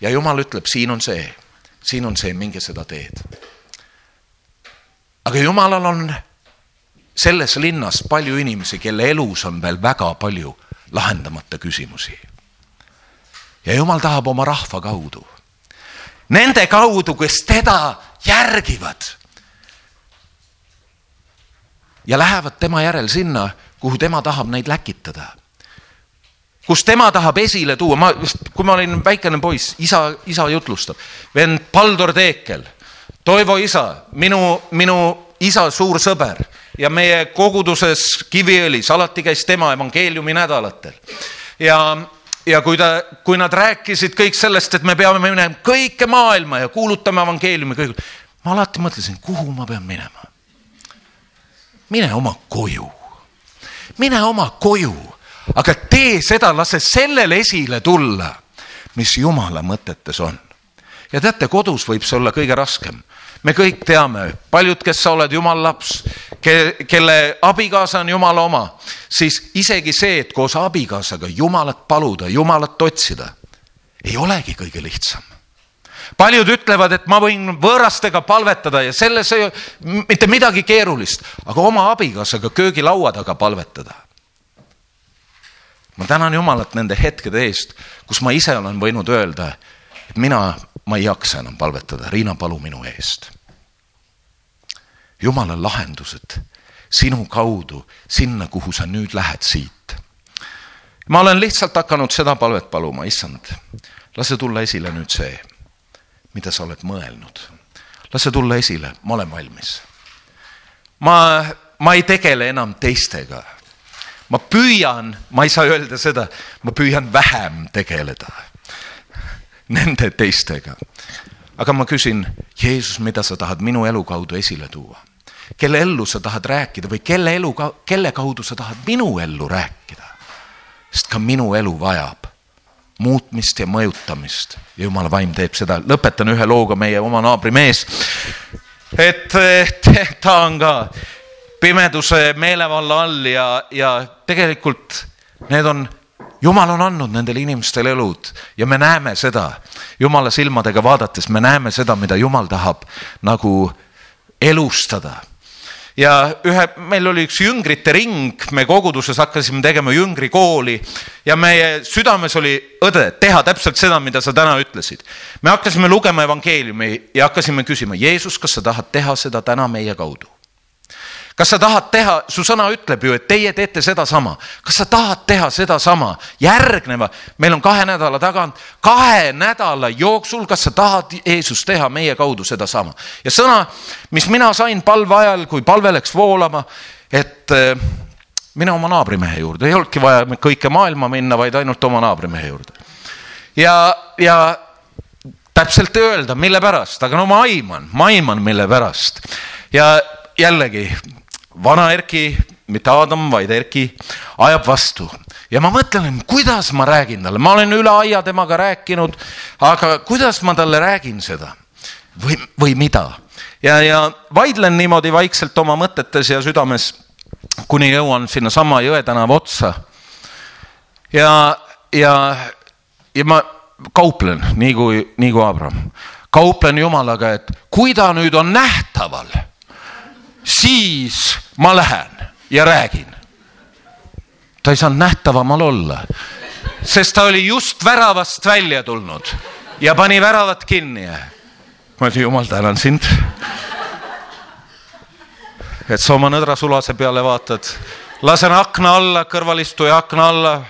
ja 0.00 0.10
Jumal 0.10 0.44
ütleb, 0.44 0.66
siin 0.68 0.90
on 0.90 1.00
see, 1.00 1.34
siin 1.82 2.04
on 2.06 2.16
see, 2.16 2.34
minge 2.34 2.60
seda 2.60 2.84
teed 2.84 3.24
aga 5.26 5.38
jumalal 5.38 5.86
on 5.86 6.14
selles 7.16 7.56
linnas 7.56 8.04
palju 8.08 8.38
inimesi, 8.38 8.78
kelle 8.78 9.10
elus 9.10 9.44
on 9.44 9.58
veel 9.62 9.80
väga 9.82 10.14
palju 10.14 10.54
lahendamata 10.92 11.58
küsimusi. 11.58 12.18
ja 13.66 13.74
jumal 13.74 14.00
tahab 14.00 14.26
oma 14.26 14.44
rahva 14.44 14.80
kaudu, 14.80 15.26
nende 16.28 16.66
kaudu, 16.66 17.14
kes 17.14 17.42
teda 17.46 17.96
järgivad 18.26 19.02
ja 22.06 22.18
lähevad 22.18 22.54
tema 22.60 22.82
järel 22.82 23.08
sinna, 23.08 23.50
kuhu 23.80 23.98
tema 23.98 24.22
tahab 24.22 24.46
neid 24.46 24.68
läkitada. 24.68 25.34
kus 26.66 26.84
tema 26.84 27.12
tahab 27.12 27.38
esile 27.38 27.76
tuua, 27.76 27.96
ma, 27.96 28.12
kui 28.54 28.64
ma 28.64 28.72
olin 28.72 29.04
väikene 29.04 29.40
poiss, 29.40 29.74
isa, 29.78 30.14
isa 30.26 30.48
jutlustab, 30.48 30.96
vend 31.34 31.58
Paldor 31.72 32.12
Teekel 32.12 32.75
Toivo 33.26 33.56
isa, 33.58 33.96
minu, 34.12 34.60
minu 34.70 34.96
isa 35.42 35.64
suur 35.74 35.98
sõber 35.98 36.38
ja 36.78 36.86
meie 36.94 37.24
koguduses 37.34 38.04
Kiviõlis 38.30 38.86
alati 38.94 39.24
käis 39.26 39.42
tema 39.44 39.72
evangeeliumi 39.74 40.34
nädalatel. 40.34 40.92
ja, 41.58 41.96
ja 42.46 42.60
kui 42.62 42.78
ta, 42.78 43.02
kui 43.24 43.34
nad 43.38 43.52
rääkisid 43.52 44.14
kõik 44.14 44.38
sellest, 44.38 44.78
et 44.78 44.86
me 44.86 44.94
peame 44.94 45.18
minema 45.18 45.58
kõike 45.58 46.06
maailma 46.06 46.60
ja 46.62 46.68
kuulutama 46.68 47.26
evangeeliumi 47.26 47.74
kõik, 47.74 47.98
ma 48.44 48.54
alati 48.54 48.84
mõtlesin, 48.84 49.18
kuhu 49.20 49.50
ma 49.50 49.66
pean 49.66 49.82
minema. 49.82 50.30
mine 51.90 52.14
oma 52.14 52.34
koju, 52.48 52.86
mine 53.98 54.22
oma 54.22 54.50
koju, 54.50 54.94
aga 55.54 55.74
tee 55.74 56.22
seda, 56.22 56.54
lase 56.54 56.78
sellel 56.78 57.32
esile 57.32 57.80
tulla, 57.80 58.30
mis 58.94 59.18
jumala 59.18 59.66
mõtetes 59.66 60.22
on 60.22 60.38
ja 61.12 61.20
teate, 61.20 61.48
kodus 61.48 61.88
võib 61.88 62.06
see 62.06 62.18
olla 62.18 62.30
kõige 62.30 62.54
raskem 62.54 63.02
me 63.46 63.54
kõik 63.54 63.84
teame, 63.86 64.26
paljud, 64.50 64.82
kes 64.82 65.00
sa 65.02 65.14
oled 65.14 65.32
jumala 65.32 65.70
laps, 65.70 66.00
kelle 66.42 67.16
abikaasa 67.46 68.02
on 68.02 68.10
jumala 68.10 68.42
oma, 68.46 68.64
siis 69.08 69.38
isegi 69.54 69.94
see, 69.94 70.18
et 70.24 70.34
koos 70.34 70.56
abikaasaga 70.58 71.30
jumalat 71.30 71.86
paluda, 71.88 72.28
jumalat 72.28 72.82
otsida, 72.82 73.30
ei 74.04 74.18
olegi 74.18 74.54
kõige 74.58 74.82
lihtsam 74.82 75.22
paljud 76.16 76.48
ütlevad, 76.48 76.92
et 76.94 77.06
ma 77.10 77.18
võin 77.22 77.56
võõrastega 77.60 78.22
palvetada 78.26 78.82
ja 78.86 78.92
selles 78.94 79.32
ei 79.34 79.46
ole 79.46 80.02
mitte 80.08 80.28
midagi 80.30 80.62
keerulist, 80.66 81.24
aga 81.46 81.60
oma 81.60 81.90
abikaasaga 81.92 82.50
köögilaua 82.54 83.12
taga 83.12 83.34
palvetada. 83.34 83.94
ma 85.96 86.04
tänan 86.04 86.34
Jumalat 86.34 86.74
nende 86.74 86.96
hetkede 87.02 87.42
eest, 87.46 87.72
kus 88.06 88.20
ma 88.20 88.30
ise 88.30 88.56
olen 88.56 88.80
võinud 88.80 89.08
öelda, 89.08 89.56
et 90.10 90.16
mina, 90.16 90.54
ma 90.86 90.96
ei 90.96 91.04
jaksa 91.04 91.40
enam 91.40 91.56
palvetada, 91.56 92.10
Riina, 92.10 92.34
palu 92.34 92.58
minu 92.58 92.84
eest. 92.84 93.30
Jumala 95.22 95.56
lahendused 95.62 96.40
sinu 96.90 97.24
kaudu 97.24 97.86
sinna, 98.08 98.46
kuhu 98.46 98.72
sa 98.72 98.86
nüüd 98.86 99.14
lähed 99.14 99.42
siit. 99.42 99.96
ma 101.08 101.20
olen 101.20 101.40
lihtsalt 101.40 101.74
hakanud 101.74 102.10
seda 102.10 102.36
palvet 102.36 102.70
paluma, 102.70 103.04
issand, 103.04 103.52
lase 104.16 104.36
tulla 104.36 104.62
esile 104.62 104.90
nüüd 104.90 105.10
see 105.10 105.34
mida 106.36 106.52
sa 106.52 106.66
oled 106.66 106.84
mõelnud. 106.84 107.44
lase 108.12 108.30
tulla 108.30 108.58
esile, 108.60 108.92
ma 109.02 109.16
olen 109.16 109.30
valmis. 109.30 109.80
ma, 111.00 111.44
ma 111.78 111.94
ei 111.94 112.02
tegele 112.02 112.50
enam 112.52 112.74
teistega. 112.80 113.42
ma 114.28 114.38
püüan, 114.38 115.14
ma 115.30 115.44
ei 115.46 115.52
saa 115.52 115.64
öelda 115.70 115.98
seda, 115.98 116.26
ma 116.62 116.74
püüan 116.76 117.12
vähem 117.12 117.66
tegeleda 117.72 118.28
nende 119.68 120.10
teistega. 120.10 120.76
Aga 121.58 121.72
ma 121.72 121.84
küsin, 121.84 122.26
Jeesus, 122.62 123.00
mida 123.00 123.22
sa 123.22 123.36
tahad 123.36 123.60
minu 123.60 123.86
elu 123.86 124.04
kaudu 124.04 124.36
esile 124.36 124.68
tuua? 124.68 124.98
kelle 125.56 125.78
ellu 125.78 126.06
sa 126.06 126.20
tahad 126.20 126.44
rääkida 126.44 126.88
või 126.90 126.98
kelle 127.04 127.36
elu, 127.36 127.54
kelle 127.86 128.12
kaudu 128.12 128.42
sa 128.42 128.56
tahad 128.56 128.76
minu 128.86 129.18
ellu 129.18 129.48
rääkida? 129.48 130.06
sest 130.90 131.10
ka 131.12 131.18
minu 131.18 131.54
elu 131.54 131.74
vajab 131.80 132.26
muutmist 132.98 133.60
ja 133.60 133.66
mõjutamist 133.68 134.56
ja 134.76 134.86
jumala 134.86 135.10
vaim 135.10 135.34
teeb 135.36 135.54
seda. 135.54 135.78
lõpetan 135.80 136.32
ühe 136.32 136.46
looga 136.46 136.76
meie 136.76 137.00
oma 137.00 137.20
naabri 137.24 137.50
mees. 137.50 137.84
et 138.98 139.28
ta 140.20 140.38
on 140.46 140.58
ka 140.58 140.72
pimeduse 141.60 142.34
meelevalla 142.36 143.02
all 143.02 143.26
ja, 143.26 143.46
ja 143.70 144.06
tegelikult 144.26 145.04
need 145.50 145.66
on, 145.66 145.86
jumal 146.42 146.70
on 146.70 146.82
andnud 146.82 147.12
nendele 147.12 147.40
inimestele 147.40 147.90
elud 147.90 148.32
ja 148.56 148.66
me 148.66 148.78
näeme 148.78 149.14
seda 149.16 149.50
jumala 150.00 150.30
silmadega 150.30 150.82
vaadates, 150.82 151.28
me 151.28 151.40
näeme 151.40 151.70
seda, 151.70 151.96
mida 151.96 152.16
jumal 152.16 152.46
tahab 152.46 152.84
nagu 153.22 153.70
elustada 154.40 155.16
ja 155.96 156.12
ühe, 156.44 156.64
meil 156.90 157.08
oli 157.08 157.24
üks 157.26 157.40
jüngrite 157.40 157.92
ring, 157.96 158.44
me 158.52 158.66
koguduses 158.68 159.18
hakkasime 159.20 159.62
tegema 159.64 159.94
jüngrikooli 159.96 160.76
ja 161.26 161.36
meie 161.40 161.80
südames 161.88 162.36
oli 162.36 162.54
õde, 162.84 163.08
teha 163.20 163.42
täpselt 163.46 163.80
seda, 163.80 164.00
mida 164.00 164.20
sa 164.20 164.34
täna 164.36 164.58
ütlesid. 164.60 165.02
me 165.42 165.50
hakkasime 165.50 165.88
lugema 165.88 166.26
evangeeliumi 166.28 167.10
ja 167.14 167.30
hakkasime 167.30 167.64
küsima, 167.64 167.96
Jeesus, 167.96 168.38
kas 168.38 168.58
sa 168.58 168.62
tahad 168.62 168.92
teha 168.92 169.16
seda 169.16 169.42
täna 169.42 169.68
meie 169.68 169.94
kaudu? 169.94 170.35
Kas 171.36 171.50
sa 171.52 171.58
tahad 171.60 171.90
teha, 171.92 172.14
su 172.32 172.40
sõna 172.44 172.70
ütleb 172.72 173.02
ju, 173.04 173.14
et 173.16 173.26
teie 173.28 173.52
teete 173.52 173.82
sedasama, 173.84 174.36
kas 174.64 174.78
sa 174.80 174.86
tahad 174.88 175.26
teha 175.28 175.50
sedasama 175.52 176.14
järgneva, 176.40 177.10
meil 177.38 177.58
on 177.58 177.62
kahe 177.64 177.84
nädala 177.84 178.18
tagant, 178.18 178.56
kahe 178.80 179.34
nädala 179.36 179.90
jooksul, 179.92 180.46
kas 180.48 180.64
sa 180.64 180.72
tahad, 180.72 181.12
Jeesus, 181.20 181.64
teha 181.68 181.88
meie 181.92 182.14
kaudu 182.16 182.44
sedasama. 182.44 182.94
ja 183.24 183.30
sõna, 183.30 183.66
mis 184.10 184.28
mina 184.32 184.52
sain 184.56 184.80
palve 184.82 185.14
ajal, 185.14 185.46
kui 185.46 185.62
palve 185.62 185.92
läks 185.92 186.14
voolama, 186.14 186.64
et 187.12 187.52
äh, 187.52 187.76
mine 188.54 188.72
oma 188.72 188.88
naabrimehe 188.88 189.40
juurde, 189.40 189.68
ei 189.68 189.76
olnudki 189.76 190.00
vaja 190.00 190.24
kõike 190.40 190.72
maailma 190.72 191.10
minna, 191.12 191.36
vaid 191.36 191.54
ainult 191.54 191.84
oma 191.84 192.00
naabrimehe 192.00 192.48
juurde. 192.48 192.72
ja, 193.56 193.94
ja 194.18 194.56
täpselt 195.54 195.96
ei 195.96 196.02
öelda, 196.14 196.34
mille 196.34 196.60
pärast, 196.64 197.02
aga 197.02 197.20
no 197.20 197.28
ma 197.28 197.42
aiman, 197.44 197.90
ma 197.92 198.08
aiman, 198.08 198.40
mille 198.42 198.68
pärast. 198.68 199.20
ja 199.72 199.98
jällegi 200.38 200.88
vana 201.64 201.90
Erki, 201.92 202.36
mitte 202.66 202.90
Adam, 202.90 203.30
vaid 203.30 203.50
Erki, 203.50 203.88
ajab 204.38 204.66
vastu. 204.66 205.06
Ja 205.50 205.60
ma 205.62 205.70
mõtlen, 205.70 206.20
kuidas 206.26 206.72
ma 206.74 206.86
räägin 206.88 207.22
talle, 207.22 207.38
ma 207.38 207.54
olen 207.54 207.72
üle 207.76 207.90
aia 208.02 208.22
temaga 208.26 208.58
rääkinud, 208.60 209.16
aga 209.62 209.98
kuidas 210.06 210.42
ma 210.42 210.56
talle 210.58 210.80
räägin 210.82 211.20
seda? 211.22 211.54
Või, 212.22 212.38
või 212.60 212.74
mida? 212.74 213.10
Ja, 213.62 213.80
ja 213.82 214.00
vaidlen 214.34 214.76
niimoodi 214.78 215.12
vaikselt 215.12 215.58
oma 215.58 215.76
mõtetes 215.78 216.30
ja 216.32 216.40
südames, 216.42 216.92
kuni 217.68 217.90
jõuan 217.92 218.28
sinnasama 218.28 218.80
Jõe 218.84 219.02
tänava 219.04 219.36
otsa. 219.36 219.74
ja, 221.12 221.56
ja, 221.92 222.36
ja 223.14 223.24
ma 223.24 223.42
kauplen 223.92 224.42
nii 224.56 224.74
kui, 224.74 225.02
nii 225.16 225.32
kui 225.32 225.44
Abram, 225.44 225.90
kauplen 226.30 226.78
Jumalaga, 226.78 227.32
et 227.32 227.52
kui 227.70 227.94
ta 227.94 228.12
nüüd 228.16 228.34
on 228.34 228.52
nähtaval 228.52 229.30
siis 230.46 231.38
ma 231.56 231.76
lähen 231.76 232.10
ja 232.50 232.64
räägin. 232.64 233.06
ta 234.62 234.70
ei 234.70 234.76
saanud 234.76 234.98
nähtavamal 234.98 235.60
olla, 235.60 236.00
sest 236.82 237.14
ta 237.14 237.22
oli 237.22 237.46
just 237.46 237.84
väravast 237.84 238.46
välja 238.46 238.82
tulnud 238.82 239.26
ja 239.80 239.94
pani 239.94 240.20
väravat 240.20 240.64
kinni. 240.64 241.06
ma 242.00 242.06
ütlesin, 242.06 242.22
jumal, 242.22 242.44
tänan 242.44 242.76
sind. 242.76 243.02
et 245.90 246.00
sa 246.00 246.14
oma 246.14 246.30
nõdra 246.30 246.56
sulase 246.56 246.94
peale 246.94 247.22
vaatad, 247.22 247.66
lasen 248.22 248.52
akna 248.52 248.96
alla, 248.96 249.24
kõrvalistuja 249.24 249.96
akna 249.96 250.28
alla, 250.28 250.62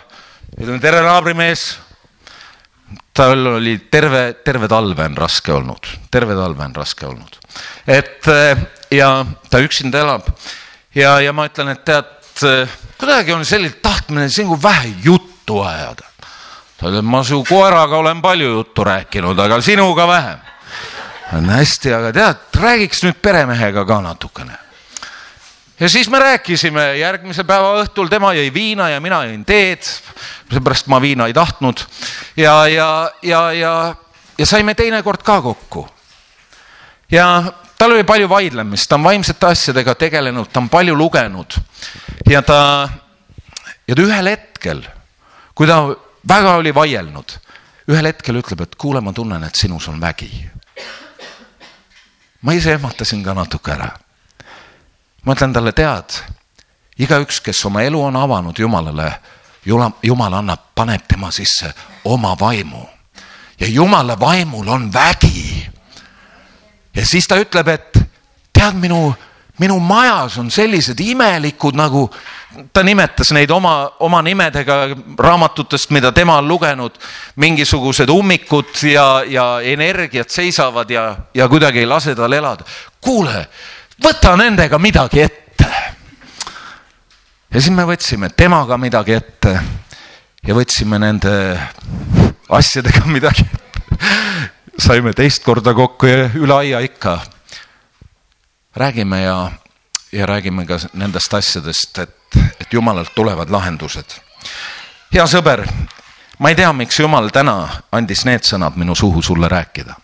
ütlen 0.60 0.80
tere, 0.80 1.02
naabrimees 1.02 1.85
tal 3.16 3.46
oli 3.46 3.78
terve, 3.90 4.32
terve 4.44 4.68
talve 4.68 5.04
on 5.08 5.16
raske 5.16 5.52
olnud, 5.52 5.88
terve 6.12 6.36
talve 6.36 6.64
on 6.64 6.74
raske 6.76 7.06
olnud. 7.06 7.38
et 7.86 8.28
ja 8.92 9.10
ta 9.50 9.60
üksinda 9.60 10.02
elab. 10.04 10.28
ja, 10.94 11.20
ja 11.20 11.32
ma 11.32 11.46
ütlen, 11.48 11.72
et 11.72 11.84
tead, 11.84 12.12
kuidagi 12.98 13.32
on 13.32 13.44
selline 13.44 13.80
tahtmine 13.82 14.28
sinuga 14.28 14.62
vähe 14.68 14.92
juttu 15.04 15.62
ajada. 15.62 16.10
ta 16.76 16.90
ütleb, 16.90 17.08
ma 17.08 17.24
su 17.24 17.42
koeraga 17.48 17.96
olen 17.96 18.22
palju 18.22 18.52
juttu 18.58 18.84
rääkinud, 18.84 19.38
aga 19.38 19.60
sinuga 19.60 20.08
vähem. 20.08 20.38
on 21.32 21.50
hästi, 21.50 21.94
aga 21.94 22.12
tead, 22.12 22.46
räägiks 22.60 23.02
nüüd 23.06 23.20
peremehega 23.22 23.84
ka 23.86 24.00
natukene 24.00 24.65
ja 25.80 25.88
siis 25.88 26.10
me 26.10 26.18
rääkisime 26.18 26.96
järgmise 26.96 27.44
päeva 27.44 27.74
õhtul, 27.82 28.08
tema 28.08 28.32
jõi 28.36 28.48
viina 28.54 28.88
ja 28.88 29.00
mina 29.00 29.22
jõin 29.28 29.44
teed, 29.44 29.84
seepärast 30.52 30.88
ma 30.92 31.00
viina 31.00 31.26
ei 31.26 31.34
tahtnud. 31.36 31.84
ja, 32.36 32.66
ja, 32.68 33.10
ja, 33.22 33.52
ja, 33.52 33.94
ja 34.38 34.46
saime 34.46 34.74
teinekord 34.74 35.22
ka 35.22 35.40
kokku. 35.42 35.88
ja 37.10 37.52
tal 37.78 37.92
oli 37.92 38.04
palju 38.04 38.28
vaidlemist, 38.28 38.88
ta 38.88 38.94
on 38.94 39.04
vaimsete 39.04 39.46
asjadega 39.46 39.94
tegelenud, 39.94 40.48
ta 40.52 40.60
on 40.60 40.68
palju 40.68 40.94
lugenud 40.94 41.58
ja 42.30 42.42
ta, 42.42 42.88
ja 43.88 43.94
ta 43.94 44.02
ühel 44.02 44.32
hetkel, 44.32 44.82
kui 45.54 45.66
ta 45.66 45.82
väga 46.28 46.56
oli 46.56 46.74
vaielnud, 46.74 47.36
ühel 47.92 48.08
hetkel 48.10 48.40
ütleb, 48.40 48.64
et 48.64 48.74
kuule, 48.80 49.00
ma 49.00 49.12
tunnen, 49.12 49.44
et 49.44 49.54
sinus 49.54 49.88
on 49.88 50.00
vägi. 50.00 50.48
ma 52.42 52.52
ise 52.52 52.72
ehmatasin 52.72 53.24
ka 53.24 53.34
natuke 53.34 53.72
ära. 53.72 53.90
Ma 55.26 55.34
ütlen 55.34 55.52
talle, 55.52 55.72
tead, 55.74 56.20
igaüks, 56.98 57.40
kes 57.42 57.64
oma 57.66 57.82
elu 57.82 58.00
on 58.08 58.16
avanud 58.16 58.58
Jumalale, 58.58 59.10
Jumal, 59.66 59.98
Jumal 60.02 60.38
annab, 60.38 60.70
paneb 60.74 61.06
tema 61.08 61.30
sisse 61.34 61.72
oma 62.04 62.36
vaimu 62.40 62.86
ja 63.60 63.66
Jumala 63.66 64.20
vaimul 64.20 64.68
on 64.68 64.92
vägi 64.92 65.66
ja 66.96 67.06
siis 67.06 67.26
ta 67.28 67.38
ütleb, 67.40 67.68
et 67.68 67.98
tead, 68.52 68.76
minu, 68.80 69.10
minu 69.58 69.78
majas 69.80 70.38
on 70.38 70.50
sellised 70.50 71.00
imelikud 71.00 71.76
nagu, 71.76 72.06
ta 72.72 72.82
nimetas 72.86 73.32
neid 73.36 73.50
oma, 73.52 73.74
oma 74.00 74.22
nimedega 74.24 74.78
raamatutest, 75.18 75.90
mida 75.92 76.12
tema 76.12 76.38
on 76.40 76.48
lugenud, 76.48 76.96
mingisugused 77.36 78.08
ummikud 78.12 78.72
ja, 78.92 79.08
ja 79.28 79.46
energiat 79.60 80.30
seisavad 80.30 80.90
ja, 80.90 81.08
ja 81.34 81.48
kuidagi 81.48 81.84
ei 81.84 81.86
lase 81.86 82.14
tal 82.14 82.32
elada. 82.32 82.64
kuule, 83.00 83.46
võta 84.04 84.36
nendega 84.36 84.78
midagi 84.78 85.20
ette. 85.20 85.68
ja 87.50 87.60
siis 87.60 87.72
me 87.74 87.84
võtsime 87.88 88.30
temaga 88.36 88.76
midagi 88.76 89.12
ette 89.12 89.60
ja 90.46 90.54
võtsime 90.54 90.98
nende 90.98 91.36
asjadega 92.48 93.06
midagi 93.06 93.46
ette 93.46 93.66
saime 94.78 95.12
teist 95.16 95.44
korda 95.44 95.74
kokku 95.74 96.06
ja 96.06 96.28
üle 96.34 96.54
aia 96.54 96.80
ikka. 96.80 97.20
räägime 98.76 99.20
ja, 99.22 99.50
ja 100.12 100.26
räägime 100.26 100.66
ka 100.66 100.78
nendest 100.92 101.34
asjadest, 101.34 101.98
et, 101.98 102.36
et 102.60 102.72
jumalalt 102.72 103.14
tulevad 103.14 103.50
lahendused. 103.50 104.20
hea 105.12 105.26
sõber, 105.26 105.64
ma 106.38 106.48
ei 106.48 106.54
tea, 106.54 106.72
miks 106.72 107.00
jumal 107.00 107.30
täna 107.32 107.68
andis 107.92 108.24
need 108.24 108.44
sõnad 108.44 108.76
minu 108.76 108.94
suhu 108.94 109.22
sulle 109.22 109.48
rääkida. 109.48 109.94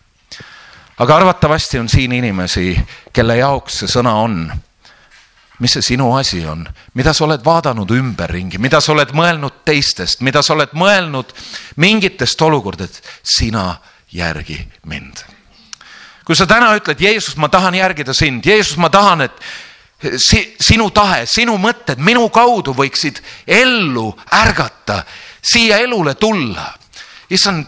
Aga 1.03 1.17
arvatavasti 1.17 1.79
on 1.79 1.89
siin 1.89 2.13
inimesi, 2.13 2.77
kelle 3.13 3.37
jaoks 3.37 3.83
see 3.83 3.91
sõna 3.91 4.15
on. 4.23 4.45
Mis 5.63 5.75
see 5.77 5.85
sinu 5.93 6.09
asi 6.17 6.41
on, 6.47 6.63
mida 6.99 7.13
sa 7.15 7.25
oled 7.27 7.43
vaadanud 7.45 7.91
ümberringi, 7.95 8.59
mida 8.59 8.81
sa 8.83 8.95
oled 8.95 9.11
mõelnud 9.15 9.61
teistest, 9.67 10.23
mida 10.27 10.43
sa 10.43 10.55
oled 10.57 10.73
mõelnud 10.79 11.35
mingitest 11.83 12.41
olukordadest, 12.43 13.03
sina 13.23 13.77
järgi 14.13 14.59
mind. 14.87 15.25
kui 16.25 16.37
sa 16.39 16.47
täna 16.47 16.71
ütled, 16.79 17.01
Jeesus, 17.01 17.37
ma 17.37 17.49
tahan 17.49 17.75
järgida 17.75 18.15
sind, 18.15 18.47
Jeesus, 18.47 18.77
ma 18.79 18.91
tahan, 18.91 19.21
et 19.27 19.43
si, 20.19 20.55
sinu 20.61 20.91
tahe, 20.91 21.27
sinu 21.27 21.57
mõtted 21.59 21.99
minu 21.99 22.29
kaudu 22.31 22.75
võiksid 22.79 23.19
ellu 23.47 24.13
ärgata, 24.39 25.03
siia 25.43 25.79
elule 25.83 26.15
tulla. 26.15 26.73
issand, 27.31 27.67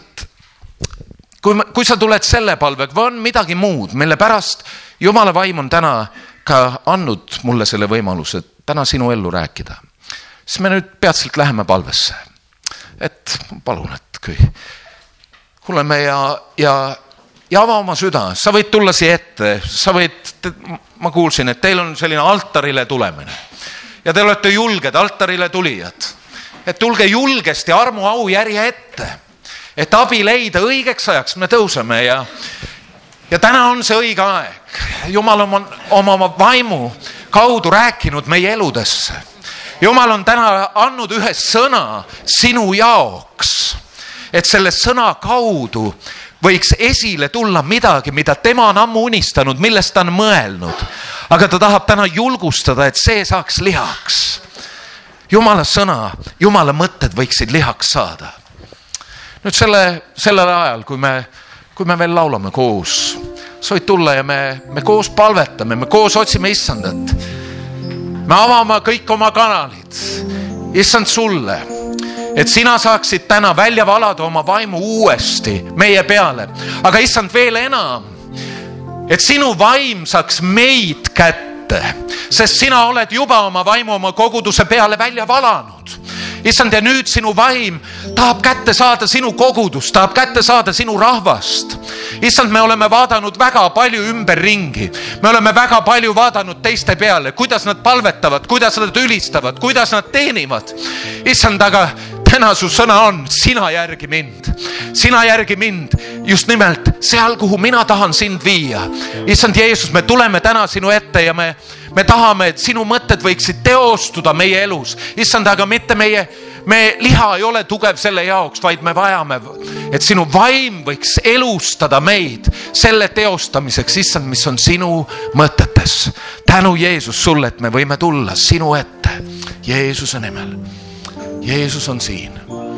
kui, 1.45 1.61
kui 1.73 1.85
sa 1.85 1.97
tuled 2.01 2.25
selle 2.25 2.55
palvega 2.61 2.95
või 2.95 3.11
on 3.11 3.21
midagi 3.21 3.57
muud, 3.57 3.93
mille 3.93 4.17
pärast 4.17 4.65
jumala 5.03 5.33
vaim 5.35 5.61
on 5.61 5.69
täna 5.69 5.93
ka 6.45 6.61
andnud 6.89 7.41
mulle 7.45 7.67
selle 7.69 7.89
võimaluse 7.89 8.41
täna 8.65 8.85
sinu 8.85 9.11
ellu 9.13 9.29
rääkida, 9.33 9.77
siis 10.41 10.61
me 10.65 10.73
nüüd 10.73 10.95
peatselt 11.01 11.37
läheme 11.37 11.65
palvesse. 11.65 12.15
et 12.99 13.37
palun, 13.63 13.91
et 13.93 14.19
kui 14.23 14.37
kuuleme 15.65 15.99
ja, 16.01 16.19
ja, 16.57 16.73
ja 17.51 17.61
ava 17.61 17.77
oma 17.81 17.95
süda, 17.95 18.29
sa 18.35 18.53
võid 18.55 18.69
tulla 18.71 18.93
siia 18.93 19.17
ette, 19.17 19.59
sa 19.67 19.91
võid, 19.93 20.31
ma 21.03 21.11
kuulsin, 21.11 21.49
et 21.51 21.61
teil 21.61 21.81
on 21.81 21.95
selline 21.97 22.21
altarile 22.21 22.85
tulemine. 22.85 23.33
Ja 24.05 24.13
te 24.13 24.21
olete 24.21 24.49
julged 24.53 24.95
altarile 24.95 25.49
tulijad. 25.49 26.13
et 26.65 26.79
tulge 26.79 27.05
julgesti 27.05 27.71
armuau 27.71 28.27
järje 28.29 28.67
ette, 28.67 29.09
et 29.77 29.93
abi 29.93 30.23
leida 30.23 30.61
õigeks 30.63 31.09
ajaks 31.11 31.35
me 31.35 31.47
tõuseme 31.51 31.99
ja, 32.05 32.25
ja 33.31 33.39
täna 33.39 33.67
on 33.69 33.83
see 33.83 33.97
õige 33.97 34.23
aeg. 34.23 34.81
jumal 35.07 35.41
on 35.41 35.55
oma, 35.89 36.13
oma 36.13 36.33
vaimu 36.39 36.91
kaudu 37.29 37.69
rääkinud 37.69 38.27
meie 38.27 38.53
eludesse. 38.53 39.13
jumal 39.81 40.11
on 40.11 40.25
täna 40.25 40.69
andnud 40.75 41.11
ühe 41.11 41.33
sõna 41.33 42.03
sinu 42.25 42.73
jaoks, 42.73 43.75
et 44.33 44.45
selle 44.45 44.71
sõna 44.71 45.13
kaudu 45.21 45.93
võiks 46.45 46.75
esile 46.79 47.29
tulla 47.29 47.61
midagi, 47.61 48.11
mida 48.11 48.35
tema 48.35 48.69
on 48.69 48.77
ammu 48.77 49.05
unistanud, 49.09 49.59
millest 49.59 49.93
ta 49.93 50.05
on 50.05 50.13
mõelnud. 50.13 50.85
aga 51.29 51.47
ta 51.47 51.59
tahab 51.59 51.85
täna 51.85 52.05
julgustada, 52.05 52.85
et 52.87 52.95
see 52.95 53.25
saaks 53.25 53.61
lihaks. 53.61 54.41
jumala 55.31 55.63
sõna, 55.63 56.11
jumala 56.39 56.73
mõtted 56.73 57.15
võiksid 57.15 57.51
lihaks 57.51 57.91
saada. 57.91 58.44
Nüüd 59.45 59.53
selle, 59.53 59.81
sellel 60.17 60.49
ajal, 60.49 60.83
kui 60.87 60.97
me, 60.97 61.19
kui 61.77 61.85
me 61.85 61.97
veel 61.99 62.15
laulame 62.17 62.49
koos, 62.53 62.95
sa 63.61 63.75
võid 63.75 63.85
tulla 63.85 64.15
ja 64.17 64.23
me, 64.25 64.39
me 64.73 64.81
koos 64.85 65.11
palvetame, 65.13 65.77
me 65.77 65.89
koos 65.91 66.17
otsime 66.17 66.49
issandat. 66.49 67.13
me 68.25 68.33
avame 68.33 68.79
kõik 68.81 69.11
oma 69.13 69.29
kanalid, 69.31 69.99
issand 70.73 71.05
sulle 71.05 71.59
et 72.35 72.49
sina 72.49 72.73
saaksid 72.77 73.27
täna 73.29 73.53
välja 73.55 73.85
valada 73.85 74.23
oma 74.23 74.41
vaimu 74.45 74.79
uuesti 74.81 75.61
meie 75.77 76.03
peale, 76.03 76.49
aga 76.83 76.99
issand 76.99 77.29
veel 77.33 77.55
enam, 77.55 78.03
et 79.09 79.21
sinu 79.21 79.53
vaim 79.57 80.07
saaks 80.09 80.41
meid 80.41 81.13
kätte, 81.13 81.83
sest 82.29 82.65
sina 82.65 82.87
oled 82.89 83.13
juba 83.13 83.43
oma 83.45 83.61
vaimu 83.65 83.93
oma 83.93 84.11
koguduse 84.11 84.65
peale 84.65 84.97
välja 84.97 85.27
valanud 85.27 86.14
issand, 86.45 86.73
ja 86.73 86.81
nüüd 86.81 87.09
sinu 87.09 87.33
vaim 87.35 87.79
tahab 88.15 88.41
kätte 88.45 88.73
saada 88.73 89.07
sinu 89.07 89.33
kogudust, 89.37 89.93
tahab 89.93 90.13
kätte 90.15 90.43
saada 90.45 90.73
sinu 90.73 90.97
rahvast. 90.99 91.77
issand, 92.21 92.51
me 92.51 92.61
oleme 92.61 92.89
vaadanud 92.89 93.37
väga 93.39 93.69
palju 93.69 94.03
ümberringi, 94.09 94.89
me 95.21 95.29
oleme 95.29 95.55
väga 95.55 95.81
palju 95.81 96.15
vaadanud 96.15 96.61
teiste 96.63 96.95
peale, 96.95 97.31
kuidas 97.31 97.65
nad 97.65 97.83
palvetavad, 97.83 98.47
kuidas 98.47 98.77
nad 98.77 98.97
ülistavad, 98.97 99.59
kuidas 99.59 99.91
nad 99.91 100.11
teenivad. 100.11 100.73
issand, 101.25 101.61
aga 101.61 101.89
täna 102.35 102.51
su 102.55 102.67
sõna 102.67 102.97
on, 103.07 103.21
sina 103.31 103.69
järgi 103.71 104.09
mind, 104.11 104.49
sina 104.97 105.21
järgi 105.23 105.55
mind 105.55 105.93
just 106.27 106.49
nimelt 106.51 106.89
seal, 106.99 107.37
kuhu 107.39 107.57
mina 107.57 107.85
tahan 107.87 108.13
sind 108.13 108.43
viia. 108.43 108.81
issand 109.27 109.55
Jeesus, 109.55 109.93
me 109.93 110.01
tuleme 110.01 110.41
täna 110.43 110.65
sinu 110.67 110.91
ette 110.91 111.21
ja 111.23 111.33
me, 111.33 111.55
me 111.95 112.03
tahame, 112.03 112.49
et 112.51 112.59
sinu 112.59 112.83
mõtted 112.83 113.23
võiksid 113.23 113.63
teostuda 113.63 114.33
meie 114.33 114.63
elus. 114.63 114.97
issand, 115.15 115.47
aga 115.47 115.65
mitte 115.65 115.95
meie, 115.95 116.27
me 116.65 116.97
liha 116.99 117.35
ei 117.37 117.43
ole 117.43 117.63
tugev 117.63 117.95
selle 117.95 118.25
jaoks, 118.25 118.63
vaid 118.63 118.83
me 118.83 118.91
vajame, 118.95 119.39
et 119.93 120.03
sinu 120.03 120.27
vaim 120.33 120.83
võiks 120.83 121.19
elustada 121.23 122.01
meid 122.01 122.49
selle 122.73 123.07
teostamiseks, 123.15 124.01
issand, 124.03 124.27
mis 124.27 124.47
on 124.47 124.57
sinu 124.57 125.05
mõtetes. 125.39 126.09
tänu 126.45 126.75
Jeesus 126.75 127.23
sulle, 127.23 127.47
et 127.47 127.61
me 127.61 127.71
võime 127.71 127.97
tulla 127.97 128.35
sinu 128.35 128.75
ette 128.75 129.21
Jeesuse 129.63 130.19
nimel 130.19 130.83
Jeesus 131.45 131.89
on 131.89 132.01
siin 132.01 132.31